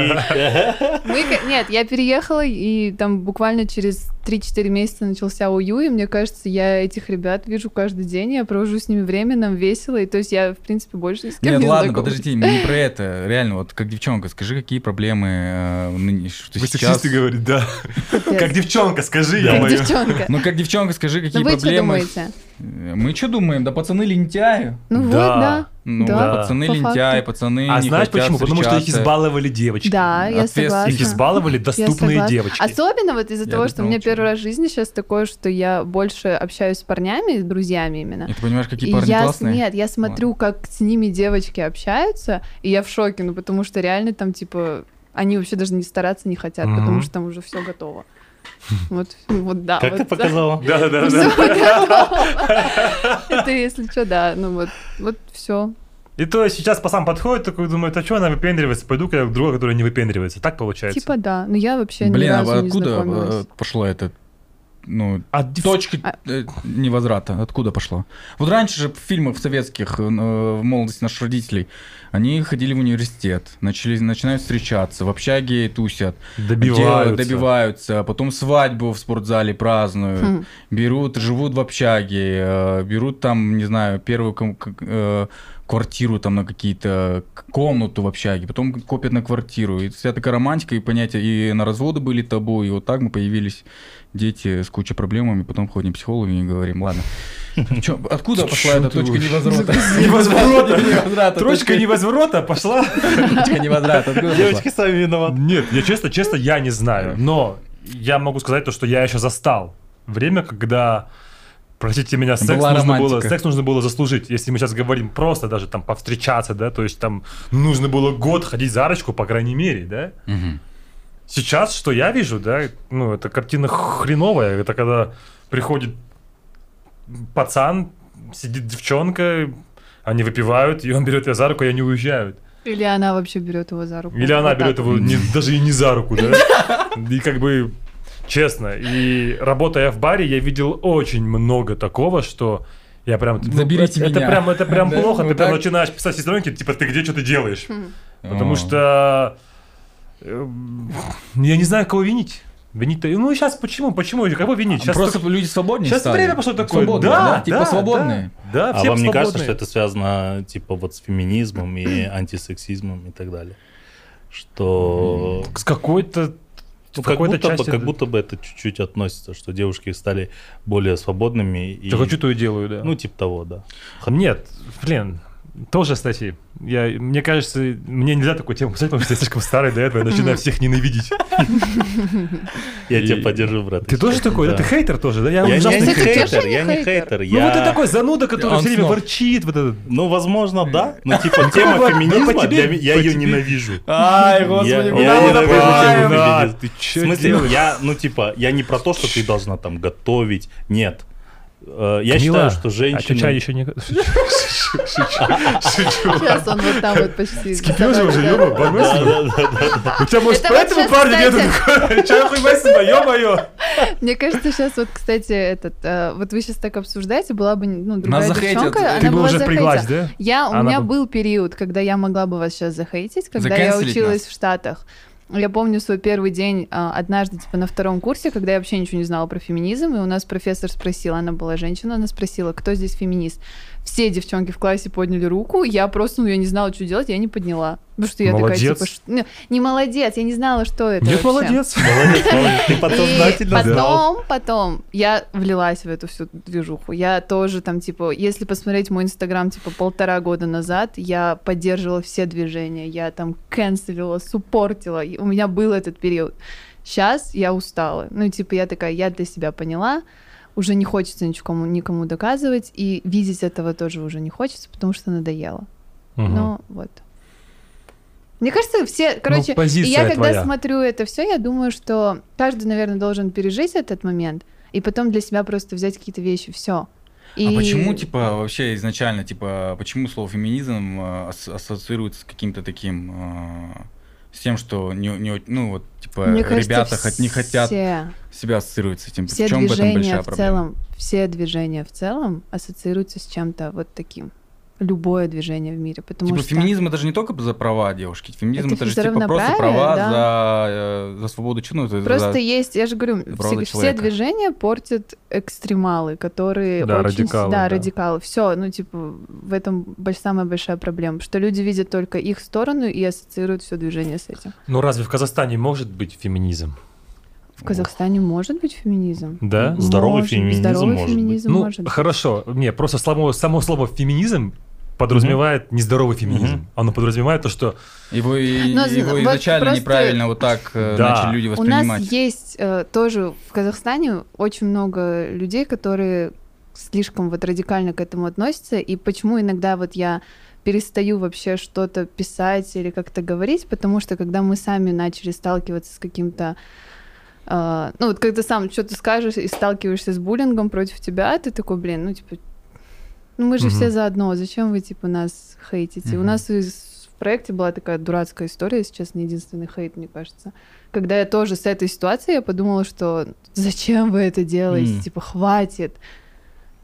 мы... 1.06 1.24
Нет, 1.48 1.70
я 1.70 1.86
переехала, 1.86 2.44
и 2.46 2.92
там 2.92 3.20
буквально 3.22 3.66
через 3.68 4.08
3-4 4.26 4.70
месяца 4.70 5.06
начался 5.06 5.50
УЮ, 5.50 5.80
и 5.80 5.90
мне 5.90 6.06
кажется, 6.08 6.48
я 6.50 6.84
этих 6.84 7.10
ребят 7.10 7.48
вижу 7.48 7.70
каждый 7.70 8.06
день, 8.06 8.34
я 8.34 8.46
провожу 8.46 8.78
с 8.80 8.88
ними 8.88 9.02
время, 9.02 9.36
нам 9.36 9.56
весело, 9.56 9.98
и 10.00 10.06
то 10.06 10.18
есть 10.20 10.32
я, 10.32 10.54
в 10.54 10.58
принципе, 10.58 10.98
больше 10.98 11.32
с 11.32 11.40
кем 11.40 11.54
Нет, 11.54 11.62
не 11.62 11.68
ладно, 11.68 11.86
знакома. 11.88 12.06
подожди, 12.06 12.36
не 12.36 12.60
про 12.66 12.74
это. 12.76 13.26
Реально, 13.28 13.56
вот 13.56 13.74
как 13.74 13.88
девчонка, 13.90 14.30
скажи, 14.30 14.56
какие 14.56 14.80
проблемы 14.80 15.28
э, 15.32 16.30
что 16.30 16.60
Вы 16.60 16.68
сейчас... 16.68 17.04
говорит, 17.04 17.44
да. 17.44 17.66
Как 18.38 18.54
девчонка, 18.54 19.02
скажи, 19.02 19.40
я 19.40 19.52
Как 19.54 19.62
мою. 19.62 19.78
девчонка. 19.78 20.26
Ну, 20.28 20.40
как 20.42 20.56
девчонка, 20.56 20.94
скажи, 20.94 21.22
какие 21.22 21.40
Ну 21.42 21.46
вы 21.46 21.52
что 21.52 21.62
проблемы... 21.62 21.88
думаете? 22.00 22.32
Мы 22.64 23.16
что 23.16 23.28
думаем? 23.28 23.64
Да 23.64 23.72
пацаны 23.72 24.04
лентяи. 24.04 24.78
Ну 24.90 25.02
вот, 25.04 25.12
Да. 25.12 25.40
да. 25.40 25.68
Ну, 25.84 26.06
Да, 26.06 26.36
пацаны 26.36 26.68
по 26.68 26.72
лентяи, 26.74 26.94
факту. 27.16 27.26
пацаны 27.32 27.68
А 27.72 27.82
не 27.82 27.90
знаешь 27.90 28.08
хотят 28.10 28.22
почему? 28.28 28.38
Потому 28.38 28.62
что 28.62 28.78
их 28.78 28.88
избаловали 28.88 29.50
девочки. 29.50 29.90
Да, 29.90 30.28
я 30.28 30.46
согласна. 30.48 30.92
Их 30.92 31.02
избаловали 31.02 31.58
доступные 31.58 32.28
девочки. 32.28 32.62
Особенно 32.62 33.14
вот 33.14 33.32
из-за 33.32 33.46
Я 33.46 33.52
того, 33.52 33.68
что 33.68 33.82
у 33.82 33.88
меня 33.88 34.00
первый 34.00 34.24
раз 34.24 34.40
в 34.40 34.42
жизни 34.44 34.68
сейчас 34.68 34.90
такое, 34.90 35.26
что 35.26 35.50
я 35.50 35.84
больше 35.84 36.28
общаюсь 36.30 36.78
с 36.80 36.84
парнями, 36.84 37.40
с 37.40 37.44
друзьями 37.44 38.00
именно. 38.04 38.26
И 38.26 38.34
ты 38.34 38.42
понимаешь, 38.42 38.68
какие 38.68 38.90
И 38.90 38.94
парни 38.94 39.10
я, 39.10 39.22
с- 39.22 39.24
классные? 39.24 39.56
нет, 39.56 39.74
я 39.74 39.88
смотрю, 39.88 40.36
как 40.36 40.68
с 40.70 40.82
ними 40.82 41.08
девочки 41.08 41.62
общаются, 41.62 42.42
и 42.62 42.70
я 42.70 42.84
в 42.84 42.88
шоке, 42.90 43.24
ну 43.24 43.34
потому 43.34 43.64
что 43.64 43.80
реально 43.80 44.14
там 44.14 44.34
типа 44.34 44.86
они 45.14 45.38
вообще 45.38 45.56
даже 45.56 45.74
не 45.74 45.84
стараться 45.84 46.30
не 46.30 46.36
хотят, 46.36 46.68
Мгм. 46.68 46.78
потому 46.78 47.02
что 47.02 47.12
там 47.12 47.26
уже 47.26 47.42
все 47.42 47.62
готово. 47.64 48.06
Вот, 48.90 49.08
вот 49.28 49.66
да. 49.66 49.80
Как 49.80 49.92
вот 49.92 49.98
ты 49.98 50.06
показала? 50.06 50.62
Да, 50.66 50.90
да, 50.90 51.10
да. 51.10 52.50
Это 53.30 53.52
если 53.52 53.86
что, 53.90 54.06
да, 54.06 54.34
ну 54.36 54.54
вот, 54.54 54.70
вот 55.00 55.18
все. 55.32 55.74
И 56.18 56.26
то 56.26 56.44
есть 56.44 56.58
сейчас 56.58 56.80
пацан 56.80 57.06
подходит, 57.06 57.46
такой 57.46 57.68
думает, 57.68 57.98
а 57.98 58.04
что 58.04 58.18
она 58.18 58.30
выпендривается? 58.30 58.86
Пойду-ка 58.86 59.18
я 59.18 59.26
к 59.26 59.32
другой, 59.32 59.54
которая 59.54 59.76
не 59.76 59.84
выпендривается. 59.84 60.42
Так 60.42 60.58
получается. 60.58 61.00
Типа 61.00 61.18
да, 61.18 61.46
но 61.48 61.56
я 61.58 61.78
вообще 61.78 62.10
ни 62.10 62.12
Блин, 62.12 62.32
а 62.32 62.40
разу 62.40 62.62
не 62.62 62.68
откуда 62.68 62.90
э, 62.90 62.94
знакомилась. 62.94 63.46
пошло 63.58 63.86
это? 63.86 64.12
Ну, 64.86 65.22
А 65.32 65.44
точка 65.44 65.98
А- 66.04 66.16
э, 66.26 66.44
невозврата. 66.64 67.42
Откуда 67.42 67.72
пошло? 67.72 68.06
Вот 68.40 68.50
раньше 68.50 68.82
же 68.82 68.90
в 68.90 68.98
фильмах 68.98 69.38
советских, 69.38 70.00
э, 70.00 70.04
в 70.04 70.64
молодости 70.64 71.04
наших 71.04 71.22
родителей, 71.22 71.68
они 72.12 72.42
ходили 72.42 72.74
в 72.74 72.80
университет, 72.80 73.52
начали, 73.62 73.98
начинают 74.00 74.42
встречаться, 74.42 75.06
в 75.06 75.10
общаге 75.10 75.70
тусят, 75.70 76.16
добиваются. 76.38 76.82
делают, 76.84 77.16
добиваются, 77.16 78.00
а 78.00 78.04
потом 78.04 78.32
свадьбу 78.32 78.92
в 78.92 79.00
спортзале 79.00 79.54
празднуют, 79.54 80.22
Хм. 80.22 80.46
берут, 80.72 81.18
живут 81.18 81.54
в 81.54 81.60
общаге, 81.60 82.40
э, 82.44 82.84
берут 82.84 83.20
там, 83.22 83.58
не 83.58 83.66
знаю, 83.66 84.00
первую 84.00 84.36
э, 84.82 85.28
квартиру 85.72 86.20
там 86.20 86.36
на 86.36 86.46
какие-то 86.46 87.24
комнату 87.50 88.02
в 88.02 88.08
общаге, 88.08 88.46
потом 88.46 88.74
копят 88.74 89.14
на 89.14 89.22
квартиру. 89.22 89.80
И 89.80 89.88
вся 89.88 90.12
такая 90.12 90.34
романтика 90.34 90.76
и 90.76 90.80
понятие, 90.80 91.24
и 91.24 91.54
на 91.54 91.64
разводы 91.64 92.02
были 92.02 92.22
табу, 92.22 92.64
и 92.64 92.70
вот 92.70 92.84
так 92.84 93.00
мы 93.00 93.10
появились 93.10 93.64
дети 94.14 94.64
с 94.64 94.70
кучей 94.70 94.96
проблемами, 94.96 95.44
потом 95.44 95.70
ходим 95.70 95.94
к 95.94 95.96
психологу 95.96 96.30
и 96.30 96.44
говорим, 96.44 96.84
ладно. 96.84 97.02
Чё, 97.82 97.98
откуда 98.10 98.48
пошла 98.48 98.74
эта 98.74 98.90
точка 98.90 99.18
невозврата? 99.18 99.74
Невозврата. 100.02 100.82
Невозврата. 100.92 101.40
Точка 101.40 101.78
невозврата 101.78 102.42
пошла. 102.42 102.84
Точка 103.36 103.60
невозврата. 103.60 104.36
Девочки 104.36 104.70
сами 104.70 104.98
виноваты. 104.98 105.40
Нет, 105.40 105.66
я 105.72 105.82
честно, 105.84 106.10
честно, 106.10 106.36
я 106.36 106.60
не 106.60 106.72
знаю. 106.72 107.16
Но 107.18 107.60
я 107.86 108.20
могу 108.20 108.42
сказать 108.42 108.66
то, 108.66 108.72
что 108.72 108.86
я 108.86 109.04
еще 109.04 109.20
застал 109.20 109.74
время, 110.06 110.44
когда 110.44 111.08
Простите 111.82 112.16
меня, 112.16 112.38
секс 112.38 112.60
Была 112.60 112.72
нужно, 112.74 112.98
было, 112.98 113.08
романтика. 113.10 113.30
секс 113.30 113.44
нужно 113.44 113.64
было 113.64 113.82
заслужить. 113.82 114.30
Если 114.30 114.52
мы 114.52 114.60
сейчас 114.60 114.74
говорим 114.74 115.10
просто 115.10 115.48
даже 115.48 115.68
там 115.68 115.82
повстречаться, 115.82 116.54
да, 116.54 116.70
то 116.72 116.84
есть 116.84 117.00
там 117.00 117.24
нужно 117.52 117.88
было 117.90 118.12
год 118.16 118.46
ходить 118.46 118.72
за 118.72 118.88
ручку, 118.88 119.12
по 119.14 119.26
крайней 119.26 119.56
мере, 119.56 119.86
да. 119.86 120.12
Мгм. 120.28 120.60
Сейчас, 121.26 121.74
что 121.76 121.92
я 121.92 122.12
вижу, 122.12 122.40
да, 122.40 122.62
ну, 122.90 123.14
это 123.14 123.30
картина 123.30 123.68
хреновая. 123.68 124.60
Это 124.60 124.74
когда 124.74 125.14
приходит 125.50 125.96
пацан, 127.34 127.90
сидит 128.34 128.68
девчонка, 128.68 129.50
они 130.04 130.24
выпивают, 130.24 130.86
и 130.86 130.92
он 130.94 131.04
берет 131.06 131.28
ее 131.28 131.34
за 131.34 131.48
руку, 131.48 131.64
и 131.64 131.68
они 131.68 131.82
уезжают. 131.82 132.38
Или 132.64 132.84
она 132.84 133.14
вообще 133.14 133.40
берет 133.40 133.72
его 133.72 133.86
за 133.86 134.02
руку. 134.02 134.16
Или 134.18 134.32
она 134.32 134.50
Вот 134.50 134.58
так 134.60 134.60
берет 134.60 134.80
вот. 134.80 134.96
его 134.98 135.00
не- 135.00 135.18
даже 135.34 135.56
и 135.56 135.60
не 135.60 135.72
за 135.72 135.96
руку, 135.96 136.16
да? 136.16 136.90
И 137.10 137.20
как 137.20 137.40
бы, 137.40 137.72
честно, 138.32 138.70
и 138.78 139.38
работая 139.40 139.92
в 139.92 140.00
баре, 140.00 140.26
я 140.26 140.40
видел 140.40 140.80
очень 140.82 141.24
много 141.24 141.76
такого, 141.76 142.22
что 142.22 142.66
я 143.06 143.18
прям... 143.18 143.42
ну, 143.44 143.52
Заберите 143.52 144.00
это, 144.00 144.20
меня. 144.20 144.28
прям, 144.28 144.50
это 144.50 144.66
прям 144.66 144.90
Да, 144.90 145.02
плохо, 145.02 145.24
вот 145.24 145.30
ты 145.30 145.36
прям 145.36 145.52
начинаешь 145.52 145.92
писать 145.92 146.16
сестренке, 146.16 146.52
типа, 146.52 146.74
ты 146.74 146.86
где, 146.86 147.04
что 147.04 147.14
ты 147.14 147.24
делаешь? 147.24 147.68
Потому 148.22 148.56
что 148.56 149.38
э, 150.22 150.48
я 151.36 151.58
не 151.58 151.64
знаю, 151.64 151.86
кого 151.86 152.04
винить. 152.04 152.42
Винить-то... 152.74 153.10
Ну, 153.10 153.36
сейчас 153.36 153.58
почему? 153.58 153.92
Почему? 153.92 154.30
Кого 154.30 154.54
винить? 154.54 154.84
Сейчас 154.84 154.96
Просто 154.96 155.20
люди 155.28 155.44
свободнее 155.44 155.90
Сейчас 155.90 156.02
стали. 156.02 156.16
время 156.20 156.36
пошло 156.36 156.54
такое. 156.54 156.86
Свободные, 156.86 157.12
да, 157.12 157.42
Типа 157.42 157.58
да, 157.58 157.66
свободные. 157.66 158.32
Да, 158.54 158.70
А 158.70 158.74
все 158.76 158.90
вам 158.92 159.04
не 159.04 159.12
кажется, 159.12 159.40
свободные. 159.40 159.44
что 159.44 159.52
это 159.52 159.66
связано 159.66 160.46
типа 160.48 160.76
вот 160.76 160.96
с 160.96 161.00
феминизмом 161.02 161.76
и 161.76 162.04
антисексизмом 162.04 163.10
и 163.10 163.12
так 163.12 163.30
далее? 163.30 163.58
Что 164.30 165.44
С 165.54 165.66
какой-то... 165.66 166.34
ну, 166.96 167.04
как, 167.04 167.18
будто 167.18 167.38
бы, 167.38 167.40
части... 167.40 167.70
как 167.70 167.84
будто 167.84 168.06
бы 168.06 168.20
это 168.20 168.38
чуть-чуть 168.38 168.80
относится, 168.80 169.34
что 169.34 169.54
девушки 169.54 169.92
стали 169.92 170.30
более 170.66 170.98
свободными. 170.98 171.74
И, 171.74 171.90
Я 171.90 171.98
хочу, 171.98 172.18
то 172.18 172.30
и 172.30 172.36
делаю, 172.36 172.70
да. 172.70 172.84
Ну, 172.84 172.96
типа 172.96 173.18
того, 173.18 173.46
да. 173.46 173.64
Нет, 174.08 174.48
блин, 174.82 175.20
тоже, 175.70 175.96
кстати, 175.96 176.36
я, 176.62 176.88
мне 176.98 177.22
кажется, 177.22 177.60
мне 177.60 178.16
нельзя 178.16 178.36
такую 178.36 178.56
тему 178.56 178.72
писать, 178.72 178.90
потому 178.90 179.04
что 179.04 179.14
я 179.14 179.18
слишком 179.18 179.42
старый 179.42 179.72
до 179.72 179.82
этого, 179.82 180.00
я 180.00 180.06
начинаю 180.10 180.38
всех 180.38 180.62
ненавидеть. 180.62 181.12
Я 182.90 183.02
тебя 183.06 183.22
поддержу, 183.24 183.64
брат. 183.64 183.86
Ты 183.86 183.98
тоже 183.98 184.22
такой? 184.22 184.48
Да. 184.48 184.56
Ты 184.56 184.64
хейтер 184.64 184.98
тоже, 184.98 185.22
да? 185.22 185.30
Я, 185.30 185.42
не 185.44 185.60
хейтер. 185.60 186.46
я 186.48 186.64
не 186.64 186.84
хейтер. 186.84 187.24
Ну 187.26 187.42
вот 187.42 187.54
ты 187.54 187.64
такой 187.64 187.88
зануда, 187.88 188.28
который 188.28 188.60
все 188.60 188.70
время 188.70 188.86
ворчит. 188.86 189.44
Ну, 189.88 190.08
возможно, 190.08 190.66
да. 190.66 190.96
Но 191.04 191.18
типа 191.18 191.52
тема 191.54 191.74
Какого? 191.74 191.92
феминизма, 191.92 192.34
Ну, 192.34 192.42
тебе- 192.42 192.48
для 192.48 192.66
м- 192.66 192.80
я 192.80 192.96
ее 192.96 193.14
ненавижу. 193.16 193.74
Ай, 193.88 194.46
господи, 194.46 194.70
я 194.70 194.84
ненавижу 194.84 195.34
тему 195.34 196.10
феминизма. 196.10 196.58
В 196.80 196.84
смысле, 196.84 197.40
я, 197.52 197.78
ну, 197.82 197.94
типа, 197.94 198.34
я 198.38 198.52
не 198.52 198.64
про 198.64 198.80
то, 198.80 198.94
что 198.94 199.12
ты 199.14 199.24
должна 199.26 199.58
там 199.58 199.78
готовить. 199.78 200.50
Нет. 200.70 201.02
Э, 201.66 202.02
Я 202.04 202.18
считаю, 202.20 202.50
что 202.52 202.68
А 202.70 202.72
женщины... 202.72 203.20
чай 203.20 203.36
еще 203.36 203.54
не... 203.54 203.66
Шучу. 204.72 206.20
Сейчас 206.20 206.48
он 206.48 206.62
вот 206.62 206.82
там 206.82 206.98
вот 206.98 207.16
почти. 207.16 207.56
Скипел 207.56 207.94
же 207.94 208.04
уже, 208.04 208.22
ёба. 208.22 208.46
У 208.46 210.06
тебя, 210.06 210.22
может, 210.22 210.44
поэтому 210.48 210.82
щас, 210.82 210.92
парня 210.92 211.18
нету 211.18 211.38
такой? 211.66 212.04
Чай 212.08 212.28
хуй 212.28 212.38
себе, 212.38 212.88
ё-моё. 212.88 213.48
Мне 214.02 214.16
кажется, 214.16 214.52
сейчас 214.52 214.78
вот, 214.78 214.88
кстати, 214.94 215.34
этот, 215.34 215.74
э, 215.84 216.14
вот 216.16 216.32
вы 216.32 216.42
сейчас 216.42 216.58
так 216.58 216.78
обсуждаете, 216.78 217.34
была 217.34 217.56
бы 217.56 217.68
ну, 217.68 217.98
другая 217.98 218.30
девчонка, 218.30 218.98
Ты 219.00 219.12
бы 219.12 219.24
уже 219.24 219.40
впряглась, 219.40 219.86
да? 219.86 220.10
Я, 220.18 220.50
у 220.50 220.64
меня 220.64 220.80
бы- 220.80 220.88
был 220.88 221.08
период, 221.08 221.56
когда 221.56 221.80
я 221.80 221.98
могла 221.98 222.26
бы 222.26 222.38
вас 222.38 222.54
сейчас 222.54 222.76
захейтить, 222.76 223.30
когда 223.30 223.56
я 223.56 223.78
училась 223.78 224.26
в 224.26 224.32
Штатах. 224.32 224.86
Я 225.34 225.50
помню 225.50 225.80
свой 225.80 225.98
первый 225.98 226.30
день 226.30 226.68
а, 226.72 226.92
однажды, 226.92 227.38
типа, 227.38 227.56
на 227.56 227.66
втором 227.66 228.02
курсе, 228.02 228.32
когда 228.32 228.52
я 228.52 228.58
вообще 228.58 228.78
ничего 228.78 228.98
не 228.98 229.06
знала 229.06 229.28
про 229.28 229.40
феминизм, 229.40 229.96
и 229.96 230.00
у 230.00 230.06
нас 230.06 230.26
профессор 230.26 230.70
спросила, 230.70 231.18
она 231.18 231.32
была 231.32 231.56
женщина, 231.56 231.96
она 231.96 232.08
спросила, 232.08 232.52
кто 232.52 232.74
здесь 232.74 232.96
феминист. 232.96 233.40
Все 233.84 234.10
девчонки 234.10 234.52
в 234.52 234.60
классе 234.60 234.90
подняли 234.90 235.26
руку, 235.26 235.64
я 235.64 235.88
просто, 235.88 236.22
ну, 236.22 236.28
я 236.28 236.38
не 236.38 236.46
знала, 236.46 236.72
что 236.74 236.86
делать, 236.86 237.10
я 237.10 237.18
не 237.18 237.28
подняла. 237.28 237.80
Потому 237.96 238.14
что 238.14 238.24
я 238.24 238.32
Молодец. 238.32 238.80
такая, 238.80 238.88
типа, 238.88 239.12
не, 239.12 239.26
не 239.50 239.60
молодец, 239.60 240.18
я 240.18 240.24
не 240.24 240.34
знала, 240.34 240.66
что 240.66 240.90
это 240.90 241.06
Нет, 241.06 241.24
вообще. 241.24 241.28
молодец. 241.28 241.76
Молодец, 241.78 242.34
молодец. 242.34 242.62
Ты 242.68 242.78
подсознательно 242.78 243.64
знал. 243.64 244.16
потом, 244.16 244.26
потом 244.28 244.84
я 244.92 245.26
влилась 245.34 245.84
в 245.84 245.88
эту 245.88 246.08
всю 246.08 246.28
движуху. 246.32 246.94
Я 246.94 247.22
тоже 247.22 247.62
там, 247.62 247.80
типа, 247.80 248.12
если 248.12 248.46
посмотреть 248.46 248.90
мой 248.90 249.04
инстаграм, 249.04 249.50
типа, 249.52 249.72
полтора 249.72 250.20
года 250.20 250.48
назад, 250.48 250.94
я 250.96 251.38
поддерживала 251.44 252.02
все 252.02 252.26
движения. 252.26 252.88
Я 252.88 253.12
там 253.12 253.36
канцелила, 253.50 254.20
суппортила. 254.20 255.04
У 255.20 255.26
меня 255.26 255.48
был 255.48 255.74
этот 255.74 256.00
период. 256.00 256.34
Сейчас 256.84 257.36
я 257.36 257.54
устала. 257.54 258.08
Ну, 258.10 258.30
типа, 258.30 258.56
я 258.56 258.66
такая, 258.68 258.92
я 258.92 259.10
для 259.10 259.26
себя 259.26 259.52
поняла, 259.52 260.02
уже 260.56 260.76
не 260.76 260.86
хочется 260.86 261.26
никому, 261.28 261.66
никому 261.66 262.06
доказывать, 262.06 262.72
и 262.74 263.02
видеть 263.04 263.44
этого 263.44 263.74
тоже 263.74 264.02
уже 264.02 264.20
не 264.20 264.30
хочется, 264.30 264.70
потому 264.70 264.94
что 264.94 265.12
надоело. 265.12 265.66
Мгм. 266.16 266.36
Ну, 266.36 266.60
вот. 266.70 266.92
Мне 268.40 268.52
кажется, 268.52 268.86
все, 268.86 269.14
короче, 269.16 269.52
и 269.52 269.56
позиция 269.56 269.92
я 269.92 270.00
когда 270.08 270.30
твоя. 270.30 270.44
смотрю 270.44 270.80
это 270.80 271.06
все, 271.06 271.24
я 271.24 271.38
думаю, 271.38 271.72
что 271.72 272.22
каждый, 272.38 272.66
наверное, 272.66 272.98
должен 272.98 273.30
пережить 273.30 273.76
этот 273.76 274.04
момент 274.04 274.44
и 274.72 274.82
потом 274.82 275.12
для 275.12 275.22
себя 275.22 275.44
просто 275.44 275.76
взять 275.76 275.98
какие-то 275.98 276.22
вещи, 276.22 276.52
все. 276.52 276.88
А 277.38 277.52
почему, 277.56 277.94
типа, 277.94 278.36
вообще 278.38 278.74
изначально, 278.76 279.24
типа, 279.24 279.76
почему 279.78 280.08
слово 280.08 280.28
феминизм 280.28 281.00
э, 281.00 281.28
ас- 281.30 281.48
ассоциируется 281.48 282.22
с 282.22 282.24
каким-то 282.24 282.62
таким, 282.62 283.12
э, 283.12 283.74
с 284.32 284.40
тем, 284.40 284.58
что 284.58 284.94
не, 284.94 285.10
не 285.10 285.42
ну 285.48 285.70
вот, 285.72 285.84
типа, 286.00 286.28
Мне 286.28 286.44
кажется, 286.44 286.70
ребята 286.70 286.96
хот- 286.96 287.22
не 287.22 287.28
хотят 287.28 287.68
все, 287.68 288.12
себя 288.32 288.58
ассоциировать 288.58 289.02
с 289.02 289.08
этим. 289.08 289.28
все 289.28 289.46
в 289.46 289.50
чем 289.50 289.62
в 289.68 289.72
этом 289.72 289.76
движения 289.76 289.94
большая 289.96 290.22
в 290.22 290.26
проблема? 290.26 290.48
целом, 290.50 290.76
все 290.98 291.28
движения 291.28 291.84
в 291.84 291.92
целом 291.92 292.44
ассоциируются 292.52 293.20
с 293.20 293.26
чем-то 293.26 293.72
вот 293.72 293.94
таким. 293.94 294.32
Любое 294.82 295.28
движение 295.28 295.76
в 295.76 295.78
мире, 295.78 296.02
потому 296.02 296.30
Типа 296.32 296.42
что 296.42 296.50
феминизм 296.50 296.88
это 296.88 296.98
же 296.98 297.06
не 297.06 297.12
только 297.12 297.40
за 297.40 297.54
права 297.54 297.94
девушки, 297.94 298.32
феминизм 298.32 298.66
Это 298.66 298.76
это, 298.78 298.86
же 298.88 298.96
типа 298.96 299.28
просто 299.28 299.54
права 299.56 299.96
да. 299.96 300.10
за, 300.10 300.66
э, 300.70 301.18
за 301.22 301.28
свободу 301.28 301.62
чину. 301.62 301.86
это 301.86 302.02
Просто 302.02 302.34
за- 302.34 302.40
есть, 302.40 302.76
я 302.76 302.88
же 302.88 302.96
говорю, 302.96 303.24
все, 303.40 303.64
все 303.64 303.94
движения 303.94 304.52
портят 304.52 305.14
экстремалы, 305.30 306.16
которые 306.18 306.84
Да, 306.88 306.96
очень... 307.02 307.06
радикалы, 307.20 307.52
Да, 307.52 307.58
да. 307.58 307.70
радикалы. 307.70 308.20
Все, 308.22 308.56
ну, 308.56 308.72
типа, 308.72 309.14
в 309.28 309.54
этом 309.54 309.96
самая 310.20 310.46
большая 310.46 310.78
проблема, 310.78 311.20
что 311.22 311.38
люди 311.38 311.62
видят 311.62 311.92
только 311.92 312.18
их 312.18 312.40
сторону 312.40 312.86
и 312.88 313.04
ассоциируют 313.04 313.62
все 313.62 313.78
движение 313.78 314.18
с 314.18 314.30
этим. 314.30 314.52
Ну 314.66 314.82
разве 314.82 315.04
в 315.04 315.10
Казахстане 315.10 315.60
может 315.60 315.92
быть 315.92 316.18
феминизм? 316.20 316.74
В 317.56 317.64
Казахстане 317.64 318.20
может 318.20 318.60
быть 318.62 318.74
феминизм? 318.74 319.38
Да? 319.42 319.76
Здоровый 319.78 320.22
Может, 320.22 320.32
феминизм 320.32 320.60
здоровый 320.62 320.88
может 320.94 321.06
быть. 321.06 321.16
феминизм 321.16 321.52
Ну, 321.52 321.60
может 321.66 321.80
быть. 321.82 321.94
хорошо. 321.94 322.44
Не, 322.48 322.72
просто 322.74 322.98
само, 322.98 323.32
само 323.34 323.62
слово 323.62 323.86
феминизм 323.86 324.54
подразумевает 325.02 325.72
нездоровый 325.72 326.16
феминизм. 326.18 326.56
Мгм. 326.56 326.68
Оно 326.76 326.92
подразумевает 326.92 327.42
то, 327.42 327.50
что 327.50 327.76
Его, 328.12 328.36
и- 328.36 328.74
Но 328.74 328.86
его 328.86 329.12
вот 329.12 329.20
изначально 329.22 329.66
просто- 329.66 329.82
неправильно 329.82 330.28
вот 330.28 330.40
так 330.40 330.72
э, 330.74 330.96
Да. 330.98 331.10
начали 331.10 331.36
люди 331.36 331.48
У 331.48 331.52
воспринимать. 331.52 331.88
нас 331.88 332.12
есть 332.12 332.56
э, 332.60 332.86
тоже 332.92 333.34
в 333.48 333.52
Казахстане 333.54 334.24
очень 334.38 334.68
много 334.68 335.30
людей, 335.30 335.66
которые 335.66 336.32
слишком 336.74 337.30
вот 337.30 337.44
радикально 337.46 337.94
к 337.94 338.02
этому 338.02 338.26
относятся, 338.26 338.78
и 338.80 338.96
почему 338.96 339.40
иногда 339.40 339.76
вот 339.78 339.94
я 339.94 340.22
перестаю 340.64 341.18
вообще 341.20 341.58
что-то 341.58 342.06
писать 342.06 342.76
или 342.76 342.92
как-то 342.92 343.22
говорить, 343.22 343.66
потому 343.68 344.00
что 344.00 344.16
когда 344.18 344.42
мы 344.42 344.56
сами 344.56 344.92
начали 344.92 345.32
сталкиваться 345.32 345.94
с 345.96 346.00
каким-то 346.00 346.56
э, 347.48 347.92
ну 348.00 348.08
вот 348.08 348.20
когда 348.20 348.44
сам 348.44 348.70
что-то 348.72 348.96
скажешь 348.96 349.38
и 349.38 349.48
сталкиваешься 349.48 350.14
с 350.14 350.20
буллингом 350.20 350.70
против 350.70 351.00
тебя, 351.00 351.38
ты 351.40 351.52
такой, 351.52 351.78
блин, 351.78 352.06
ну 352.06 352.14
типа, 352.14 352.36
ну 353.42 353.48
мы 353.48 353.58
же 353.58 353.68
Мгм. 353.68 353.76
все 353.76 353.90
заодно, 353.90 354.36
зачем 354.36 354.70
вы 354.70 354.80
типа 354.82 355.08
нас 355.08 355.58
хейтите? 355.70 356.16
У 356.16 356.20
Мгм. 356.20 356.28
нас 356.28 356.48
в 356.48 357.10
проекте 357.20 357.54
была 357.54 357.72
такая 357.72 357.98
дурацкая 357.98 358.48
история, 358.48 358.78
если 358.80 358.94
честно, 358.94 359.20
единственный 359.20 359.68
хейт, 359.68 359.98
мне 359.98 360.08
кажется. 360.08 360.54
Когда 360.92 361.18
я 361.20 361.26
тоже 361.26 361.56
с 361.56 361.66
этой 361.66 361.88
ситуацией, 361.88 362.36
я 362.36 362.42
подумала, 362.44 362.84
что 362.84 363.28
зачем 363.54 364.12
вы 364.12 364.20
это 364.20 364.44
делаете? 364.44 364.94
М. 364.96 365.02
Типа, 365.02 365.22
хватит. 365.22 365.96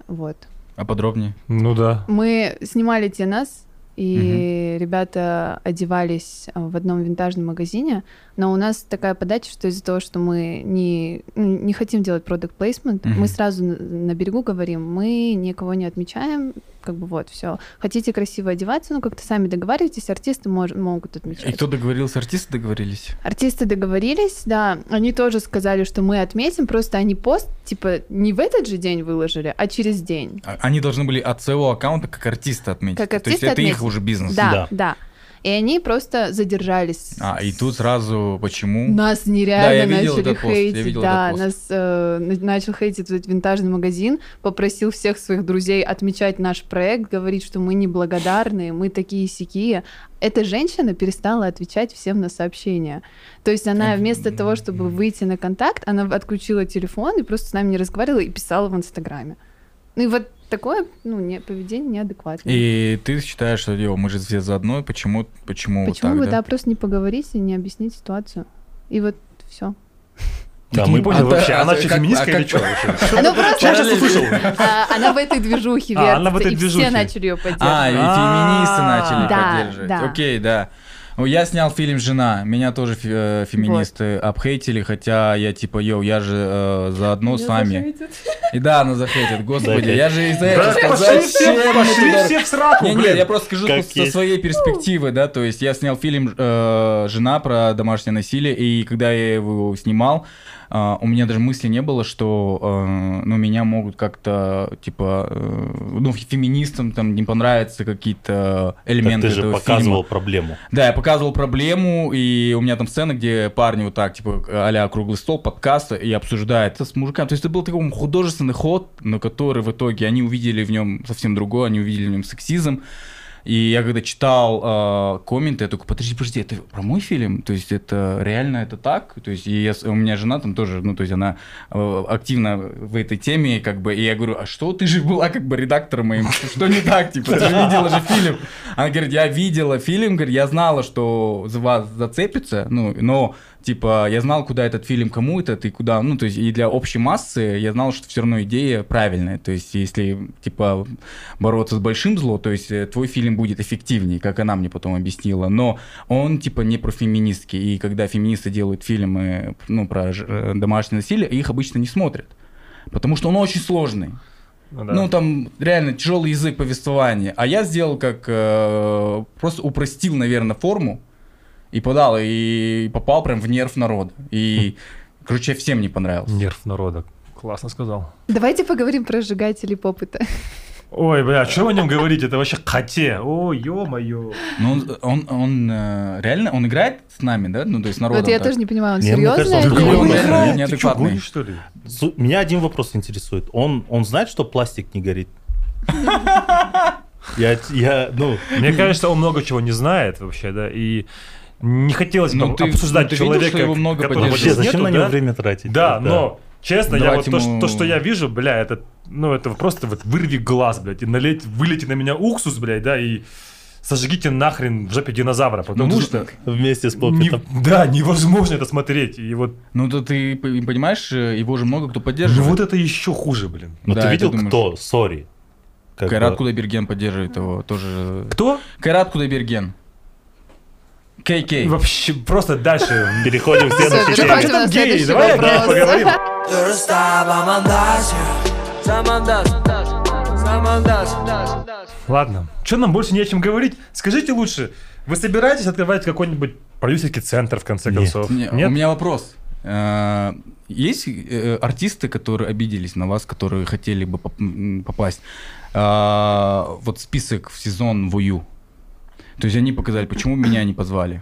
Вот. 0.07 0.35
А 0.75 0.83
подробнее? 0.85 1.35
ну 1.47 1.75
да. 1.75 2.05
Мы 2.07 2.57
снимали 2.63 3.07
Тенас, 3.09 3.65
и 3.97 4.77
ребята 4.79 5.59
одевались 5.63 6.47
а, 6.53 6.69
в 6.69 6.75
одном 6.75 7.01
винтажном 7.01 7.47
магазине, 7.47 8.03
но 8.37 8.53
у 8.53 8.55
нас 8.55 8.85
такая 8.87 9.15
подача, 9.15 9.51
что 9.51 9.67
из-за 9.67 9.83
того, 9.83 9.99
что 9.99 10.19
мы 10.19 10.61
не, 10.63 11.23
ну, 11.35 11.57
не 11.57 11.73
хотим 11.73 12.03
делать 12.03 12.23
product 12.23 12.51
placement, 12.57 13.01
Мгм. 13.03 13.19
мы 13.19 13.27
сразу 13.27 13.63
на 13.65 14.13
берегу 14.13 14.43
говорим, 14.43 14.85
мы 14.93 15.33
никого 15.33 15.73
не 15.73 15.85
отмечаем, 15.85 16.53
как 16.87 16.95
бы 16.95 17.05
вот, 17.05 17.29
все. 17.29 17.59
Хотите 17.79 18.13
красиво 18.13 18.51
одеваться, 18.51 18.93
ну 18.93 19.01
как-то 19.01 19.21
сами 19.25 19.47
договаривайтесь, 19.47 20.09
артисты 20.09 20.49
мож- 20.49 20.75
могут 20.77 21.15
отмечать. 21.17 21.45
И 21.49 21.51
кто 21.51 21.67
договорился? 21.67 22.19
Артисты 22.19 22.53
договорились? 22.53 23.09
Артисты 23.23 23.65
договорились, 23.65 24.43
да, 24.45 24.79
они 24.89 25.11
тоже 25.11 25.39
сказали, 25.41 25.83
что 25.83 26.01
мы 26.01 26.21
отметим, 26.21 26.65
просто 26.65 26.97
они 26.97 27.13
пост, 27.13 27.49
типа, 27.65 27.99
не 28.09 28.31
в 28.33 28.39
этот 28.39 28.67
же 28.67 28.77
день 28.77 29.03
выложили, 29.03 29.53
а 29.55 29.67
через 29.67 30.01
день. 30.01 30.41
А- 30.45 30.57
Они 30.61 30.79
должны 30.79 31.03
были 31.03 31.19
от 31.19 31.41
своего 31.41 31.69
аккаунта 31.71 32.07
как 32.07 32.25
артисты 32.25 32.71
отметить. 32.71 32.97
Как 32.97 33.09
То 33.09 33.15
есть 33.15 33.27
артисты 33.43 33.47
это 33.47 33.61
их 33.61 33.83
уже 33.83 33.99
бизнес. 33.99 34.33
Да, 34.33 34.51
Да. 34.51 34.67
да. 34.71 34.95
И 35.47 35.49
они 35.49 35.79
просто 35.79 36.33
задержались. 36.33 37.11
А, 37.21 37.41
и 37.41 37.53
тут 37.53 37.75
сразу 37.75 38.37
почему? 38.41 38.93
Нас 38.93 39.21
Да, 39.23 39.31
я 39.31 39.37
нереально 39.37 39.93
видел 39.95 40.17
начали 40.17 40.31
этот 40.31 40.41
пост, 40.41 40.53
я 40.55 40.61
хейтить. 40.61 40.85
видел 40.85 41.01
да, 41.01 41.29
этот 41.29 41.39
пост. 41.39 41.45
нас 41.45 41.65
э, 41.69 42.17
на- 42.19 42.45
начал 42.45 42.73
хейтить 42.73 43.09
этот 43.09 43.27
винтажный 43.27 43.69
магазин, 43.69 44.19
попросил 44.41 44.91
всех 44.91 45.17
своих 45.17 45.45
друзей 45.45 45.83
отмечать 45.83 46.37
наш 46.37 46.63
проект, 46.63 47.09
говорить, 47.09 47.45
что 47.45 47.61
мы 47.61 47.75
неблагодарные, 47.75 48.73
мы 48.73 48.89
такие 48.89 49.25
сякие. 49.29 49.85
Эта 50.19 50.43
женщина 50.43 50.93
перестала 50.93 51.47
отвечать 51.47 51.93
всем 51.93 52.19
на 52.19 52.27
сообщения. 52.27 53.01
То 53.45 53.51
есть 53.51 53.67
она 53.69 53.95
вместо 53.95 54.31
того, 54.31 54.57
чтобы 54.57 54.89
выйти 54.89 55.23
на 55.23 55.37
контакт, 55.37 55.83
она 55.87 56.13
отключила 56.13 56.65
телефон 56.65 57.19
и 57.19 57.23
просто 57.23 57.47
с 57.47 57.53
нами 57.53 57.69
не 57.69 57.77
разговаривала 57.77 58.19
и 58.19 58.29
писала 58.29 58.67
в 58.67 58.75
Инстаграме. 58.75 59.37
Ну 59.95 60.03
и 60.03 60.07
вот 60.07 60.27
такое, 60.49 60.85
ну, 61.03 61.19
не, 61.19 61.39
поведение 61.39 61.89
неадекватное. 61.89 62.53
И 62.53 62.97
ты 63.03 63.19
считаешь, 63.21 63.59
что, 63.59 63.73
йо, 63.73 63.95
мы 63.97 64.09
же 64.09 64.19
все 64.19 64.41
заодно, 64.41 64.83
почему, 64.83 65.27
почему, 65.45 65.85
вот 65.85 65.93
Почему 65.95 66.11
так, 66.11 66.19
бы, 66.19 66.25
да? 66.25 66.31
да, 66.31 66.41
просто 66.41 66.69
не 66.69 66.75
поговорить 66.75 67.27
и 67.33 67.39
не 67.39 67.55
объяснить 67.55 67.93
ситуацию? 67.95 68.45
И 68.89 68.99
вот 69.01 69.15
все. 69.49 69.73
Да, 70.71 70.85
мы 70.85 71.01
понял 71.01 71.19
а 71.21 71.23
вообще, 71.29 71.53
она 71.53 71.61
а 71.61 71.65
вообще 71.75 71.87
как- 71.87 71.97
феминистка 71.99 72.25
а 72.25 72.39
или 72.39 72.45
что 72.47 72.59
вообще? 72.89 73.17
Она 73.19 73.33
просто... 73.33 74.55
А, 74.57 74.95
Она 74.95 75.13
в 75.13 75.17
этой 75.17 75.39
движухе 75.39 75.95
А, 75.95 76.17
она 76.17 76.29
в 76.29 76.33
вертится, 76.33 76.47
этой 76.49 76.53
и 76.53 76.55
движухе. 76.57 76.83
все 76.83 76.91
начали 76.91 77.25
ее 77.27 77.33
А, 77.33 77.37
и 77.37 77.41
поддерживать. 77.41 78.15
феминисты 78.17 78.81
А, 78.81 78.99
начали 78.99 79.27
поддерживать. 79.29 79.87
да. 79.87 79.99
Окей, 80.11 80.39
да. 80.39 80.69
Ну, 81.17 81.25
Я 81.25 81.45
снял 81.45 81.71
фильм 81.71 81.97
«Жена», 81.97 82.43
меня 82.45 82.71
тоже 82.71 82.93
фе- 82.93 83.41
э, 83.41 83.45
феминисты 83.51 84.17
обхейтили, 84.17 84.83
хотя 84.83 85.33
я 85.33 85.51
типа, 85.51 85.79
йоу, 85.79 86.03
я 86.03 86.19
же 86.19 86.35
э, 86.35 86.93
заодно 86.95 87.39
с 87.39 87.47
вами. 87.47 87.95
И 88.53 88.59
да, 88.59 88.81
она 88.81 88.93
захейтит, 88.93 89.43
господи, 89.43 89.89
я 89.89 90.09
же 90.09 90.29
из-за 90.29 90.45
этого 90.45 90.71
сказал, 90.73 90.91
пошли 90.91 91.19
все, 91.27 91.73
пошли 91.73 92.11
все 92.25 92.39
в 92.43 92.47
сраку, 92.47 92.85
Не, 92.85 92.95
не, 92.95 93.17
я 93.17 93.25
просто 93.25 93.47
скажу 93.47 93.67
со 94.05 94.05
своей 94.11 94.37
перспективы, 94.37 95.11
да, 95.11 95.27
то 95.27 95.43
есть 95.43 95.61
я 95.63 95.73
снял 95.73 95.97
фильм 95.97 96.35
э, 96.37 97.07
«Жена» 97.09 97.39
про 97.39 97.73
домашнее 97.73 98.13
насилие, 98.13 98.55
и 98.55 98.83
когда 98.83 99.11
я 99.11 99.33
его 99.35 99.75
снимал, 99.75 100.27
э, 100.69 100.95
у 101.01 101.07
меня 101.07 101.25
даже 101.25 101.39
мысли 101.39 101.67
не 101.67 101.81
было, 101.81 102.03
что, 102.03 102.59
э, 102.61 103.25
ну, 103.25 103.37
меня 103.37 103.63
могут 103.63 103.95
как-то, 103.95 104.77
типа, 104.81 105.27
э, 105.29 105.97
ну, 105.99 106.13
феминистам 106.13 106.91
там 106.91 107.15
не 107.15 107.23
понравятся 107.23 107.85
какие-то 107.85 108.75
Так 108.83 108.93
элементы 108.93 109.29
ты 109.29 109.33
же 109.33 109.39
этого 109.41 109.53
показывал 109.53 110.03
фильма. 110.03 110.09
проблему. 110.09 110.57
Да, 110.71 110.87
я 110.87 110.93
показывал 110.93 111.31
проблему, 111.31 112.11
и 112.13 112.53
у 112.57 112.61
меня 112.61 112.75
там 112.75 112.87
сцена, 112.87 113.13
где 113.13 113.49
парни 113.49 113.83
вот 113.83 113.93
так, 113.93 114.13
типа, 114.13 114.43
а-ля 114.47 114.87
круглый 114.87 115.17
стол, 115.17 115.39
подкаст, 115.39 115.91
и 115.91 116.11
обсуждают 116.13 116.75
это 116.75 116.85
с 116.85 116.95
мужиками. 116.95 117.27
То 117.27 117.33
есть 117.33 117.43
это 117.43 117.49
был 117.49 117.63
такой 117.63 117.89
художественный 117.91 118.53
ход, 118.53 118.89
но 119.01 119.19
который 119.19 119.63
в 119.63 119.71
итоге 119.71 120.07
они 120.07 120.21
увидели 120.21 120.63
в 120.63 120.71
нем 120.71 121.03
совсем 121.07 121.35
другое, 121.35 121.67
они 121.67 121.79
увидели 121.79 122.07
в 122.07 122.11
нем 122.11 122.23
сексизм. 122.23 122.81
И 123.47 123.69
я 123.71 123.81
когда 123.81 124.01
читал 124.01 124.61
э, 124.61 125.19
комменты, 125.25 125.63
я 125.63 125.69
такой, 125.69 125.85
подожди, 125.85 126.13
подожди, 126.13 126.41
это 126.41 126.55
про 126.55 126.81
мой 126.81 126.99
фильм? 126.99 127.41
То 127.41 127.53
есть 127.53 127.71
это 127.71 128.19
реально 128.21 128.57
это 128.57 128.75
так? 128.75 129.15
То 129.23 129.31
есть 129.31 129.47
и 129.47 129.63
я 129.63 129.73
у 129.85 129.95
меня 129.95 130.17
жена 130.17 130.37
там 130.41 130.53
тоже, 130.53 130.81
ну, 130.81 130.97
то 130.97 131.03
есть 131.03 131.13
она 131.13 131.37
э, 131.71 132.03
активно 132.09 132.57
в 132.57 132.97
этой 132.97 133.15
теме, 133.15 133.61
как 133.61 133.81
бы, 133.81 133.95
и 133.95 134.01
я 134.01 134.15
говорю, 134.15 134.35
а 134.37 134.45
что 134.45 134.73
ты 134.73 134.85
же 134.85 135.01
была 135.01 135.29
как 135.29 135.47
бы 135.47 135.55
редактором 135.55 136.07
моим? 136.07 136.27
Что 136.29 136.67
не 136.67 136.81
так? 136.81 137.13
Типа, 137.13 137.31
ты 137.31 137.39
же 137.39 137.45
видела 137.45 137.87
же 137.87 138.01
фильм. 138.01 138.37
Она 138.75 138.89
говорит, 138.89 139.13
я 139.13 139.27
видела 139.29 139.79
фильм, 139.79 140.17
говорит, 140.17 140.35
я 140.35 140.45
знала, 140.47 140.83
что 140.83 141.45
за 141.47 141.59
вас 141.61 141.87
зацепится, 141.87 142.67
ну, 142.69 142.93
но 142.99 143.33
типа, 143.61 144.07
я 144.09 144.21
знал, 144.21 144.45
куда 144.45 144.65
этот 144.65 144.85
фильм, 144.85 145.09
кому 145.09 145.39
этот 145.39 145.65
и 145.65 145.69
куда, 145.69 146.01
ну, 146.01 146.17
то 146.17 146.25
есть, 146.25 146.37
и 146.37 146.51
для 146.51 146.69
общей 146.69 146.99
массы 146.99 147.41
я 147.59 147.73
знал, 147.73 147.91
что 147.91 148.07
все 148.07 148.21
равно 148.21 148.41
идея 148.43 148.83
правильная, 148.83 149.37
то 149.37 149.51
есть, 149.51 149.73
если, 149.73 150.29
типа, 150.41 150.87
бороться 151.39 151.75
с 151.75 151.79
большим 151.79 152.17
злом, 152.17 152.39
то 152.39 152.51
есть, 152.51 152.71
э, 152.71 152.85
твой 152.85 153.07
фильм 153.07 153.35
будет 153.35 153.59
эффективнее, 153.59 154.19
как 154.19 154.39
она 154.39 154.55
мне 154.55 154.69
потом 154.69 154.95
объяснила, 154.95 155.49
но 155.49 155.79
он, 156.07 156.39
типа, 156.39 156.61
не 156.61 156.77
про 156.77 156.91
феминистки, 156.91 157.55
и 157.55 157.77
когда 157.77 158.07
феминисты 158.07 158.49
делают 158.49 158.83
фильмы, 158.83 159.55
ну, 159.67 159.87
про 159.87 160.11
э, 160.11 160.53
домашнее 160.55 160.97
насилие, 160.97 161.29
их 161.29 161.49
обычно 161.49 161.79
не 161.79 161.87
смотрят, 161.87 162.27
потому 162.91 163.15
что 163.15 163.29
он 163.29 163.35
очень 163.35 163.61
сложный. 163.61 164.11
Ну 164.71 164.83
да. 164.83 164.93
Ну, 164.93 165.07
там 165.07 165.49
реально 165.59 165.93
тяжелый 165.93 166.31
язык 166.31 166.57
повествования. 166.57 167.33
А 167.37 167.47
я 167.47 167.63
сделал 167.63 167.97
как... 167.97 168.25
э, 168.27 169.23
просто 169.39 169.61
упростил, 169.61 170.15
наверное, 170.15 170.57
форму 170.57 171.01
и 171.71 171.81
подал, 171.81 172.17
и 172.19 172.89
попал 172.93 173.23
прям 173.23 173.39
в 173.39 173.47
нерв 173.47 173.75
народа. 173.75 174.13
И, 174.31 174.77
короче, 175.23 175.53
всем 175.53 175.81
не 175.81 175.89
понравился. 175.89 176.33
Нерв 176.33 176.65
народа. 176.65 177.03
Классно 177.35 177.69
сказал. 177.69 178.13
Давайте 178.27 178.63
поговорим 178.63 179.05
про 179.05 179.21
сжигателей 179.21 179.77
попыта. 179.77 180.19
Ой, 180.89 181.21
бля, 181.23 181.45
что 181.45 181.65
вы 181.65 181.71
о 181.71 181.73
нем 181.73 181.87
говорите? 181.87 182.27
Это 182.27 182.37
вообще 182.37 182.57
коте. 182.57 183.19
О, 183.19 183.51
ё-моё. 183.51 184.31
Ну, 184.59 184.71
он, 184.71 184.97
он, 185.01 185.27
он, 185.29 185.69
э, 185.69 186.21
реально, 186.21 186.51
он 186.51 186.65
играет 186.65 187.01
с 187.15 187.21
нами, 187.21 187.49
да? 187.49 187.65
Ну, 187.65 187.81
то 187.81 187.89
есть 187.89 187.99
народом. 187.99 188.23
Вот 188.23 188.31
я 188.31 188.37
так? 188.39 188.47
тоже 188.47 188.59
не 188.59 188.65
понимаю, 188.65 188.95
он 188.95 189.01
или 189.01 189.09
реально 189.09 190.51
Ты 190.51 190.57
неадекватный. 190.57 191.09
гонишь, 191.09 191.23
что 191.23 191.43
ли? 191.43 191.55
Меня 192.15 192.39
один 192.39 192.61
вопрос 192.61 192.91
интересует. 192.95 193.49
Он, 193.51 193.83
он 193.89 194.05
знает, 194.05 194.29
что 194.29 194.45
пластик 194.45 194.93
не 194.93 195.01
горит? 195.01 195.27
Я, 197.37 197.59
я, 197.71 198.09
ну, 198.13 198.37
Мне 198.57 198.71
кажется, 198.71 199.09
он 199.09 199.17
много 199.17 199.43
чего 199.43 199.59
не 199.59 199.71
знает 199.71 200.21
вообще, 200.21 200.53
да, 200.53 200.69
и 200.69 201.05
не 201.61 201.93
хотелось 201.93 202.33
бы 202.33 202.39
Ну, 202.47 202.55
ты- 202.55 202.65
обсуждать 202.65 203.09
ты 203.09 203.15
видел, 203.15 203.25
человека, 203.27 203.49
что 203.57 203.59
его 203.59 203.75
много 203.75 204.03
которого 204.03 204.27
вообще, 204.29 204.53
зачем 204.53 204.73
нету, 204.73 204.83
на 204.83 204.87
него 204.89 205.03
да? 205.03 205.09
время 205.09 205.33
тратить? 205.33 205.71
Да, 205.71 205.99
но 205.99 206.39
честно, 206.61 206.95
я 206.97 207.01
вот 207.15 207.25
Давайте 207.25 207.31
то, 207.31 207.37
ему- 207.37 207.59
что, 207.59 207.67
то, 207.67 207.73
что 207.73 207.83
я 207.83 207.99
вижу, 207.99 208.29
бля, 208.29 208.57
это, 208.57 208.81
ну, 209.07 209.33
это 209.33 209.49
просто 209.51 209.87
вот 209.87 210.05
вырви 210.05 210.37
глаз, 210.37 210.79
блядь, 210.79 211.01
и 211.03 211.05
налейте, 211.05 211.47
вылейте 211.47 211.87
на 211.87 211.93
меня 211.93 212.15
уксус, 212.15 212.57
блядь, 212.57 212.83
да, 212.83 212.99
и 212.99 213.21
сожгите 213.81 214.29
нахрен 214.31 214.87
в 214.87 214.93
жопе 214.93 215.13
динозавра, 215.13 215.63
потому 215.63 215.87
Ну, 215.95 216.01
что 216.01 216.27
Вместе 216.45 216.89
с 216.89 216.95
не- 216.95 216.99
попитом. 217.01 217.41
да, 217.63 217.87
невозможно 217.87 218.55
это 218.55 218.65
смотреть, 218.65 219.17
и 219.17 219.33
вот, 219.33 219.55
Ну, 219.73 219.89
то 219.89 220.01
ты 220.01 220.35
понимаешь, 220.35 221.11
э, 221.13 221.37
его 221.39 221.55
же 221.57 221.65
много 221.65 221.87
кто 221.89 221.99
ну, 221.99 222.03
поддерживает. 222.05 222.49
вот 222.49 222.59
это 222.59 222.75
еще 222.75 223.13
хуже, 223.13 223.47
блин. 223.49 223.77
Но 223.85 223.95
Да, 223.95 224.01
ты 224.03 224.09
видел, 224.09 224.29
думаешь. 224.29 224.47
кто? 224.49 224.75
Сори. 224.75 225.25
Как 225.95 226.09
Кайрат 226.09 226.31
бы- 226.33 226.37
Кудайберген 226.37 226.85
поддерживает 226.85 227.35
его 227.37 227.63
тоже. 227.63 228.27
Кто? 228.29 228.59
Кайрат 228.79 229.09
Кудайберген. 229.11 229.73
Кей-кей. 231.23 231.67
Вообще, 231.67 232.13
просто 232.13 232.55
дальше. 232.57 233.09
Переходим 233.23 233.69
в 233.69 233.73
следующий 233.73 234.15
переходим 234.15 234.49
тему. 234.49 234.59
на 234.59 234.67
следующий 234.67 235.05
давай 235.05 235.33
о 235.33 235.37
геях 235.37 235.65
поговорим. 235.65 236.07
Ладно, 242.07 242.47
что 242.63 242.77
нам 242.77 242.93
больше 242.93 243.13
не 243.13 243.19
о 243.21 243.25
чем 243.25 243.41
говорить? 243.41 243.73
Скажите 243.93 244.31
лучше, 244.31 244.71
вы 245.05 245.15
собираетесь 245.15 245.65
открывать 245.67 246.05
какой-нибудь 246.05 246.55
продюсерский 246.79 247.21
центр 247.21 247.59
в 247.59 247.65
конце 247.65 247.89
Нет. 247.89 247.99
концов? 247.99 248.29
Не, 248.29 248.49
У 248.49 248.69
меня 248.69 248.87
вопрос. 248.87 249.35
Э, 249.63 250.33
Есть 250.69 251.07
э, 251.07 251.57
артисты, 251.61 252.07
которые 252.07 252.49
обиделись 252.49 252.95
на 252.95 253.07
вас, 253.07 253.25
которые 253.25 253.65
хотели 253.65 254.05
бы 254.05 254.17
попасть? 254.85 255.19
Э, 255.73 256.63
Вот 256.81 256.99
список 256.99 257.49
в 257.49 257.59
сезон 257.59 258.09
Вую. 258.09 258.45
То 259.39 259.45
есть 259.45 259.55
они 259.57 259.71
показали, 259.71 260.05
почему 260.05 260.35
меня 260.35 260.63
не 260.63 260.73
позвали. 260.73 261.21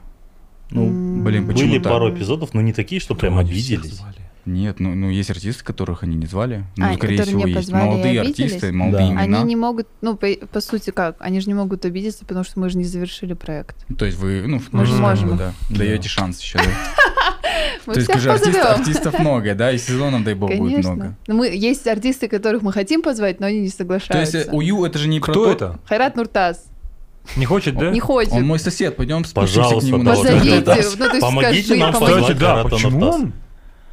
Ну, 0.71 1.21
Блин, 1.23 1.47
почему 1.47 1.69
были 1.69 1.79
так? 1.79 1.91
пару 1.93 2.13
эпизодов, 2.13 2.53
но 2.53 2.61
не 2.61 2.73
такие, 2.73 2.99
что 2.99 3.13
прям 3.15 3.37
обиделись. 3.37 4.01
Нет, 4.45 4.79
ну, 4.79 4.93
ну 4.93 5.09
есть 5.09 5.31
артисты, 5.31 5.63
которых 5.63 6.03
они 6.03 6.15
не 6.15 6.27
звали. 6.27 6.65
Ну, 6.77 6.85
А, 6.85 6.93
скорее 6.93 7.17
которые 7.17 7.37
всего, 7.37 7.47
не 7.47 7.53
есть. 7.53 7.71
Молодые 7.71 8.21
артисты, 8.21 8.71
молодые 8.71 9.07
Да. 9.07 9.11
имена. 9.23 9.39
Они 9.39 9.43
не 9.49 9.55
могут, 9.55 9.87
ну, 10.01 10.15
по, 10.15 10.27
по 10.51 10.61
сути, 10.61 10.91
как? 10.91 11.15
Они 11.19 11.39
же 11.39 11.47
не 11.47 11.55
могут 11.55 11.83
обидеться, 11.83 12.25
потому 12.25 12.43
что 12.45 12.59
мы 12.59 12.69
же 12.69 12.77
не 12.77 12.83
завершили 12.83 13.33
проект. 13.33 13.75
То 13.97 14.05
есть 14.05 14.19
вы, 14.19 14.43
ну, 14.45 14.61
Мы 14.71 14.85
же 14.85 14.93
ну, 14.93 15.01
можем. 15.01 15.37
да, 15.37 15.53
даете 15.71 16.09
шанс 16.09 16.41
еще, 16.41 16.59
да? 16.59 16.63
Мы 17.87 17.93
То 17.93 17.99
есть, 17.99 18.09
артист- 18.11 18.27
позовем. 18.27 18.65
артистов 18.65 19.19
много, 19.19 19.55
да, 19.55 19.71
и 19.71 19.77
сезонов, 19.77 20.23
дай 20.23 20.33
бог, 20.35 20.49
будет 20.55 20.79
много. 20.79 20.99
Конечно. 21.01 21.17
Но 21.27 21.35
мы, 21.35 21.47
есть 21.47 21.87
артисты, 21.87 22.27
которых 22.27 22.61
мы 22.63 22.71
хотим 22.71 23.01
позвать, 23.01 23.39
но 23.39 23.47
они 23.47 23.57
не 23.57 23.61
То 23.61 23.65
есть 23.65 23.77
соглашаются. 23.77 24.37
э, 24.39 24.49
УЮ 24.51 24.85
это 24.85 24.97
же 24.99 25.07
не 25.07 25.19
про 25.19 25.31
Кто 25.31 25.45
то- 25.45 25.51
это? 25.51 25.79
Хайрат 25.85 26.15
Нуртас 26.15 26.65
Не 27.35 27.45
хочет, 27.45 27.75
да? 27.77 27.91
не 27.91 27.99
ходит. 27.99 28.33
Он 28.33 28.45
мой 28.45 28.59
сосед, 28.59 28.95
пойдем 28.95 29.25
спустимся 29.25 29.79
к 29.79 29.83
нему. 29.83 30.03
Позовите. 30.03 30.63
Ну, 30.97 31.09
то 31.09 31.19
Помогите 31.19 31.63
скажи, 31.65 31.79
нам 31.79 31.93
помогите. 31.93 32.19
позвать 32.21 32.37
да, 32.37 32.63
почему 32.63 33.07
он? 33.09 33.33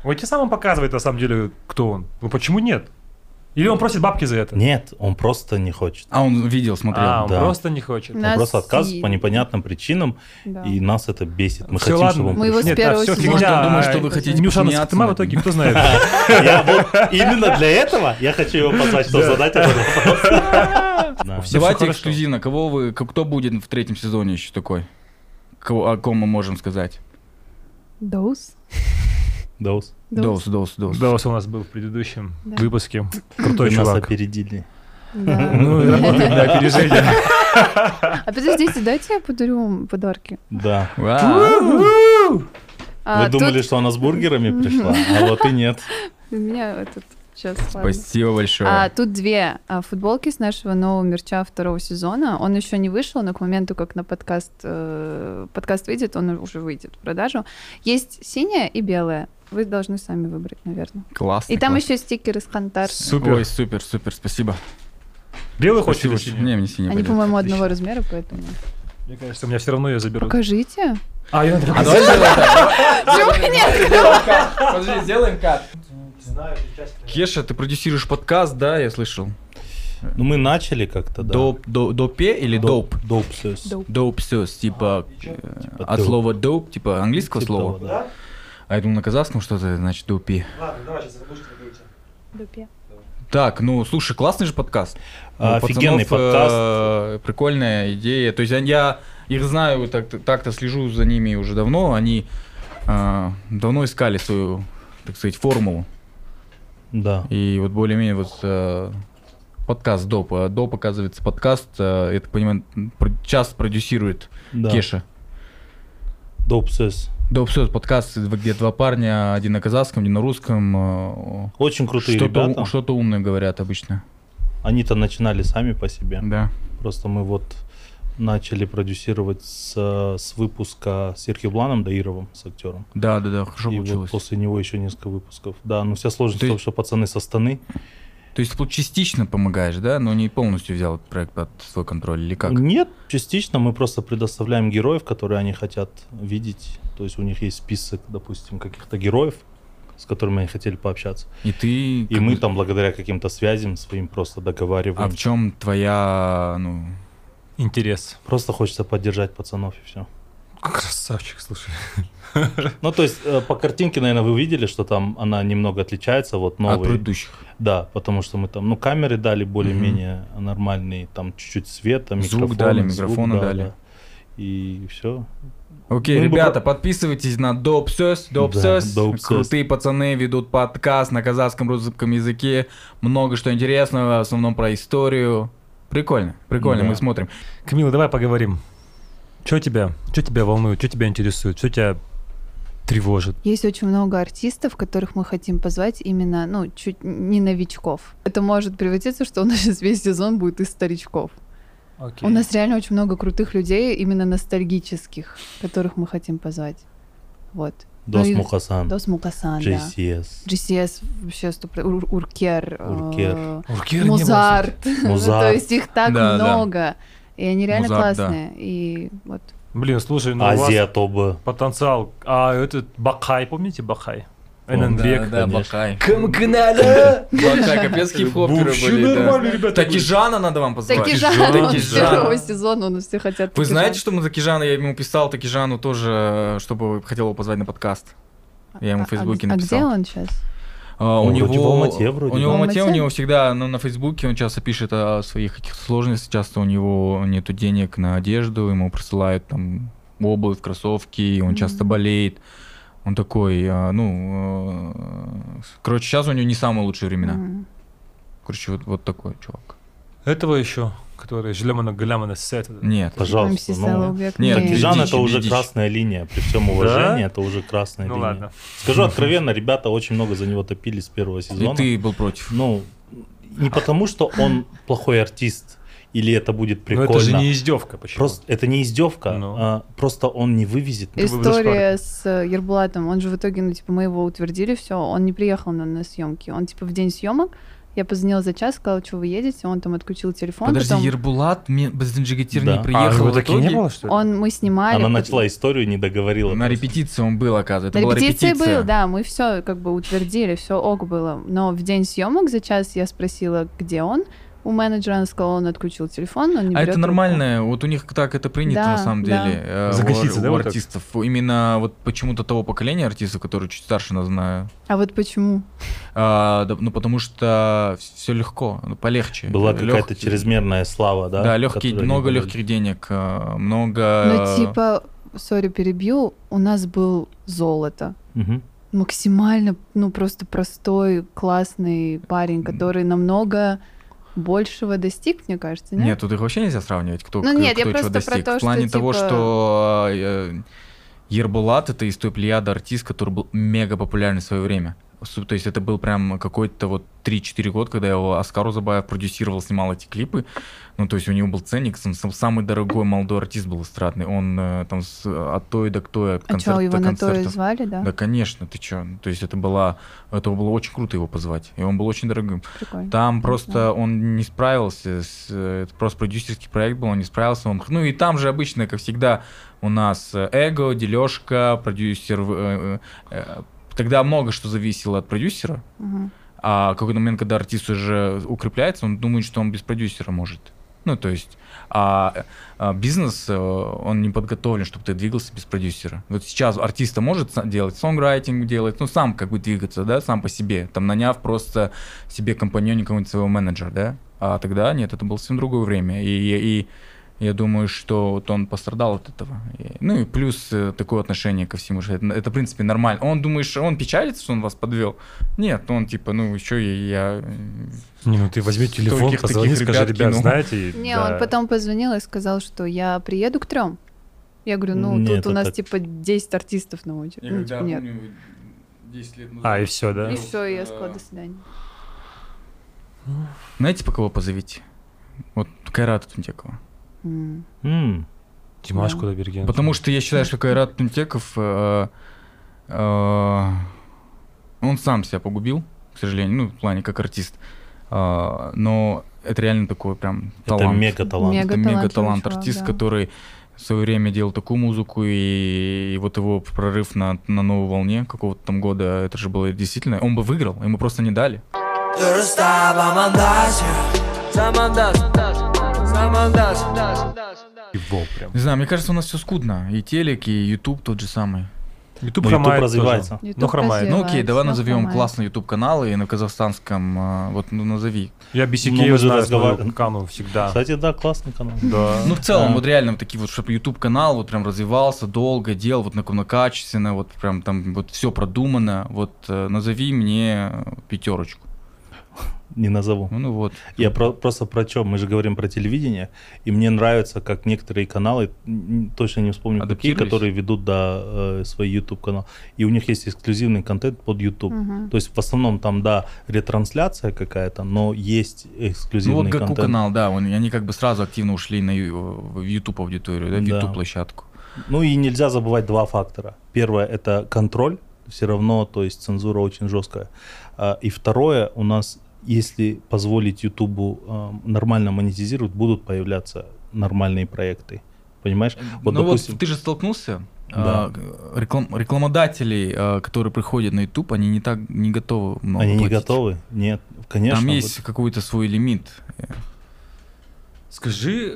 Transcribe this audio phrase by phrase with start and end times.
[0.04, 2.06] Вот тебе сам он показывает, на самом деле, кто он.
[2.20, 2.88] Ну почему нет?
[3.54, 4.56] Или он просит бабки за это?
[4.56, 6.06] Нет, он просто не хочет.
[6.10, 7.04] А он видел, смотрел.
[7.06, 7.40] А, он да.
[7.40, 8.16] просто не хочет.
[8.16, 10.62] На- Он просто Нас отказывает и- по непонятным причинам, Да.
[10.64, 11.70] и нас это бесит.
[11.70, 12.12] Мы Всё, хотим, ладно.
[12.12, 13.30] чтобы он Мы его с Нет, первого всё, сезона.
[13.32, 15.76] Может, он фигня, думает, а, что вы хотите Нюша Сактыма в над итоге, кто знает.
[16.28, 20.18] Я вот именно для этого я хочу его позвать, чтобы задать этот вопрос.
[21.24, 21.42] Да.
[21.52, 22.40] Давайте эксклюзивно.
[22.40, 24.86] Кого вы, кто будет в третьем сезоне еще такой?
[25.68, 27.00] О ком мы можем сказать?
[28.00, 28.54] Доус?
[29.58, 29.94] Доус.
[30.20, 30.98] Доус, Доус, Доус.
[30.98, 32.62] Даус у нас был в предыдущем Да.
[32.62, 33.06] выпуске.
[33.36, 34.04] Крутой Вы нас чувак.
[34.04, 34.64] опередили.
[35.14, 35.50] Да.
[35.54, 37.04] Ну, работаем на опережение.
[37.54, 40.38] А подождите, дайте я подарю вам подарки.
[40.50, 40.90] Да.
[43.04, 45.80] А, Вы думали, что она с бургерами пришла, а вот и нет.
[46.30, 47.04] у меня этот
[47.42, 47.74] сейчас.
[47.74, 47.92] ладно.
[47.92, 48.70] Спасибо большое.
[48.70, 52.38] А, тут две а, футболки с нашего нового мерча второго сезона.
[52.38, 56.60] Он еще не вышел, но к моменту, как на подкаст, э, подкаст выйдет, он уже
[56.60, 57.44] выйдет в продажу.
[57.82, 59.28] Есть синяя и белая.
[59.50, 61.04] Вы должны сами выбрать, наверное.
[61.12, 61.52] Классно.
[61.52, 61.92] И там классно.
[61.92, 62.90] еще стикеры с Хантар.
[62.90, 63.32] Супер.
[63.32, 64.56] Ой, супер, супер, спасибо.
[65.58, 66.40] Белый хочешь или синий?
[66.40, 67.08] Не, мне синий Они, пойдет.
[67.08, 67.56] по-моему, Отлично.
[67.56, 68.42] одного размера, поэтому...
[69.06, 70.30] Мне кажется, у меня все равно ее заберут.
[70.30, 70.96] Покажите.
[71.30, 72.72] А, я А давай сделаем так.
[74.86, 75.02] Нет?
[75.02, 75.62] Сделаем кат.
[76.34, 76.58] Кат.
[77.06, 79.28] Кеша, ты продюсируешь подкаст, да, я слышал?
[80.16, 81.32] Ну, мы начали как-то, да.
[81.32, 82.94] Доп, до- допе или доп?
[83.04, 83.72] Доп сёс.
[83.88, 84.20] Доп.
[84.20, 85.34] Сёс, типа э,
[85.78, 86.06] от доп.
[86.06, 87.72] слова доп, типа английского Типа слова.
[87.78, 88.06] того, да.
[88.68, 90.44] А я думал на казахском что-то, значит, допи.
[90.60, 91.18] Ладно, давай, сейчас
[92.34, 92.66] Дупе.
[93.30, 94.96] Так, ну, слушай, классный же подкаст.
[95.38, 96.54] У Офигенный пацанов, подкаст.
[96.54, 98.32] э, прикольная идея.
[98.32, 101.92] То есть я- я их знаю, так- так-то слежу за ними уже давно.
[101.94, 102.26] Они
[102.88, 104.64] э, давно искали свою,
[105.06, 105.84] так сказать, формулу.
[106.92, 107.24] Да.
[107.30, 108.92] И вот более-менее вот э,
[109.66, 110.32] подкаст Доп.
[110.34, 112.62] А Доп, оказывается, подкаст, э, я так понимаю,
[113.24, 114.70] часто продюсирует да.
[114.70, 115.02] Кеша.
[116.46, 117.08] Доп сёс.
[117.30, 120.76] Доп, все, подкаст, где два парня, один на казахском, один на русском.
[120.76, 122.64] э, Очень крутые Что-то, ребята.
[122.66, 124.02] что-то умное говорят обычно.
[124.62, 126.20] Они-то начинали сами по себе.
[126.22, 126.50] Да.
[126.80, 127.42] Просто мы вот
[128.18, 129.74] начали продюсировать с,
[130.18, 132.86] с выпуска с Ирхибланом Даировым, с актером.
[132.94, 134.10] Да, да, да, хорошо и вот получилось.
[134.10, 135.56] после него еще несколько выпусков.
[135.64, 137.60] Да, но вся сложность Ты- в том, что пацаны со станы.
[138.34, 142.20] То есть вот частично помогаешь, да, но не полностью взял этот проект под свой контроль
[142.22, 142.52] или как?
[142.52, 146.78] Нет, частично мы просто предоставляем героев, которые они хотят видеть.
[146.96, 149.34] То есть у них есть список, допустим, каких-то героев,
[149.98, 151.26] с которыми они хотели пообщаться.
[151.44, 152.00] И ты...
[152.04, 155.10] И как мы там благодаря каким-то связям своим просто А договариваем.
[155.10, 156.86] в чем твоя, ну...
[157.58, 158.18] Интерес.
[158.24, 160.06] Просто хочется поддержать пацанов и все.
[160.60, 161.70] Красавчик, слушай.
[162.82, 166.54] Ну, то есть э, по картинке, наверное, вы видели, что там она немного отличается, вот
[166.54, 166.88] От новый.
[166.88, 167.30] предыдущих.
[167.58, 172.56] Да, потому что мы там, ну, камеры дали более-менее нормальные, там чуть-чуть света, Звук микрофоны.
[172.56, 173.62] дали, звук, микрофоны да, дали.
[173.64, 173.74] да.
[174.36, 175.26] И все.
[175.88, 178.28] Окей, бы ребята, про- подписывайтесь на Допсёс.
[178.30, 178.94] Допсёс.
[178.94, 179.10] Да.
[179.22, 182.66] Крутые пацаны ведут подкаст на казахском русском языке.
[183.02, 185.50] Много что интересного, в основном про историю.
[185.92, 186.88] Прикольно, прикольно, Да.
[186.88, 187.28] мы смотрим.
[187.66, 188.58] Камила, давай поговорим.
[189.44, 191.96] Что тебя, что тебя волнует, что тебя интересует, что тебя
[192.86, 193.36] тревожит?
[193.44, 198.14] Есть очень много артистов, которых мы хотим позвать именно, ну, чуть не новичков.
[198.24, 201.30] Это может превратиться, что у нас сейчас весь сезон будет из старичков.
[202.22, 206.78] У нас реально очень много крутых людей, именно ностальгических, которых мы хотим позвать.
[207.52, 207.74] Вот.
[208.06, 208.34] Дос Ну
[208.88, 209.76] Дос Мукасан, да.
[210.46, 213.62] GCS вообще сто про- Ур- Уркер, э, Уркер.
[213.68, 214.74] Уркер не Музарт.
[215.04, 215.40] Музарт.
[215.48, 216.44] То есть их так Да, да.
[216.44, 216.96] много.
[217.36, 218.26] И они реально Музарт, да.
[218.26, 218.52] классные.
[218.56, 219.42] И вот.
[219.74, 221.38] Блин, слушай, ну у Азия вас Тоба.
[221.44, 222.12] потенциал.
[222.26, 224.26] А этот Бакай, помните Бакай?
[224.68, 225.28] Эненбек.
[225.30, 225.58] да, конечно.
[225.58, 225.96] Бакай.
[225.98, 227.28] Кому надо?
[227.32, 229.20] Бакай, капец хип-хоперы были, да.
[229.22, 229.84] нормально, ребята.
[229.84, 231.02] Такижана надо вам позвать.
[231.02, 232.06] Такижан, Такижан.
[232.06, 235.30] с первого сезона у нас все хотят Вы знаете, что мы Такижана, я ему писал
[235.30, 238.14] Такижану тоже, чтобы хотел его позвать на подкаст.
[238.80, 239.78] Я ему в А- Фейсбуке а, написал.
[239.78, 240.28] А где он сейчас?
[240.98, 242.58] А, у него в Алмате, вроде, у него да.
[242.58, 246.30] в Алмате, у него всегда, ну, на Фейсбуке он часто пишет о своих каких-то сложностях,
[246.30, 249.90] часто у него нету денег на одежду, ему присылают там
[250.20, 251.88] обувь, кроссовки, он часто Мгм.
[251.88, 252.38] болеет.
[253.04, 254.51] Он такой, а, ну,
[255.82, 257.34] короче, сейчас у него не самые лучшие времена.
[257.34, 257.66] Мгм.
[258.46, 259.76] Короче, вот, вот такой чувак.
[260.24, 262.68] Этого еще, который Жлемана Галямана Сет.
[262.82, 263.14] Нет.
[263.16, 263.72] Пожалуйста.
[263.76, 264.14] Ну.
[264.14, 264.66] Нет, Нет.
[264.66, 265.50] Дичь, это уже дичь.
[265.50, 266.26] красная линия.
[266.26, 268.26] При всем уважении, это уже красная Ну линия.
[268.28, 268.52] ладно.
[268.82, 271.74] Скажу откровенно, ребята очень много за него топили с первого И сезона.
[271.76, 272.50] ты был против.
[272.52, 272.82] Ну,
[273.56, 275.78] не потому, что он плохой артист,
[276.12, 277.10] или это будет Но прикольно.
[277.10, 278.18] это же не издевка, почему?
[278.18, 279.54] Просто это не издевка, Ну.
[279.58, 281.10] а просто он не вывезет.
[281.16, 283.08] История с э, Ербулатом.
[283.08, 286.04] Он же в итоге, ну, типа, мы его утвердили, все, он не приехал на, на
[286.04, 286.50] съемки.
[286.50, 287.50] Он, типа, в день съемок,
[287.94, 290.68] я позвонила за час, сказала, что вы едете, он там отключил телефон.
[290.68, 292.78] Подожди, потом Ербулат мне без Джигатир Да.
[292.78, 293.28] не приехал.
[293.28, 294.12] а, в не было, что ли?
[294.12, 294.96] он, мы снимали.
[294.96, 296.54] Она начала историю, не договорила.
[296.54, 296.72] На просто.
[296.86, 298.00] репетиции он был, оказывается.
[298.00, 298.78] На репетиции репетиция.
[298.78, 301.42] был, да, мы все как бы утвердили, все ок было.
[301.46, 304.24] Но в день съемок за час я спросила, где он.
[304.64, 308.06] У менеджера она сказала, он отключил телефон, он не А это нормально, вот у них
[308.06, 309.44] так это принято Да, на самом да.
[309.44, 309.62] деле.
[309.64, 310.66] э, у Закоситься, ар- да, у вот так?
[310.68, 311.02] артистов.
[311.14, 314.68] Именно вот почему-то того поколения артистов, которые чуть старше нас знаю.
[314.86, 315.62] А вот почему?
[316.14, 319.48] А, да, ну потому что все легко, ну, полегче.
[319.48, 321.42] Была какая-то чрезмерная слава, да?
[321.42, 324.24] Да, легкие, которую много легких денег, э, много.
[324.26, 325.02] Ну, типа,
[325.34, 328.14] сори, перебью, у нас был золото.
[328.34, 328.62] Мгм.
[328.92, 333.78] максимально, ну, просто простой, классный парень, который намного
[334.36, 336.04] большего достиг, мне кажется, нет?
[336.04, 338.44] Нет, тут их вообще нельзя сравнивать, кто, Ну нет, я кто чего просто про достиг.
[338.44, 340.62] то, В плане что, того, типа- что э,
[341.28, 344.96] Ербулат это из той плеяды артист, который был мега популярный в свое время.
[345.46, 349.92] То есть это был прям какой-то вот 3-4 года, когда его Оскар Узабаев продюсировал, снимал
[349.92, 350.44] эти клипы.
[350.98, 354.26] Ну, то есть у него был ценник, сам- сам- самый дорогой молодой артист был эстрадный.
[354.26, 357.16] Он э, там с, от той до той, от А концерта что, его до на
[357.16, 357.48] то концерта.
[357.50, 358.02] звали, да?
[358.02, 359.06] Да, конечно, ты чё?
[359.22, 359.98] То есть это было,
[360.30, 362.62] это было очень круто его позвать, и он был очень дорогим.
[362.78, 363.10] Прикольно.
[363.10, 367.24] Там Не просто он не справился, с, э, это просто продюсерский проект был, он не
[367.24, 367.68] справился.
[367.70, 369.44] Он, ну и там же обычно, как всегда,
[369.80, 372.40] у нас э, эго, дележка, продюсер.
[372.40, 372.98] э,
[373.30, 373.62] э,
[373.96, 376.30] Тогда много что зависело от продюсера, Мгм.
[376.58, 380.72] а какой-то момент, когда артист уже укрепляется, он думает, что он без продюсера может.
[381.04, 381.58] Ну, то есть,
[381.90, 382.44] а,
[382.78, 386.22] а бизнес, э, он не подготовлен, чтобы ты двигался без продюсера.
[386.28, 390.48] Вот сейчас артиста может делать сонграйтинг, делать, ну, сам как бы двигаться, да, сам по
[390.48, 391.90] себе, там, наняв просто
[392.28, 396.28] себе компаньоне какого-нибудь своего менеджера, да, а тогда нет, это было совсем другое время, и,
[396.28, 396.88] и
[397.44, 399.60] я думаю, что вот он пострадал от этого.
[399.78, 403.20] И- ну и плюс э, такое отношение ко всему, что это, это, в принципе, нормально.
[403.22, 405.16] Он думает, что он печалится, что он вас подвел?
[405.58, 406.76] Нет, он типа, ну, еще
[407.08, 407.40] я...
[407.42, 407.52] э,
[408.24, 410.40] Не, ну ты возьми телефон, позвони, скажи, ребят ребят, кинул».
[410.42, 410.92] знаете...
[410.92, 411.32] Не, да.
[411.34, 413.98] он потом позвонил и сказал, что я приеду к трем.
[414.64, 417.46] Я говорю, ну, Нет, тут у нас это- типа 10 артистов на очереди.
[417.46, 418.00] Я Ну, типа, нет.
[418.04, 418.30] помню,
[419.12, 419.72] 10 лет назад.
[419.72, 420.30] А, и все, да?
[420.32, 421.56] И все, я э, сказала, до свидания.
[423.78, 424.82] Знаете, по кого позовите?
[425.54, 426.78] Вот Кайрата Тунтекова.
[427.24, 427.64] М.
[427.82, 428.26] М,
[428.82, 429.18] Димаш Да.
[429.18, 429.66] Кудайберген.
[429.66, 432.08] Потому что я считаю, что Кайрат Тунтеков, э,
[432.88, 433.70] э,
[434.80, 435.82] он сам себя погубил,
[436.14, 437.54] к сожалению, ну, в плане как артист.
[438.10, 440.98] Э, но это реально такой прям Это талант.
[440.98, 441.54] мега талант.
[441.54, 442.86] Мега это мега талант артист, да.
[442.86, 443.30] который
[443.76, 448.24] в свое время делал такую музыку, и, и вот его прорыв на, на новой волне
[448.24, 451.62] какого-то там года, это же было действительно, он бы выиграл, ему просто не дали.
[452.18, 452.42] Eu
[456.30, 456.84] mandasse
[457.92, 458.52] Его прям.
[458.54, 459.88] Не знаю, мне кажется, у нас все скудно.
[459.92, 461.66] И телек, и YouTube тот же самый.
[462.22, 463.38] YouTube Ну, YouTube хромает развивается.
[463.42, 464.08] YouTube Ну, хромает.
[464.10, 465.16] Ну окей, давай назовем хромает.
[465.16, 468.30] классный YouTube каналы и на казахстанском, а, вот ну назови.
[468.52, 470.68] Я Ну, BCK мы же знаю, разговар- смотрю, Кану всегда.
[470.68, 471.74] Кстати, да, классный канал.
[471.82, 472.18] Да.
[472.26, 472.74] Ну в целом, Да.
[472.74, 476.22] вот реально вот такие вот, чтобы YouTube канал вот прям развивался долго, делал вот на,
[476.22, 479.06] на качественно, вот прям там вот все продумано.
[479.10, 480.70] Вот э, назови мне
[481.08, 481.66] пятерочку.
[482.76, 483.28] Не назову.
[483.30, 483.72] Ну, ну вот.
[483.96, 485.06] Я про- просто про чем?
[485.08, 486.28] Мы же говорим про телевидение,
[486.64, 488.50] и мне нравится, как некоторые каналы,
[489.16, 492.46] точно не вспомню какие, которые ведут да, э, свой YouTube канал,
[492.78, 494.72] и у них есть эксклюзивный контент под YouTube.
[494.72, 495.10] Мгм.
[495.10, 499.86] То есть в основном там, да, ретрансляция какая-то, но есть Ну эксклюзивный вот Гаку контент.
[499.86, 503.64] канал, да, он- они как бы сразу активно ушли на в YouTube аудиторию, да, в
[503.64, 503.74] Да.
[503.76, 504.44] YouTube площадку.
[504.88, 506.54] Ну и нельзя забывать два фактора.
[506.72, 507.98] Первое это контроль,
[508.28, 510.28] все равно, то есть цензура очень жесткая.
[510.78, 518.02] А, И второе, у нас, если позволить Ютубу а, нормально монетизировать, будут появляться нормальные проекты.
[518.42, 518.76] Понимаешь?
[519.02, 520.42] Вот, ну допустим- вот ты же столкнулся.
[520.70, 521.12] Да.
[521.14, 525.58] а, реклам- рекламодателей, а, которые приходят на YouTube, они не так не готовы.
[525.62, 526.18] много Они не платить.
[526.18, 526.56] готовы?
[526.70, 527.58] Нет, конечно.
[527.58, 527.74] Там вот.
[527.74, 529.02] есть какой-то свой лимит.
[530.88, 531.54] Скажи,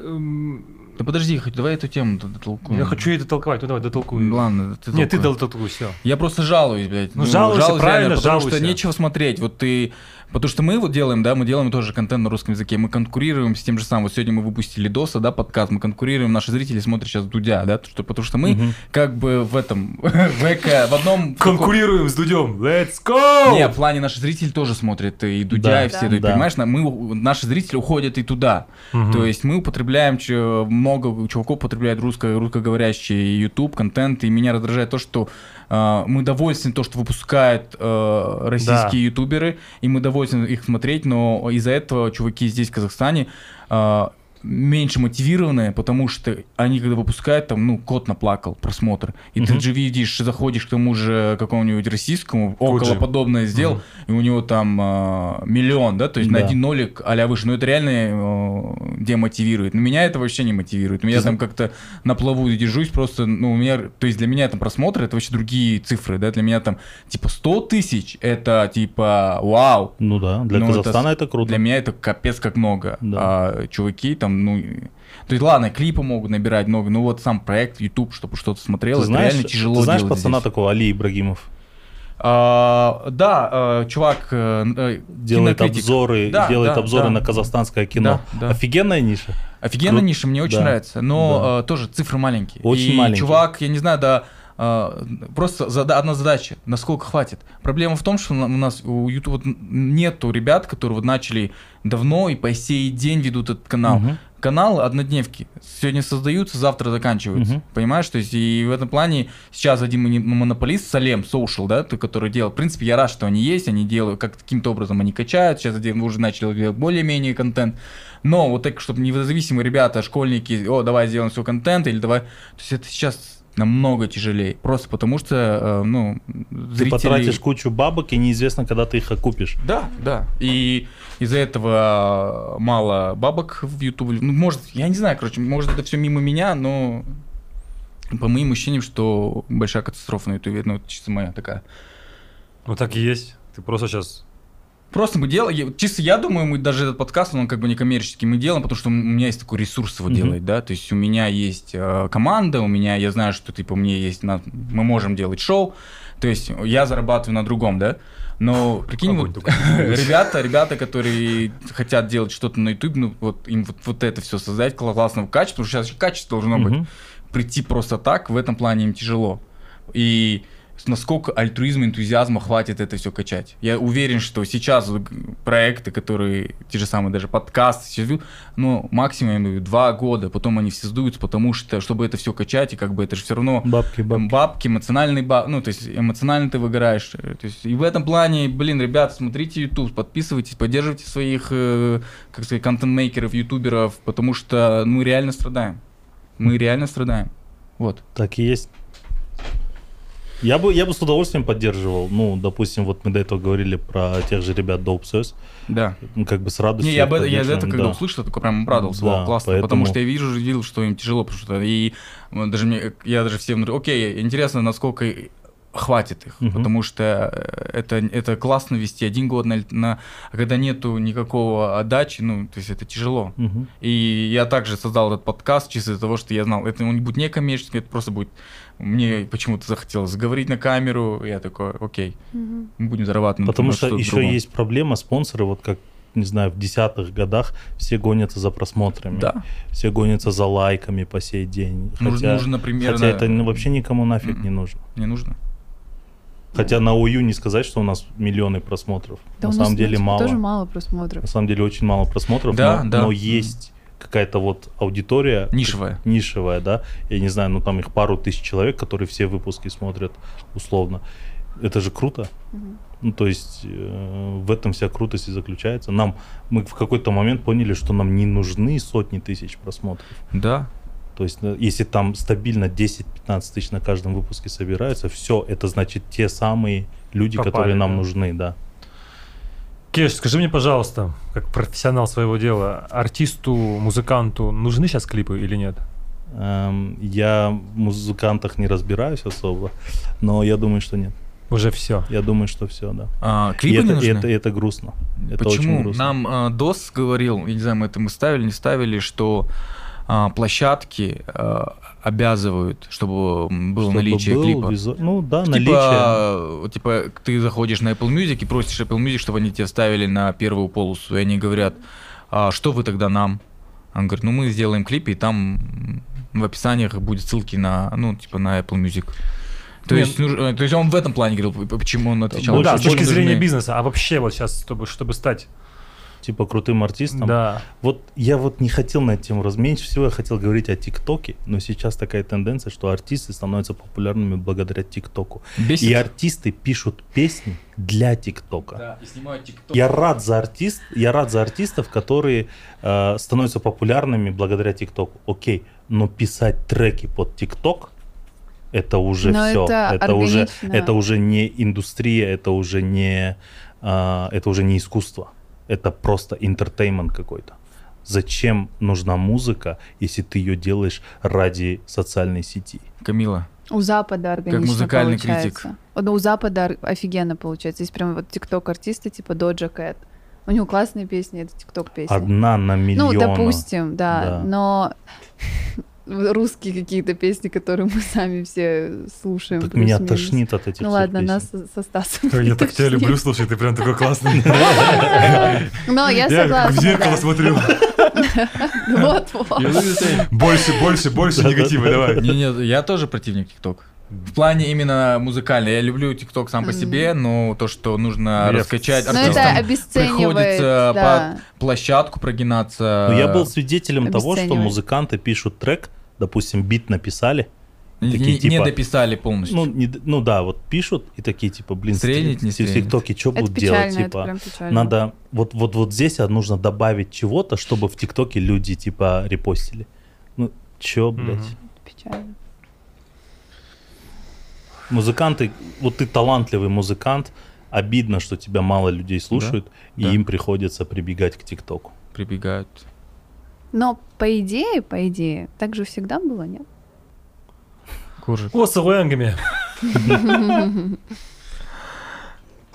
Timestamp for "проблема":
97.62-97.96, 234.50-234.96